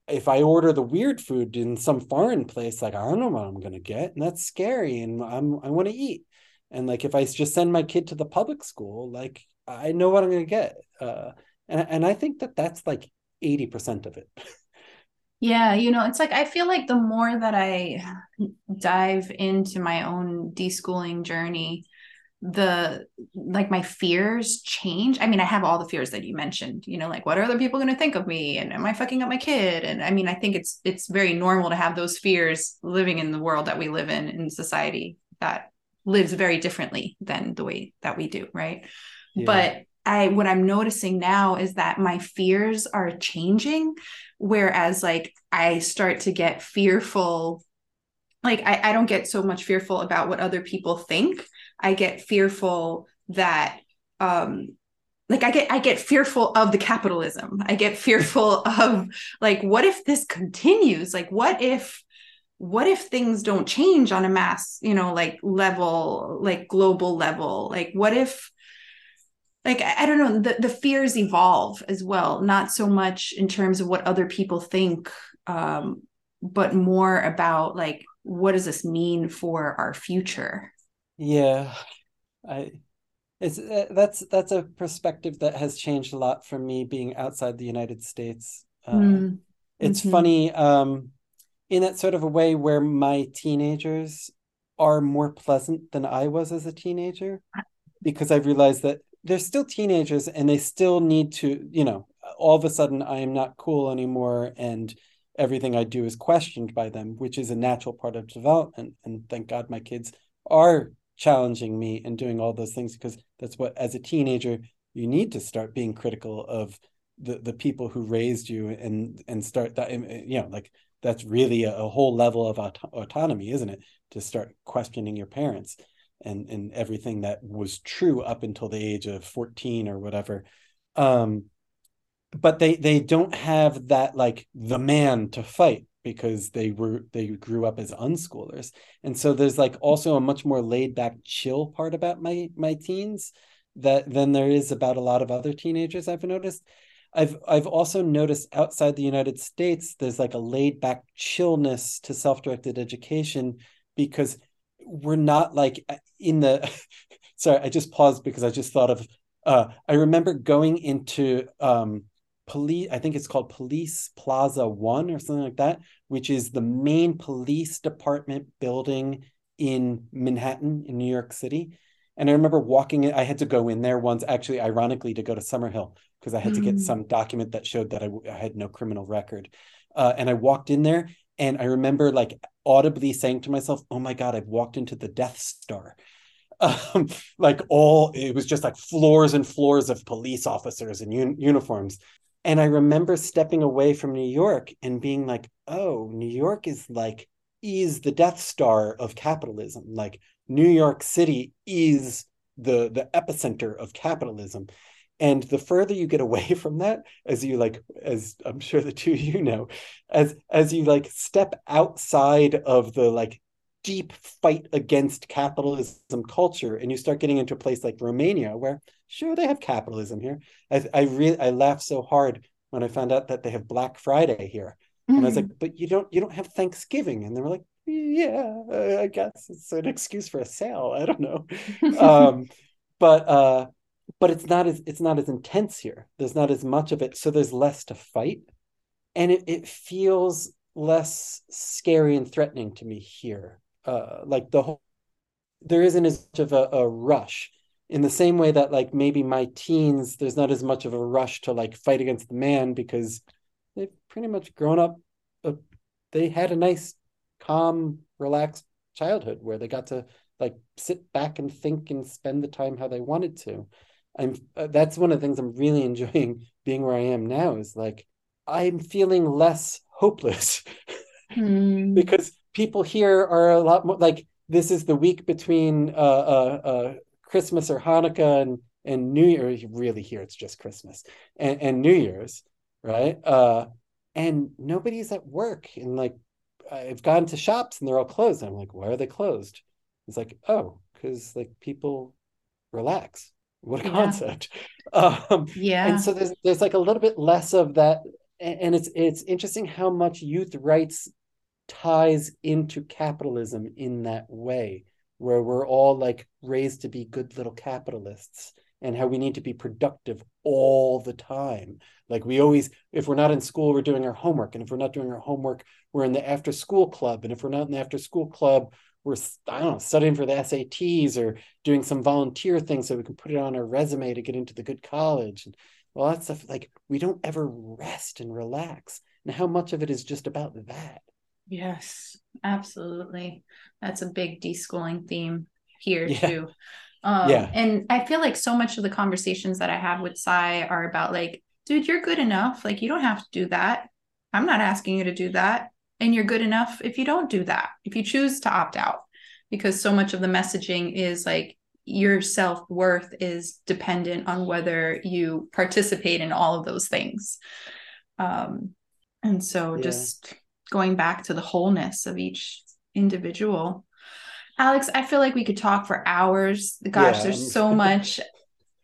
if 0.09 0.29
I 0.29 0.43
order 0.43 0.73
the 0.73 0.83
weird 0.83 1.21
food 1.21 1.57
in 1.57 1.77
some 1.77 2.01
foreign 2.01 2.45
place, 2.45 2.83
like 2.83 2.95
I 2.95 3.01
don't 3.01 3.21
know 3.21 3.29
what 3.29 3.45
I'm 3.45 3.61
gonna 3.61 3.81
get, 3.81 4.15
and 4.15 4.23
that's 4.23 4.45
scary, 4.45 5.01
and 5.01 5.23
I'm 5.23 5.61
I 5.63 5.71
want 5.71 5.89
to 5.89 5.95
eat. 5.95 6.25
And 6.71 6.87
like 6.87 7.05
if 7.05 7.15
I 7.15 7.25
just 7.25 7.55
send 7.55 7.73
my 7.73 7.83
kid 7.83 8.09
to 8.09 8.15
the 8.15 8.25
public 8.27 8.65
school, 8.65 9.11
like 9.11 9.43
I 9.67 9.93
know 9.93 10.11
what 10.11 10.25
I'm 10.25 10.31
gonna 10.31 10.45
get, 10.45 10.77
uh, 11.01 11.33
and 11.69 11.87
and 11.89 12.07
I 12.07 12.15
think 12.15 12.41
that 12.41 12.57
that's 12.57 12.87
like 12.87 13.11
eighty 13.43 13.67
percent 13.67 14.07
of 14.07 14.17
it. 14.17 14.29
Yeah, 15.41 15.75
you 15.75 15.93
know, 15.93 16.05
it's 16.07 16.19
like 16.19 16.33
I 16.33 16.45
feel 16.45 16.67
like 16.67 16.89
the 16.89 16.97
more 16.97 17.39
that 17.39 17.55
I 17.55 18.03
dive 18.77 19.31
into 19.39 19.79
my 19.79 20.03
own 20.03 20.51
deschooling 20.53 21.23
journey, 21.23 21.85
the 22.41 23.07
like 23.35 23.71
my 23.71 23.83
fears 23.83 24.63
change. 24.63 25.19
I 25.21 25.27
mean, 25.27 25.41
I 25.41 25.45
have 25.45 25.65
all 25.65 25.79
the 25.79 25.89
fears 25.89 26.11
that 26.11 26.25
you 26.25 26.37
mentioned, 26.37 26.85
you 26.87 26.97
know, 26.97 27.09
like 27.09 27.27
what 27.27 27.37
are 27.37 27.43
other 27.43 27.59
people 27.59 27.81
going 27.81 27.93
to 27.93 27.99
think 27.99 28.15
of 28.15 28.27
me 28.27 28.59
and 28.59 28.73
am 28.73 28.87
I 28.87 28.93
fucking 28.93 29.23
up 29.23 29.29
my 29.29 29.39
kid? 29.39 29.83
And 29.83 30.03
I 30.03 30.11
mean, 30.11 30.29
I 30.29 30.35
think 30.35 30.55
it's 30.55 30.81
it's 30.85 31.09
very 31.09 31.35
normal 31.35 31.71
to 31.71 31.77
have 31.77 31.97
those 31.97 32.19
fears 32.19 32.79
living 32.83 33.19
in 33.19 33.33
the 33.33 33.41
world 33.41 33.67
that 33.67 33.79
we 33.79 33.89
live 33.89 34.09
in 34.09 34.29
in 34.29 34.51
society 34.51 35.17
that 35.41 35.73
lives 36.05 36.33
very 36.33 36.59
differently 36.59 37.17
than 37.21 37.55
the 37.55 37.65
way 37.65 37.93
that 38.03 38.17
we 38.17 38.29
do, 38.29 38.47
right? 38.53 38.87
Yeah. 39.35 39.45
But 39.45 39.83
I 40.07 40.29
what 40.29 40.47
I'm 40.47 40.65
noticing 40.65 41.19
now 41.19 41.57
is 41.57 41.75
that 41.75 41.99
my 41.99 42.19
fears 42.19 42.87
are 42.87 43.17
changing 43.17 43.95
whereas 44.39 45.03
like 45.03 45.35
I 45.51 45.81
start 45.81 46.21
to 46.21 46.33
get 46.33 46.63
fearful 46.63 47.63
like 48.43 48.63
I, 48.65 48.81
I 48.85 48.93
don't 48.93 49.07
get 49.07 49.29
so 49.29 49.43
much 49.43 49.65
fearful 49.65 50.01
about 50.01 50.29
what 50.29 50.41
other 50.41 50.63
people 50.63 50.97
think 50.97 51.45
I 51.81 51.95
get 51.95 52.23
fearful 52.23 53.07
that 53.29 53.81
um 54.21 54.77
like 55.29 55.43
I 55.43 55.51
get 55.51 55.71
I 55.71 55.79
get 55.79 55.99
fearful 55.99 56.53
of 56.57 56.73
the 56.73 56.79
capitalism. 56.79 57.63
I 57.67 57.75
get 57.75 57.99
fearful 57.99 58.63
of 58.67 59.09
like 59.41 59.63
what 59.63 59.85
if 59.85 60.05
this 60.05 60.25
continues? 60.25 61.13
Like 61.13 61.31
what 61.31 61.61
if 61.63 62.03
what 62.59 62.89
if 62.89 63.03
things 63.03 63.43
don't 63.43 63.69
change 63.69 64.11
on 64.11 64.25
a 64.25 64.29
mass, 64.29 64.79
you 64.83 64.95
know, 64.95 65.15
like 65.15 65.39
level, 65.43 66.39
like 66.43 66.67
global 66.69 67.17
level? 67.17 67.69
Like 67.71 67.91
what 67.93 68.17
if 68.17 68.51
like 69.65 69.81
I, 69.81 69.95
I 69.99 70.07
don't 70.07 70.19
know, 70.19 70.41
the, 70.41 70.57
the 70.59 70.69
fears 70.69 71.17
evolve 71.17 71.83
as 71.89 72.03
well, 72.03 72.41
not 72.41 72.73
so 72.73 72.87
much 72.87 73.33
in 73.37 73.49
terms 73.49 73.81
of 73.81 73.87
what 73.89 74.07
other 74.07 74.27
people 74.27 74.61
think, 74.61 75.11
um, 75.47 76.03
but 76.43 76.75
more 76.75 77.21
about 77.21 77.77
like 77.77 78.05
what 78.23 78.53
does 78.53 78.65
this 78.65 78.85
mean 78.85 79.29
for 79.29 79.75
our 79.79 79.95
future? 79.95 80.73
Yeah, 81.19 81.75
I 82.49 82.73
it's 83.41 83.59
uh, 83.59 83.87
that's 83.91 84.21
that's 84.31 84.53
a 84.53 84.63
perspective 84.63 85.41
that 85.41 85.55
has 85.55 85.77
changed 85.77 86.13
a 86.13 86.19
lot 86.19 86.47
for 86.47 86.59
me 86.59 86.85
being 86.85 87.15
outside 87.17 87.59
the 87.59 87.65
United 87.65 88.03
States. 88.03 88.65
Uh, 88.87 88.93
mm. 88.93 89.39
It's 89.79 90.01
mm-hmm. 90.01 90.11
funny 90.11 90.53
um, 90.53 91.11
in 91.71 91.83
that 91.83 91.99
sort 91.99 92.15
of 92.15 92.23
a 92.23 92.29
way 92.29 92.55
where 92.55 92.81
my 92.81 93.29
teenagers 93.35 94.31
are 94.79 95.01
more 95.01 95.33
pleasant 95.33 95.93
than 95.93 96.05
I 96.07 96.29
was 96.29 96.53
as 96.53 96.67
a 96.67 96.73
teenager 96.73 97.41
because 98.03 98.31
I've 98.31 98.47
realized 98.47 98.83
that 98.83 99.01
they're 99.25 99.39
still 99.39 99.65
teenagers 99.65 100.29
and 100.29 100.49
they 100.49 100.59
still 100.59 101.01
need 101.01 101.33
to, 101.35 101.69
you 101.71 101.85
know, 101.85 102.07
all 102.39 102.57
of 102.57 102.65
a 102.65 102.71
sudden 102.71 103.03
I 103.03 103.19
am 103.19 103.35
not 103.35 103.57
cool 103.57 103.91
anymore 103.91 104.53
and 104.57 104.95
everything 105.39 105.77
I 105.77 105.85
do 105.85 106.05
is 106.05 106.17
questioned 106.17 106.75
by 106.75 106.91
them, 106.91 107.17
which 107.19 107.39
is 107.39 107.51
a 107.51 107.57
natural 107.57 107.93
part 107.93 108.17
of 108.17 108.29
development. 108.29 108.95
And 109.05 109.29
thank 109.29 109.49
God 109.49 109.71
my 109.71 109.81
kids 109.81 110.13
are 110.49 110.93
challenging 111.19 111.79
me 111.79 112.01
and 112.05 112.17
doing 112.17 112.41
all 112.41 112.55
those 112.55 112.73
things 112.73 112.95
because 112.95 113.19
that's 113.39 113.59
what 113.59 113.77
as 113.77 113.95
a 113.95 113.99
teenager 113.99 114.59
you 114.95 115.07
need 115.07 115.33
to 115.33 115.41
start 115.41 115.75
being 115.75 115.93
critical 115.93 116.45
of 116.47 116.79
the 117.19 117.39
the 117.39 117.53
people 117.53 117.89
who 117.89 118.03
raised 118.05 118.49
you 118.49 118.69
and 118.69 119.23
and 119.29 119.45
start 119.45 119.75
that 119.75 119.91
you 119.91 120.41
know 120.41 120.49
like 120.51 120.71
that's 121.03 121.25
really 121.25 121.65
a, 121.65 121.77
a 121.77 121.89
whole 121.89 122.15
level 122.15 122.49
of 122.49 122.59
auto- 122.59 122.89
autonomy 122.93 123.51
isn't 123.51 123.69
it? 123.69 123.81
To 124.13 124.21
start 124.21 124.55
questioning 124.65 125.17
your 125.17 125.27
parents 125.27 125.77
and 126.25 126.49
and 126.49 126.73
everything 126.73 127.23
that 127.23 127.43
was 127.43 127.81
true 127.81 128.23
up 128.23 128.45
until 128.45 128.69
the 128.69 128.83
age 128.95 129.07
of 129.07 129.25
14 129.25 129.89
or 129.89 129.99
whatever. 129.99 130.45
Um 130.95 131.47
but 132.31 132.61
they 132.61 132.77
they 132.77 133.01
don't 133.01 133.35
have 133.35 133.89
that 133.89 134.15
like 134.15 134.47
the 134.55 134.79
man 134.79 135.31
to 135.31 135.43
fight 135.43 135.88
because 136.13 136.51
they 136.51 136.71
were 136.71 137.05
they 137.13 137.27
grew 137.29 137.67
up 137.67 137.79
as 137.79 137.93
unschoolers. 137.93 138.73
And 139.05 139.17
so 139.17 139.35
there's 139.35 139.59
like 139.59 139.77
also 139.81 140.17
a 140.17 140.21
much 140.21 140.45
more 140.45 140.63
laid 140.63 140.95
back 140.95 141.17
chill 141.25 141.67
part 141.67 141.95
about 141.95 142.23
my 142.23 142.49
my 142.57 142.75
teens 142.75 143.33
that 143.77 144.11
than 144.11 144.33
there 144.33 144.51
is 144.51 144.73
about 144.73 144.97
a 144.97 145.01
lot 145.01 145.23
of 145.23 145.31
other 145.31 145.53
teenagers 145.53 146.09
i've 146.09 146.23
noticed. 146.23 146.63
I've 147.15 147.37
i've 147.47 147.67
also 147.67 148.03
noticed 148.03 148.55
outside 148.55 148.97
the 148.97 149.03
united 149.03 149.41
states 149.41 149.95
there's 149.95 150.19
like 150.19 150.35
a 150.35 150.39
laid 150.39 150.79
back 150.81 151.05
chillness 151.17 152.01
to 152.01 152.13
self-directed 152.13 152.79
education 152.79 153.59
because 153.97 154.37
we're 154.85 155.17
not 155.17 155.55
like 155.55 155.85
in 156.19 156.41
the 156.41 156.71
sorry 157.37 157.61
i 157.61 157.69
just 157.71 157.93
paused 157.93 158.25
because 158.25 158.45
i 158.45 158.51
just 158.51 158.73
thought 158.75 158.91
of 158.91 159.07
uh 159.47 159.69
i 159.89 159.95
remember 159.95 160.35
going 160.35 160.77
into 160.77 161.47
um 161.61 162.05
police 162.47 162.89
i 162.91 162.99
think 162.99 163.15
it's 163.15 163.27
called 163.27 163.49
police 163.51 164.11
plaza 164.17 164.69
one 164.69 165.11
or 165.11 165.19
something 165.19 165.45
like 165.45 165.57
that 165.57 165.81
which 166.09 166.31
is 166.31 166.51
the 166.51 166.61
main 166.61 167.17
police 167.17 167.79
department 167.79 168.49
building 168.61 169.25
in 169.59 170.07
manhattan 170.13 170.85
in 170.87 170.99
new 170.99 171.11
york 171.11 171.33
city 171.33 171.79
and 172.17 172.29
i 172.29 172.33
remember 172.33 172.59
walking 172.59 173.05
in 173.05 173.13
i 173.15 173.23
had 173.23 173.39
to 173.39 173.47
go 173.47 173.69
in 173.69 173.83
there 173.83 173.99
once 173.99 174.25
actually 174.27 174.61
ironically 174.61 175.15
to 175.15 175.23
go 175.23 175.35
to 175.35 175.41
summerhill 175.41 175.97
because 176.21 176.35
i 176.35 176.41
had 176.41 176.53
mm. 176.53 176.57
to 176.57 176.63
get 176.63 176.77
mm. 176.77 176.81
some 176.81 177.07
document 177.07 177.53
that 177.53 177.67
showed 177.67 177.91
that 177.91 178.03
I, 178.03 178.09
I 178.29 178.37
had 178.37 178.57
no 178.57 178.69
criminal 178.69 179.07
record 179.07 179.49
uh, 179.95 180.13
and 180.17 180.29
i 180.29 180.35
walked 180.35 180.71
in 180.71 180.83
there 180.83 181.11
and 181.39 181.59
i 181.59 181.65
remember 181.65 182.13
like 182.13 182.35
audibly 182.65 183.13
saying 183.13 183.43
to 183.43 183.51
myself 183.51 183.83
oh 183.91 183.99
my 183.99 184.15
god 184.15 184.35
i've 184.35 184.47
walked 184.47 184.77
into 184.77 184.97
the 184.97 185.09
death 185.09 185.39
star 185.39 185.97
um, 186.61 187.09
like 187.39 187.61
all 187.69 188.11
it 188.15 188.35
was 188.35 188.45
just 188.45 188.65
like 188.65 188.77
floors 188.77 189.35
and 189.35 189.47
floors 189.47 189.91
of 189.91 190.05
police 190.05 190.47
officers 190.47 191.01
in 191.01 191.13
un- 191.13 191.37
uniforms 191.39 191.99
and 192.49 192.59
I 192.59 192.65
remember 192.65 193.19
stepping 193.19 193.63
away 193.63 193.93
from 193.93 194.15
New 194.15 194.27
York 194.27 194.73
and 194.83 195.03
being 195.03 195.27
like, 195.27 195.51
oh, 195.67 196.11
New 196.15 196.31
York 196.31 196.67
is 196.67 196.87
like, 196.89 197.29
is 197.63 198.01
the 198.01 198.11
Death 198.11 198.41
Star 198.41 198.95
of 198.95 199.15
capitalism. 199.15 199.85
Like 199.87 200.19
New 200.49 200.67
York 200.67 201.03
City 201.03 201.53
is 201.67 202.25
the 202.57 202.89
the 202.89 203.11
epicenter 203.13 203.77
of 203.77 203.93
capitalism. 203.93 204.69
And 205.21 205.43
the 205.43 205.59
further 205.59 205.93
you 205.93 206.07
get 206.07 206.21
away 206.29 206.55
from 206.55 206.79
that, 206.79 207.01
as 207.27 207.45
you 207.45 207.59
like, 207.59 207.83
as 208.01 208.35
I'm 208.47 208.61
sure 208.61 208.81
the 208.81 208.93
two 208.93 209.13
of 209.13 209.21
you 209.21 209.43
know, 209.43 209.69
as 210.09 210.35
as 210.51 210.73
you 210.73 210.85
like 210.85 211.05
step 211.11 211.61
outside 211.69 212.55
of 212.55 212.95
the 212.95 213.11
like 213.11 213.43
deep 213.89 214.13
fight 214.43 214.67
against 214.75 215.29
capitalism 215.29 216.23
culture 216.23 216.77
and 216.77 216.91
you 216.91 216.99
start 216.99 217.21
getting 217.21 217.39
into 217.39 217.55
a 217.55 217.57
place 217.57 217.83
like 217.83 217.97
Romania 218.03 218.55
where 218.55 218.83
sure 219.07 219.35
they 219.35 219.47
have 219.47 219.61
capitalism 219.61 220.21
here. 220.21 220.41
I 220.71 220.85
I 220.93 221.03
really 221.05 221.41
I 221.41 221.49
laughed 221.49 221.81
so 221.81 222.03
hard 222.03 222.47
when 222.69 222.83
I 222.83 222.89
found 222.89 223.13
out 223.13 223.29
that 223.29 223.43
they 223.43 223.49
have 223.49 223.67
Black 223.67 223.99
Friday 223.99 224.47
here. 224.49 224.77
Mm-hmm. 225.09 225.17
and 225.17 225.25
I 225.25 225.29
was 225.29 225.37
like 225.37 225.47
mm-hmm. 225.47 225.55
but 225.59 225.79
you 225.79 225.87
don't 225.87 226.07
you 226.13 226.21
don't 226.21 226.35
have 226.35 226.49
Thanksgiving. 226.49 227.25
And 227.25 227.35
they 227.35 227.41
were 227.41 227.49
like 227.49 227.65
yeah 227.87 229.01
I 229.03 229.07
guess 229.07 229.47
it's 229.49 229.73
an 229.73 229.87
excuse 229.87 230.29
for 230.29 230.41
a 230.41 230.45
sale. 230.45 230.95
I 230.95 231.07
don't 231.07 231.21
know. 231.21 231.47
Um 231.99 232.45
but 233.01 233.27
uh 233.27 233.67
but 234.21 234.31
it's 234.31 234.45
not 234.45 234.67
as 234.67 234.83
it's 234.85 235.01
not 235.01 235.19
as 235.19 235.31
intense 235.31 235.79
here. 235.79 236.09
There's 236.19 236.35
not 236.35 236.51
as 236.51 236.63
much 236.63 236.93
of 236.93 237.01
it. 237.01 237.17
So 237.17 237.31
there's 237.31 237.55
less 237.55 237.85
to 237.85 237.95
fight. 237.95 238.43
And 239.15 239.33
it, 239.33 239.45
it 239.47 239.67
feels 239.67 240.53
less 240.75 241.41
scary 241.49 242.17
and 242.17 242.31
threatening 242.31 242.75
to 242.75 242.85
me 242.85 242.99
here 242.99 243.61
uh, 243.89 244.21
like 244.27 244.51
the 244.51 244.63
whole 244.63 244.83
there 245.63 245.83
isn't 245.83 246.05
as 246.05 246.29
much 246.33 246.41
of 246.41 246.53
a, 246.53 246.69
a, 246.73 246.87
rush 246.87 247.51
in 247.89 248.03
the 248.03 248.11
same 248.11 248.37
way 248.37 248.53
that 248.53 248.71
like 248.71 248.93
maybe 248.93 249.23
my 249.23 249.49
teens 249.55 250.17
there's 250.17 250.37
not 250.37 250.51
as 250.51 250.63
much 250.63 250.85
of 250.85 250.93
a 250.93 250.99
rush 250.99 251.41
to 251.41 251.53
like 251.53 251.75
fight 251.75 252.03
against 252.03 252.29
the 252.29 252.35
man 252.35 252.75
because 252.75 253.23
they've 253.75 253.89
pretty 254.11 254.29
much 254.29 254.55
grown 254.55 254.79
up 254.79 255.01
uh, 255.45 255.53
they 256.13 256.29
had 256.29 256.53
a 256.53 256.57
nice 256.57 256.95
calm 257.41 258.01
relaxed 258.19 258.67
childhood 258.95 259.39
where 259.41 259.57
they 259.57 259.69
got 259.69 259.87
to 259.87 260.05
like 260.39 260.57
sit 260.77 261.11
back 261.13 261.39
and 261.39 261.51
think 261.51 261.91
and 261.91 262.07
spend 262.07 262.45
the 262.45 262.49
time 262.49 262.77
how 262.77 262.89
they 262.89 263.01
wanted 263.01 263.39
to 263.39 263.67
i'm 264.19 264.35
uh, 264.55 264.67
that's 264.67 264.99
one 264.99 265.13
of 265.13 265.19
the 265.19 265.27
things 265.27 265.39
i'm 265.39 265.57
really 265.57 265.83
enjoying 265.91 266.45
being 266.67 266.83
where 266.83 266.95
i 266.95 267.01
am 267.01 267.25
now 267.25 267.57
is 267.57 267.75
like 267.75 268.07
i'm 268.47 268.79
feeling 268.81 269.25
less 269.25 269.81
hopeless 269.89 270.63
mm. 271.35 271.95
because 272.01 272.38
people 272.55 272.83
here 272.83 273.21
are 273.21 273.51
a 273.51 273.61
lot 273.61 273.87
more 273.87 273.97
like 273.97 274.27
this 274.49 274.71
is 274.71 274.85
the 274.85 274.97
week 274.97 275.27
between 275.27 275.91
uh, 275.91 275.93
uh, 275.93 276.61
uh, 276.65 276.95
Christmas 277.23 277.71
or 277.71 277.81
Hanukkah 277.81 278.43
and 278.43 278.59
and 278.85 279.13
New 279.13 279.27
Year. 279.27 279.57
Really, 279.71 280.03
here 280.03 280.23
it's 280.23 280.35
just 280.35 280.59
Christmas 280.59 281.05
and, 281.39 281.61
and 281.61 281.83
New 281.83 281.93
Year's, 281.93 282.43
right? 282.83 283.19
Uh, 283.25 283.67
and 284.15 284.51
nobody's 284.59 285.13
at 285.13 285.27
work. 285.27 285.69
And 285.77 285.97
like, 285.97 286.17
I've 286.71 287.03
gone 287.03 287.27
to 287.27 287.37
shops 287.37 287.81
and 287.81 287.89
they're 287.89 287.99
all 287.99 288.05
closed. 288.05 288.43
I'm 288.43 288.55
like, 288.55 288.75
why 288.75 288.89
are 288.89 288.97
they 288.97 289.07
closed? 289.07 289.61
It's 290.07 290.17
like, 290.17 290.37
oh, 290.49 290.81
because 290.95 291.37
like 291.37 291.53
people 291.61 292.15
relax. 292.73 293.33
What 293.61 293.81
a 293.81 293.85
yeah. 293.85 293.91
concept. 293.91 294.49
Um, 294.91 295.49
yeah. 295.55 295.87
And 295.87 296.01
so 296.01 296.15
there's 296.15 296.33
there's 296.43 296.63
like 296.63 296.73
a 296.73 296.79
little 296.79 297.03
bit 297.03 297.19
less 297.19 297.53
of 297.53 297.75
that. 297.75 297.99
And 298.41 298.75
it's 298.75 298.89
it's 298.95 299.23
interesting 299.25 299.67
how 299.67 299.91
much 299.91 300.23
youth 300.23 300.55
rights 300.55 301.11
ties 301.69 302.33
into 302.43 302.83
capitalism 302.83 303.73
in 303.77 304.03
that 304.05 304.27
way, 304.29 304.85
where 305.19 305.43
we're 305.43 305.67
all 305.67 305.97
like 305.97 306.27
raised 306.43 306.83
to 306.83 306.89
be 306.89 307.05
good 307.05 307.37
little 307.37 307.53
capitalists 307.53 308.53
and 308.81 308.97
how 308.97 309.07
we 309.07 309.19
need 309.19 309.35
to 309.35 309.41
be 309.41 309.53
productive 309.53 310.23
all 310.45 311.01
the 311.01 311.13
time. 311.13 311.79
Like 312.09 312.25
we 312.25 312.41
always, 312.41 312.71
if 312.93 313.09
we're 313.09 313.17
not 313.17 313.31
in 313.31 313.41
school, 313.41 313.73
we're 313.73 313.83
doing 313.83 314.05
our 314.07 314.13
homework. 314.13 314.55
And 314.55 314.65
if 314.65 314.71
we're 314.71 314.77
not 314.77 314.93
doing 314.93 315.11
our 315.11 315.19
homework, 315.19 315.65
we're 315.93 316.05
in 316.05 316.13
the 316.13 316.29
after 316.29 316.53
school 316.53 316.89
club. 316.89 317.25
And 317.25 317.33
if 317.33 317.43
we're 317.43 317.51
not 317.51 317.67
in 317.67 317.73
the 317.73 317.79
after 317.79 317.99
school 317.99 318.27
club, 318.27 318.73
we're, 319.05 319.17
I 319.49 319.61
don't 319.61 319.73
know, 319.73 319.79
studying 319.79 320.15
for 320.15 320.27
the 320.27 320.35
SATs 320.35 321.17
or 321.17 321.39
doing 321.65 321.83
some 321.83 322.03
volunteer 322.03 322.61
thing 322.61 322.83
so 322.83 322.97
we 322.97 323.03
can 323.03 323.17
put 323.17 323.33
it 323.33 323.37
on 323.37 323.57
our 323.57 323.65
resume 323.65 324.15
to 324.15 324.23
get 324.23 324.37
into 324.37 324.55
the 324.55 324.63
good 324.63 324.83
college. 324.83 325.47
And 325.47 325.57
all 325.95 326.11
that 326.11 326.25
stuff, 326.25 326.49
like 326.49 326.71
we 326.89 326.99
don't 326.99 327.21
ever 327.25 327.47
rest 327.47 328.21
and 328.21 328.33
relax. 328.33 329.01
And 329.27 329.35
how 329.35 329.47
much 329.47 329.73
of 329.73 329.83
it 329.83 329.91
is 329.91 330.05
just 330.05 330.27
about 330.27 330.55
that? 330.67 331.03
Yes, 331.49 332.17
absolutely. 332.45 333.43
That's 333.81 334.03
a 334.03 334.11
big 334.11 334.41
deschooling 334.41 335.09
theme 335.09 335.47
here 335.81 336.07
yeah. 336.07 336.21
too. 336.21 336.49
Um, 337.03 337.31
yeah. 337.31 337.51
And 337.55 337.87
I 337.91 338.05
feel 338.05 338.21
like 338.21 338.37
so 338.37 338.57
much 338.57 338.77
of 338.77 338.83
the 338.83 338.91
conversations 338.91 339.61
that 339.61 339.71
I 339.71 339.77
have 339.77 340.01
with 340.01 340.19
Sai 340.19 340.63
are 340.63 340.89
about 340.89 341.13
like, 341.13 341.43
dude, 341.67 341.87
you're 341.87 342.03
good 342.03 342.19
enough. 342.19 342.65
Like, 342.65 342.83
you 342.83 342.89
don't 342.89 343.03
have 343.03 343.21
to 343.21 343.29
do 343.31 343.49
that. 343.49 343.89
I'm 344.33 344.47
not 344.47 344.61
asking 344.61 344.99
you 344.99 345.05
to 345.05 345.15
do 345.15 345.31
that. 345.31 345.69
And 346.01 346.15
you're 346.15 346.25
good 346.25 346.43
enough 346.43 346.81
if 346.83 346.99
you 346.99 347.05
don't 347.05 347.31
do 347.31 347.45
that, 347.45 347.71
if 347.85 347.97
you 347.97 348.03
choose 348.03 348.41
to 348.41 348.53
opt 348.53 348.77
out, 348.77 349.01
because 349.51 349.81
so 349.81 349.93
much 349.93 350.15
of 350.15 350.21
the 350.21 350.27
messaging 350.29 350.95
is 350.95 351.27
like, 351.27 351.57
your 351.85 352.21
self 352.21 352.69
worth 352.69 353.15
is 353.19 353.61
dependent 353.67 354.29
on 354.29 354.45
whether 354.45 355.01
you 355.03 355.49
participate 355.53 356.21
in 356.21 356.33
all 356.33 356.59
of 356.59 356.67
those 356.67 356.87
things. 356.87 357.39
Um, 358.19 358.75
and 359.23 359.43
so 359.43 359.75
yeah. 359.75 359.83
just 359.83 360.35
going 360.71 360.97
back 360.97 361.25
to 361.25 361.35
the 361.35 361.41
wholeness 361.41 362.07
of 362.07 362.19
each 362.19 362.63
individual. 362.95 363.85
Alex, 364.59 364.91
I 364.93 365.03
feel 365.03 365.21
like 365.21 365.35
we 365.35 365.45
could 365.45 365.57
talk 365.57 365.87
for 365.87 366.07
hours. 366.07 366.79
Gosh, 366.91 367.19
yeah. 367.19 367.23
there's 367.25 367.53
so 367.53 367.75
much 367.75 368.21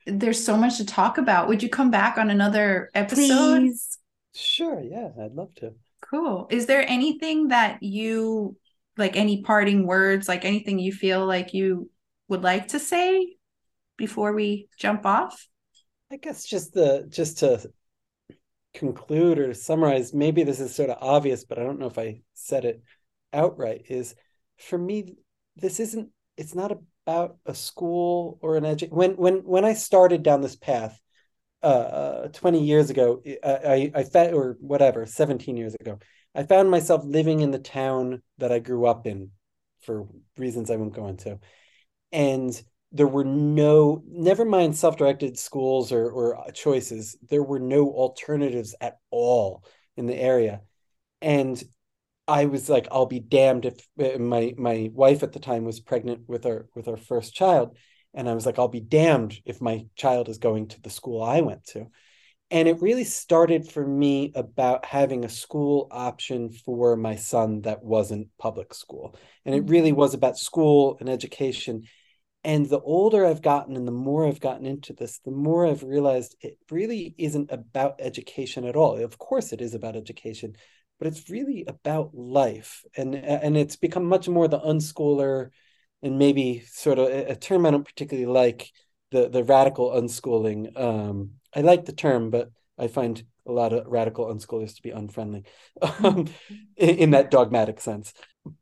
there's 0.06 0.44
so 0.44 0.56
much 0.56 0.76
to 0.78 0.84
talk 0.84 1.18
about. 1.18 1.48
Would 1.48 1.62
you 1.62 1.68
come 1.68 1.90
back 1.90 2.18
on 2.18 2.30
another 2.30 2.90
episode? 2.94 3.60
Please. 3.60 3.98
Sure, 4.34 4.80
yeah, 4.80 5.08
I'd 5.20 5.34
love 5.34 5.54
to. 5.56 5.74
Cool. 6.02 6.46
Is 6.50 6.66
there 6.66 6.84
anything 6.86 7.48
that 7.48 7.82
you 7.82 8.56
like 8.96 9.16
any 9.16 9.42
parting 9.42 9.86
words, 9.86 10.28
like 10.28 10.44
anything 10.44 10.78
you 10.78 10.92
feel 10.92 11.24
like 11.24 11.54
you 11.54 11.90
would 12.28 12.42
like 12.42 12.68
to 12.68 12.78
say 12.78 13.36
before 13.96 14.32
we 14.32 14.68
jump 14.78 15.06
off? 15.06 15.48
I 16.12 16.16
guess 16.16 16.44
just 16.44 16.74
the 16.74 17.06
just 17.08 17.38
to 17.38 17.70
conclude 18.74 19.38
or 19.38 19.54
summarize, 19.54 20.12
maybe 20.12 20.42
this 20.42 20.60
is 20.60 20.74
sort 20.74 20.90
of 20.90 20.98
obvious, 21.00 21.44
but 21.44 21.58
I 21.58 21.62
don't 21.62 21.78
know 21.78 21.86
if 21.86 21.98
I 21.98 22.22
said 22.34 22.64
it 22.64 22.82
outright, 23.32 23.86
is 23.88 24.14
for 24.58 24.76
me, 24.76 25.16
this 25.56 25.80
isn't, 25.80 26.10
it's 26.36 26.54
not 26.54 26.76
about 27.06 27.38
a 27.46 27.54
school 27.54 28.38
or 28.42 28.56
an 28.56 28.64
education. 28.64 28.96
When, 28.96 29.12
when, 29.12 29.36
when 29.38 29.64
I 29.64 29.74
started 29.74 30.22
down 30.22 30.42
this 30.42 30.56
path, 30.56 31.00
uh, 31.62 32.28
20 32.28 32.62
years 32.62 32.90
ago, 32.90 33.22
I, 33.42 33.92
I, 33.94 34.06
I 34.14 34.26
or 34.32 34.58
whatever, 34.60 35.06
17 35.06 35.56
years 35.56 35.74
ago, 35.80 35.98
I 36.34 36.42
found 36.42 36.70
myself 36.70 37.02
living 37.04 37.40
in 37.40 37.52
the 37.52 37.58
town 37.58 38.22
that 38.38 38.52
I 38.52 38.58
grew 38.58 38.86
up 38.86 39.06
in 39.06 39.30
for 39.80 40.06
reasons 40.36 40.70
I 40.70 40.76
won't 40.76 40.94
go 40.94 41.08
into. 41.08 41.38
and 42.12 42.62
there 42.94 43.08
were 43.08 43.24
no 43.24 44.02
never 44.06 44.44
mind 44.44 44.76
self-directed 44.76 45.36
schools 45.36 45.92
or, 45.92 46.08
or 46.08 46.50
choices 46.52 47.18
there 47.28 47.42
were 47.42 47.58
no 47.58 47.90
alternatives 47.90 48.74
at 48.80 48.98
all 49.10 49.64
in 49.96 50.06
the 50.06 50.16
area. 50.16 50.62
And 51.20 51.62
i 52.26 52.46
was 52.46 52.70
like 52.70 52.88
i'll 52.90 53.04
be 53.04 53.20
damned 53.20 53.66
if 53.66 53.86
uh, 54.02 54.18
my 54.18 54.54
my 54.56 54.88
wife 54.94 55.22
at 55.22 55.32
the 55.32 55.38
time 55.38 55.64
was 55.64 55.78
pregnant 55.78 56.22
with 56.26 56.46
our 56.46 56.66
with 56.74 56.88
our 56.88 56.96
first 56.96 57.34
child. 57.34 57.76
And 58.14 58.28
i 58.28 58.34
was 58.34 58.46
like 58.46 58.58
i'll 58.58 58.68
be 58.68 58.80
damned 58.80 59.38
if 59.44 59.60
my 59.60 59.86
child 59.96 60.28
is 60.28 60.38
going 60.38 60.68
to 60.68 60.80
the 60.80 60.90
school 60.90 61.22
i 61.22 61.40
went 61.40 61.64
to. 61.68 61.86
And 62.50 62.68
it 62.68 62.80
really 62.80 63.04
started 63.04 63.68
for 63.68 63.84
me 63.84 64.30
about 64.36 64.84
having 64.84 65.24
a 65.24 65.28
school 65.28 65.88
option 65.90 66.50
for 66.50 66.96
my 66.96 67.16
son 67.16 67.62
that 67.62 67.82
wasn't 67.82 68.28
public 68.38 68.72
school. 68.74 69.16
And 69.44 69.54
it 69.54 69.68
really 69.68 69.90
mm-hmm. 69.90 69.98
was 69.98 70.14
about 70.14 70.38
school 70.38 70.96
and 71.00 71.08
education 71.08 71.84
and 72.44 72.68
the 72.68 72.80
older 72.80 73.24
I've 73.24 73.42
gotten 73.42 73.76
and 73.76 73.88
the 73.88 73.92
more 73.92 74.26
I've 74.26 74.40
gotten 74.40 74.66
into 74.66 74.92
this, 74.92 75.18
the 75.20 75.30
more 75.30 75.66
I've 75.66 75.82
realized 75.82 76.36
it 76.40 76.58
really 76.70 77.14
isn't 77.16 77.50
about 77.50 77.96
education 78.00 78.64
at 78.64 78.76
all. 78.76 79.02
Of 79.02 79.18
course, 79.18 79.52
it 79.52 79.60
is 79.60 79.74
about 79.74 79.96
education, 79.96 80.54
but 80.98 81.08
it's 81.08 81.30
really 81.30 81.64
about 81.66 82.14
life. 82.14 82.84
And, 82.96 83.14
and 83.14 83.56
it's 83.56 83.76
become 83.76 84.04
much 84.04 84.28
more 84.28 84.46
the 84.46 84.60
unschooler 84.60 85.50
and 86.02 86.18
maybe 86.18 86.62
sort 86.66 86.98
of 86.98 87.08
a, 87.08 87.34
term 87.34 87.64
I 87.64 87.70
don't 87.70 87.84
particularly 87.84 88.30
like, 88.30 88.70
the, 89.10 89.28
the 89.28 89.44
radical 89.44 89.92
unschooling. 89.92 90.78
Um, 90.78 91.32
I 91.54 91.60
like 91.60 91.84
the 91.84 91.92
term, 91.92 92.30
but 92.30 92.50
I 92.76 92.88
find 92.88 93.22
a 93.46 93.52
lot 93.52 93.72
of 93.72 93.86
radical 93.86 94.26
unschoolers 94.26 94.74
to 94.76 94.82
be 94.82 94.90
unfriendly 94.90 95.44
um, 95.82 96.26
in, 96.76 96.88
in 96.96 97.10
that 97.10 97.30
dogmatic 97.30 97.80
sense 97.80 98.12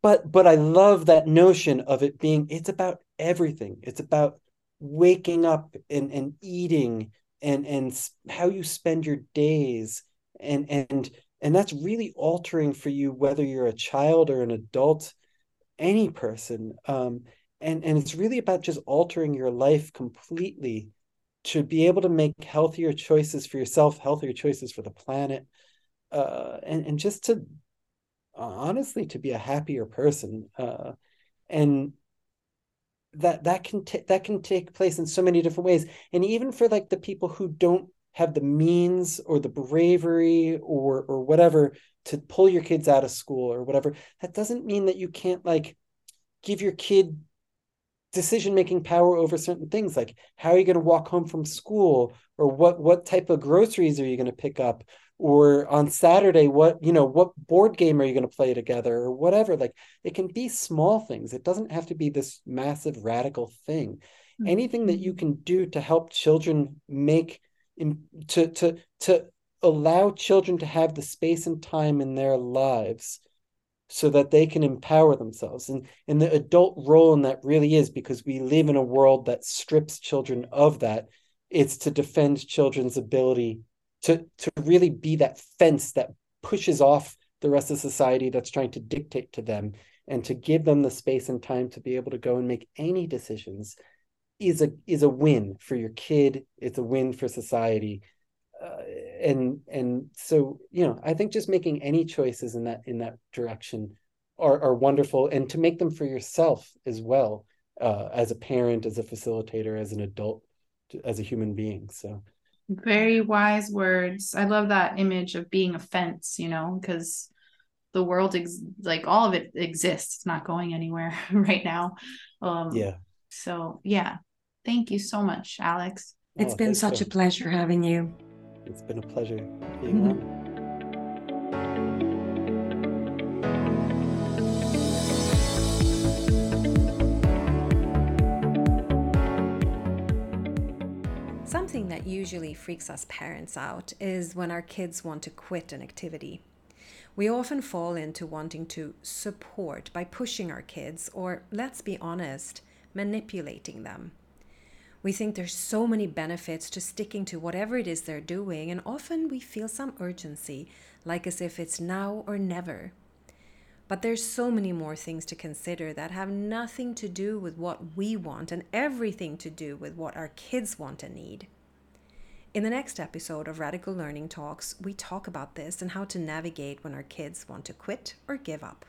but 0.00 0.30
but 0.30 0.46
i 0.46 0.54
love 0.54 1.06
that 1.06 1.26
notion 1.26 1.80
of 1.80 2.02
it 2.02 2.18
being 2.18 2.46
it's 2.50 2.68
about 2.68 2.98
everything. 3.22 3.78
It's 3.82 4.00
about 4.00 4.40
waking 4.80 5.46
up 5.46 5.74
and 5.88 6.12
and 6.12 6.34
eating 6.40 7.12
and 7.40 7.66
and 7.66 8.08
how 8.28 8.48
you 8.48 8.62
spend 8.62 9.06
your 9.06 9.20
days. 9.34 10.02
And 10.40 10.68
and 10.70 11.10
and 11.40 11.54
that's 11.54 11.72
really 11.72 12.12
altering 12.16 12.72
for 12.74 12.88
you 12.88 13.12
whether 13.12 13.44
you're 13.44 13.66
a 13.66 13.72
child 13.72 14.30
or 14.30 14.42
an 14.42 14.50
adult 14.50 15.12
any 15.78 16.10
person. 16.10 16.74
Um 16.86 17.22
and 17.60 17.84
and 17.84 17.96
it's 17.96 18.14
really 18.14 18.38
about 18.38 18.62
just 18.62 18.80
altering 18.86 19.34
your 19.34 19.50
life 19.50 19.92
completely 19.92 20.88
to 21.44 21.62
be 21.62 21.86
able 21.86 22.02
to 22.02 22.08
make 22.08 22.42
healthier 22.42 22.92
choices 22.92 23.46
for 23.46 23.58
yourself 23.58 23.98
healthier 23.98 24.32
choices 24.32 24.70
for 24.70 24.82
the 24.82 24.92
planet 24.92 25.44
uh 26.12 26.58
and 26.62 26.86
and 26.86 27.00
just 27.00 27.24
to 27.24 27.44
honestly 28.34 29.06
to 29.06 29.18
be 29.18 29.30
a 29.30 29.38
happier 29.38 29.84
person 29.84 30.48
uh, 30.58 30.92
and 31.48 31.92
that 33.14 33.44
that 33.44 33.64
can 33.64 33.84
t- 33.84 34.05
that 34.09 34.24
can 34.24 34.43
take 34.43 34.74
place 34.74 34.98
in 34.98 35.06
so 35.06 35.22
many 35.22 35.43
different 35.43 35.66
ways. 35.66 35.86
And 36.12 36.24
even 36.24 36.52
for 36.52 36.68
like 36.68 36.89
the 36.89 36.97
people 36.97 37.28
who 37.28 37.48
don't 37.48 37.89
have 38.12 38.34
the 38.34 38.40
means 38.40 39.20
or 39.20 39.39
the 39.40 39.48
bravery 39.48 40.59
or 40.62 41.02
or 41.02 41.22
whatever 41.24 41.74
to 42.06 42.18
pull 42.18 42.48
your 42.48 42.62
kids 42.62 42.89
out 42.89 43.05
of 43.05 43.10
school 43.10 43.52
or 43.52 43.62
whatever 43.62 43.94
that 44.20 44.34
doesn't 44.34 44.66
mean 44.66 44.86
that 44.86 44.97
you 44.97 45.09
can't 45.09 45.47
like 45.47 45.76
give 46.43 46.60
your 46.60 46.72
kid 46.72 47.18
decision 48.12 48.55
making 48.55 48.84
power 48.84 49.16
over 49.16 49.39
certain 49.39 49.68
things 49.68 49.97
like 49.97 50.14
how 50.36 50.51
are 50.51 50.59
you 50.59 50.64
going 50.64 50.74
to 50.74 50.80
walk 50.80 51.09
home 51.09 51.26
from 51.26 51.44
school? 51.44 52.12
Or 52.39 52.48
what 52.48 52.80
what 52.80 53.06
type 53.06 53.30
of 53.30 53.40
groceries 53.40 54.01
are 54.01 54.06
you 54.06 54.16
going 54.16 54.26
to 54.26 54.32
pick 54.32 54.59
up 54.59 54.84
or 55.22 55.68
on 55.68 55.88
saturday 55.88 56.48
what 56.48 56.82
you 56.82 56.92
know 56.92 57.04
what 57.04 57.30
board 57.36 57.76
game 57.76 58.00
are 58.00 58.04
you 58.04 58.12
going 58.12 58.28
to 58.28 58.36
play 58.36 58.52
together 58.52 58.92
or 58.92 59.12
whatever? 59.12 59.56
Like 59.56 59.74
it 60.02 60.16
can 60.16 60.26
be 60.26 60.48
small 60.48 60.98
things. 60.98 61.32
It 61.32 61.44
doesn't 61.44 61.70
have 61.70 61.86
to 61.86 61.94
be 61.94 62.10
this 62.10 62.40
massive 62.44 63.04
radical 63.04 63.52
thing. 63.66 64.00
Mm-hmm. 64.40 64.48
anything 64.48 64.86
that 64.86 64.98
you 64.98 65.14
can 65.14 65.34
do 65.34 65.66
to 65.66 65.80
help 65.80 66.10
children 66.10 66.80
make 66.88 67.40
to 68.28 68.48
to 68.48 68.78
to 69.00 69.26
allow 69.62 70.10
children 70.10 70.58
to 70.58 70.66
have 70.66 70.94
the 70.94 71.02
space 71.02 71.46
and 71.46 71.62
time 71.62 72.00
in 72.00 72.14
their 72.16 72.36
lives 72.36 73.20
so 73.90 74.10
that 74.10 74.30
they 74.30 74.46
can 74.46 74.64
empower 74.64 75.14
themselves 75.14 75.68
and 75.68 75.86
and 76.08 76.20
the 76.20 76.32
adult 76.32 76.74
role 76.78 77.12
in 77.12 77.22
that 77.22 77.40
really 77.44 77.74
is 77.76 77.90
because 77.90 78.24
we 78.24 78.40
live 78.40 78.68
in 78.68 78.76
a 78.76 78.82
world 78.82 79.26
that 79.26 79.44
strips 79.44 80.00
children 80.00 80.46
of 80.50 80.80
that. 80.80 81.08
It's 81.50 81.76
to 81.78 81.90
defend 81.92 82.46
children's 82.46 82.96
ability 82.96 83.60
to 84.02 84.24
to 84.38 84.52
really 84.62 84.90
be 84.90 85.16
that 85.16 85.40
fence 85.58 85.92
that 85.92 86.10
pushes 86.42 86.80
off 86.80 87.16
the 87.40 87.50
rest 87.50 87.70
of 87.70 87.78
society 87.78 88.30
that's 88.30 88.50
trying 88.50 88.70
to 88.72 88.80
dictate 88.80 89.32
to 89.32 89.42
them. 89.42 89.72
And 90.08 90.24
to 90.24 90.34
give 90.34 90.64
them 90.64 90.82
the 90.82 90.90
space 90.90 91.28
and 91.28 91.40
time 91.40 91.70
to 91.70 91.80
be 91.80 91.94
able 91.94 92.10
to 92.10 92.18
go 92.18 92.36
and 92.36 92.48
make 92.48 92.68
any 92.76 93.06
decisions 93.06 93.76
is 94.40 94.60
a 94.60 94.72
is 94.86 95.04
a 95.04 95.08
win 95.08 95.56
for 95.60 95.76
your 95.76 95.90
kid. 95.90 96.44
It's 96.58 96.78
a 96.78 96.82
win 96.82 97.12
for 97.12 97.28
society. 97.28 98.02
Uh, 98.62 98.82
and 99.20 99.60
and 99.70 100.06
so 100.14 100.60
you 100.70 100.86
know 100.86 100.96
i 101.02 101.14
think 101.14 101.32
just 101.32 101.48
making 101.48 101.82
any 101.82 102.04
choices 102.04 102.54
in 102.54 102.62
that 102.62 102.82
in 102.86 102.98
that 102.98 103.14
direction 103.32 103.96
are, 104.38 104.60
are 104.60 104.74
wonderful. 104.74 105.28
And 105.28 105.48
to 105.50 105.58
make 105.58 105.78
them 105.78 105.90
for 105.90 106.04
yourself 106.04 106.70
as 106.84 107.00
well 107.00 107.46
uh, 107.80 108.08
as 108.12 108.30
a 108.30 108.36
parent 108.36 108.86
as 108.86 108.98
a 108.98 109.02
facilitator 109.02 109.80
as 109.80 109.92
an 109.92 110.00
adult 110.00 110.42
as 111.04 111.20
a 111.20 111.24
human 111.24 111.54
being. 111.54 111.88
So 111.90 112.22
very 112.82 113.20
wise 113.20 113.70
words. 113.70 114.34
I 114.34 114.44
love 114.44 114.68
that 114.68 114.98
image 114.98 115.34
of 115.34 115.50
being 115.50 115.74
a 115.74 115.78
fence, 115.78 116.38
you 116.38 116.48
know, 116.48 116.78
because 116.80 117.30
the 117.92 118.02
world 118.02 118.34
ex- 118.34 118.60
like 118.82 119.06
all 119.06 119.28
of 119.28 119.34
it 119.34 119.52
exists. 119.54 120.16
It's 120.16 120.26
not 120.26 120.46
going 120.46 120.74
anywhere 120.74 121.16
right 121.32 121.64
now. 121.64 121.96
Um 122.40 122.74
yeah. 122.74 122.94
So 123.30 123.80
yeah. 123.84 124.16
Thank 124.64 124.90
you 124.90 124.98
so 124.98 125.22
much, 125.22 125.56
Alex. 125.60 126.14
It's 126.36 126.54
oh, 126.54 126.56
been 126.56 126.74
such 126.74 127.00
a 127.00 127.06
pleasure 127.06 127.50
having 127.50 127.82
you. 127.82 128.14
It's 128.64 128.82
been 128.82 128.98
a 128.98 129.02
pleasure 129.02 129.44
being 129.80 130.08
on. 130.08 130.41
Usually 142.22 142.54
freaks 142.54 142.88
us 142.88 143.04
parents 143.08 143.56
out 143.56 143.92
is 143.98 144.36
when 144.36 144.52
our 144.52 144.62
kids 144.62 145.02
want 145.02 145.24
to 145.24 145.30
quit 145.30 145.72
an 145.72 145.82
activity. 145.82 146.40
We 147.16 147.28
often 147.28 147.60
fall 147.60 147.96
into 147.96 148.24
wanting 148.26 148.66
to 148.66 148.94
support 149.02 149.90
by 149.92 150.04
pushing 150.04 150.52
our 150.52 150.62
kids, 150.62 151.10
or 151.12 151.42
let's 151.50 151.80
be 151.80 151.98
honest, 151.98 152.60
manipulating 152.94 153.82
them. 153.82 154.12
We 155.02 155.10
think 155.10 155.34
there's 155.34 155.52
so 155.52 155.84
many 155.84 156.06
benefits 156.06 156.70
to 156.70 156.80
sticking 156.80 157.24
to 157.24 157.40
whatever 157.40 157.76
it 157.76 157.88
is 157.88 158.02
they're 158.02 158.20
doing, 158.20 158.70
and 158.70 158.80
often 158.86 159.26
we 159.26 159.40
feel 159.40 159.66
some 159.66 159.94
urgency, 159.98 160.68
like 161.04 161.26
as 161.26 161.40
if 161.40 161.58
it's 161.58 161.80
now 161.80 162.22
or 162.28 162.38
never. 162.38 162.92
But 163.88 164.02
there's 164.02 164.24
so 164.24 164.48
many 164.48 164.72
more 164.72 164.94
things 164.94 165.24
to 165.26 165.34
consider 165.34 165.92
that 165.92 166.12
have 166.12 166.28
nothing 166.28 166.94
to 166.94 167.08
do 167.08 167.40
with 167.40 167.58
what 167.58 167.96
we 167.96 168.14
want 168.14 168.52
and 168.52 168.62
everything 168.72 169.36
to 169.38 169.50
do 169.50 169.74
with 169.74 169.96
what 169.96 170.16
our 170.16 170.30
kids 170.36 170.78
want 170.78 171.02
and 171.02 171.16
need. 171.16 171.48
In 172.54 172.64
the 172.64 172.68
next 172.68 173.00
episode 173.00 173.48
of 173.48 173.58
Radical 173.58 173.94
Learning 173.94 174.28
Talks, 174.28 174.74
we 174.78 174.92
talk 174.92 175.26
about 175.26 175.54
this 175.54 175.80
and 175.80 175.92
how 175.92 176.04
to 176.04 176.18
navigate 176.18 176.84
when 176.84 176.92
our 176.92 177.02
kids 177.02 177.48
want 177.48 177.64
to 177.64 177.72
quit 177.72 178.14
or 178.28 178.36
give 178.36 178.62
up. 178.62 178.84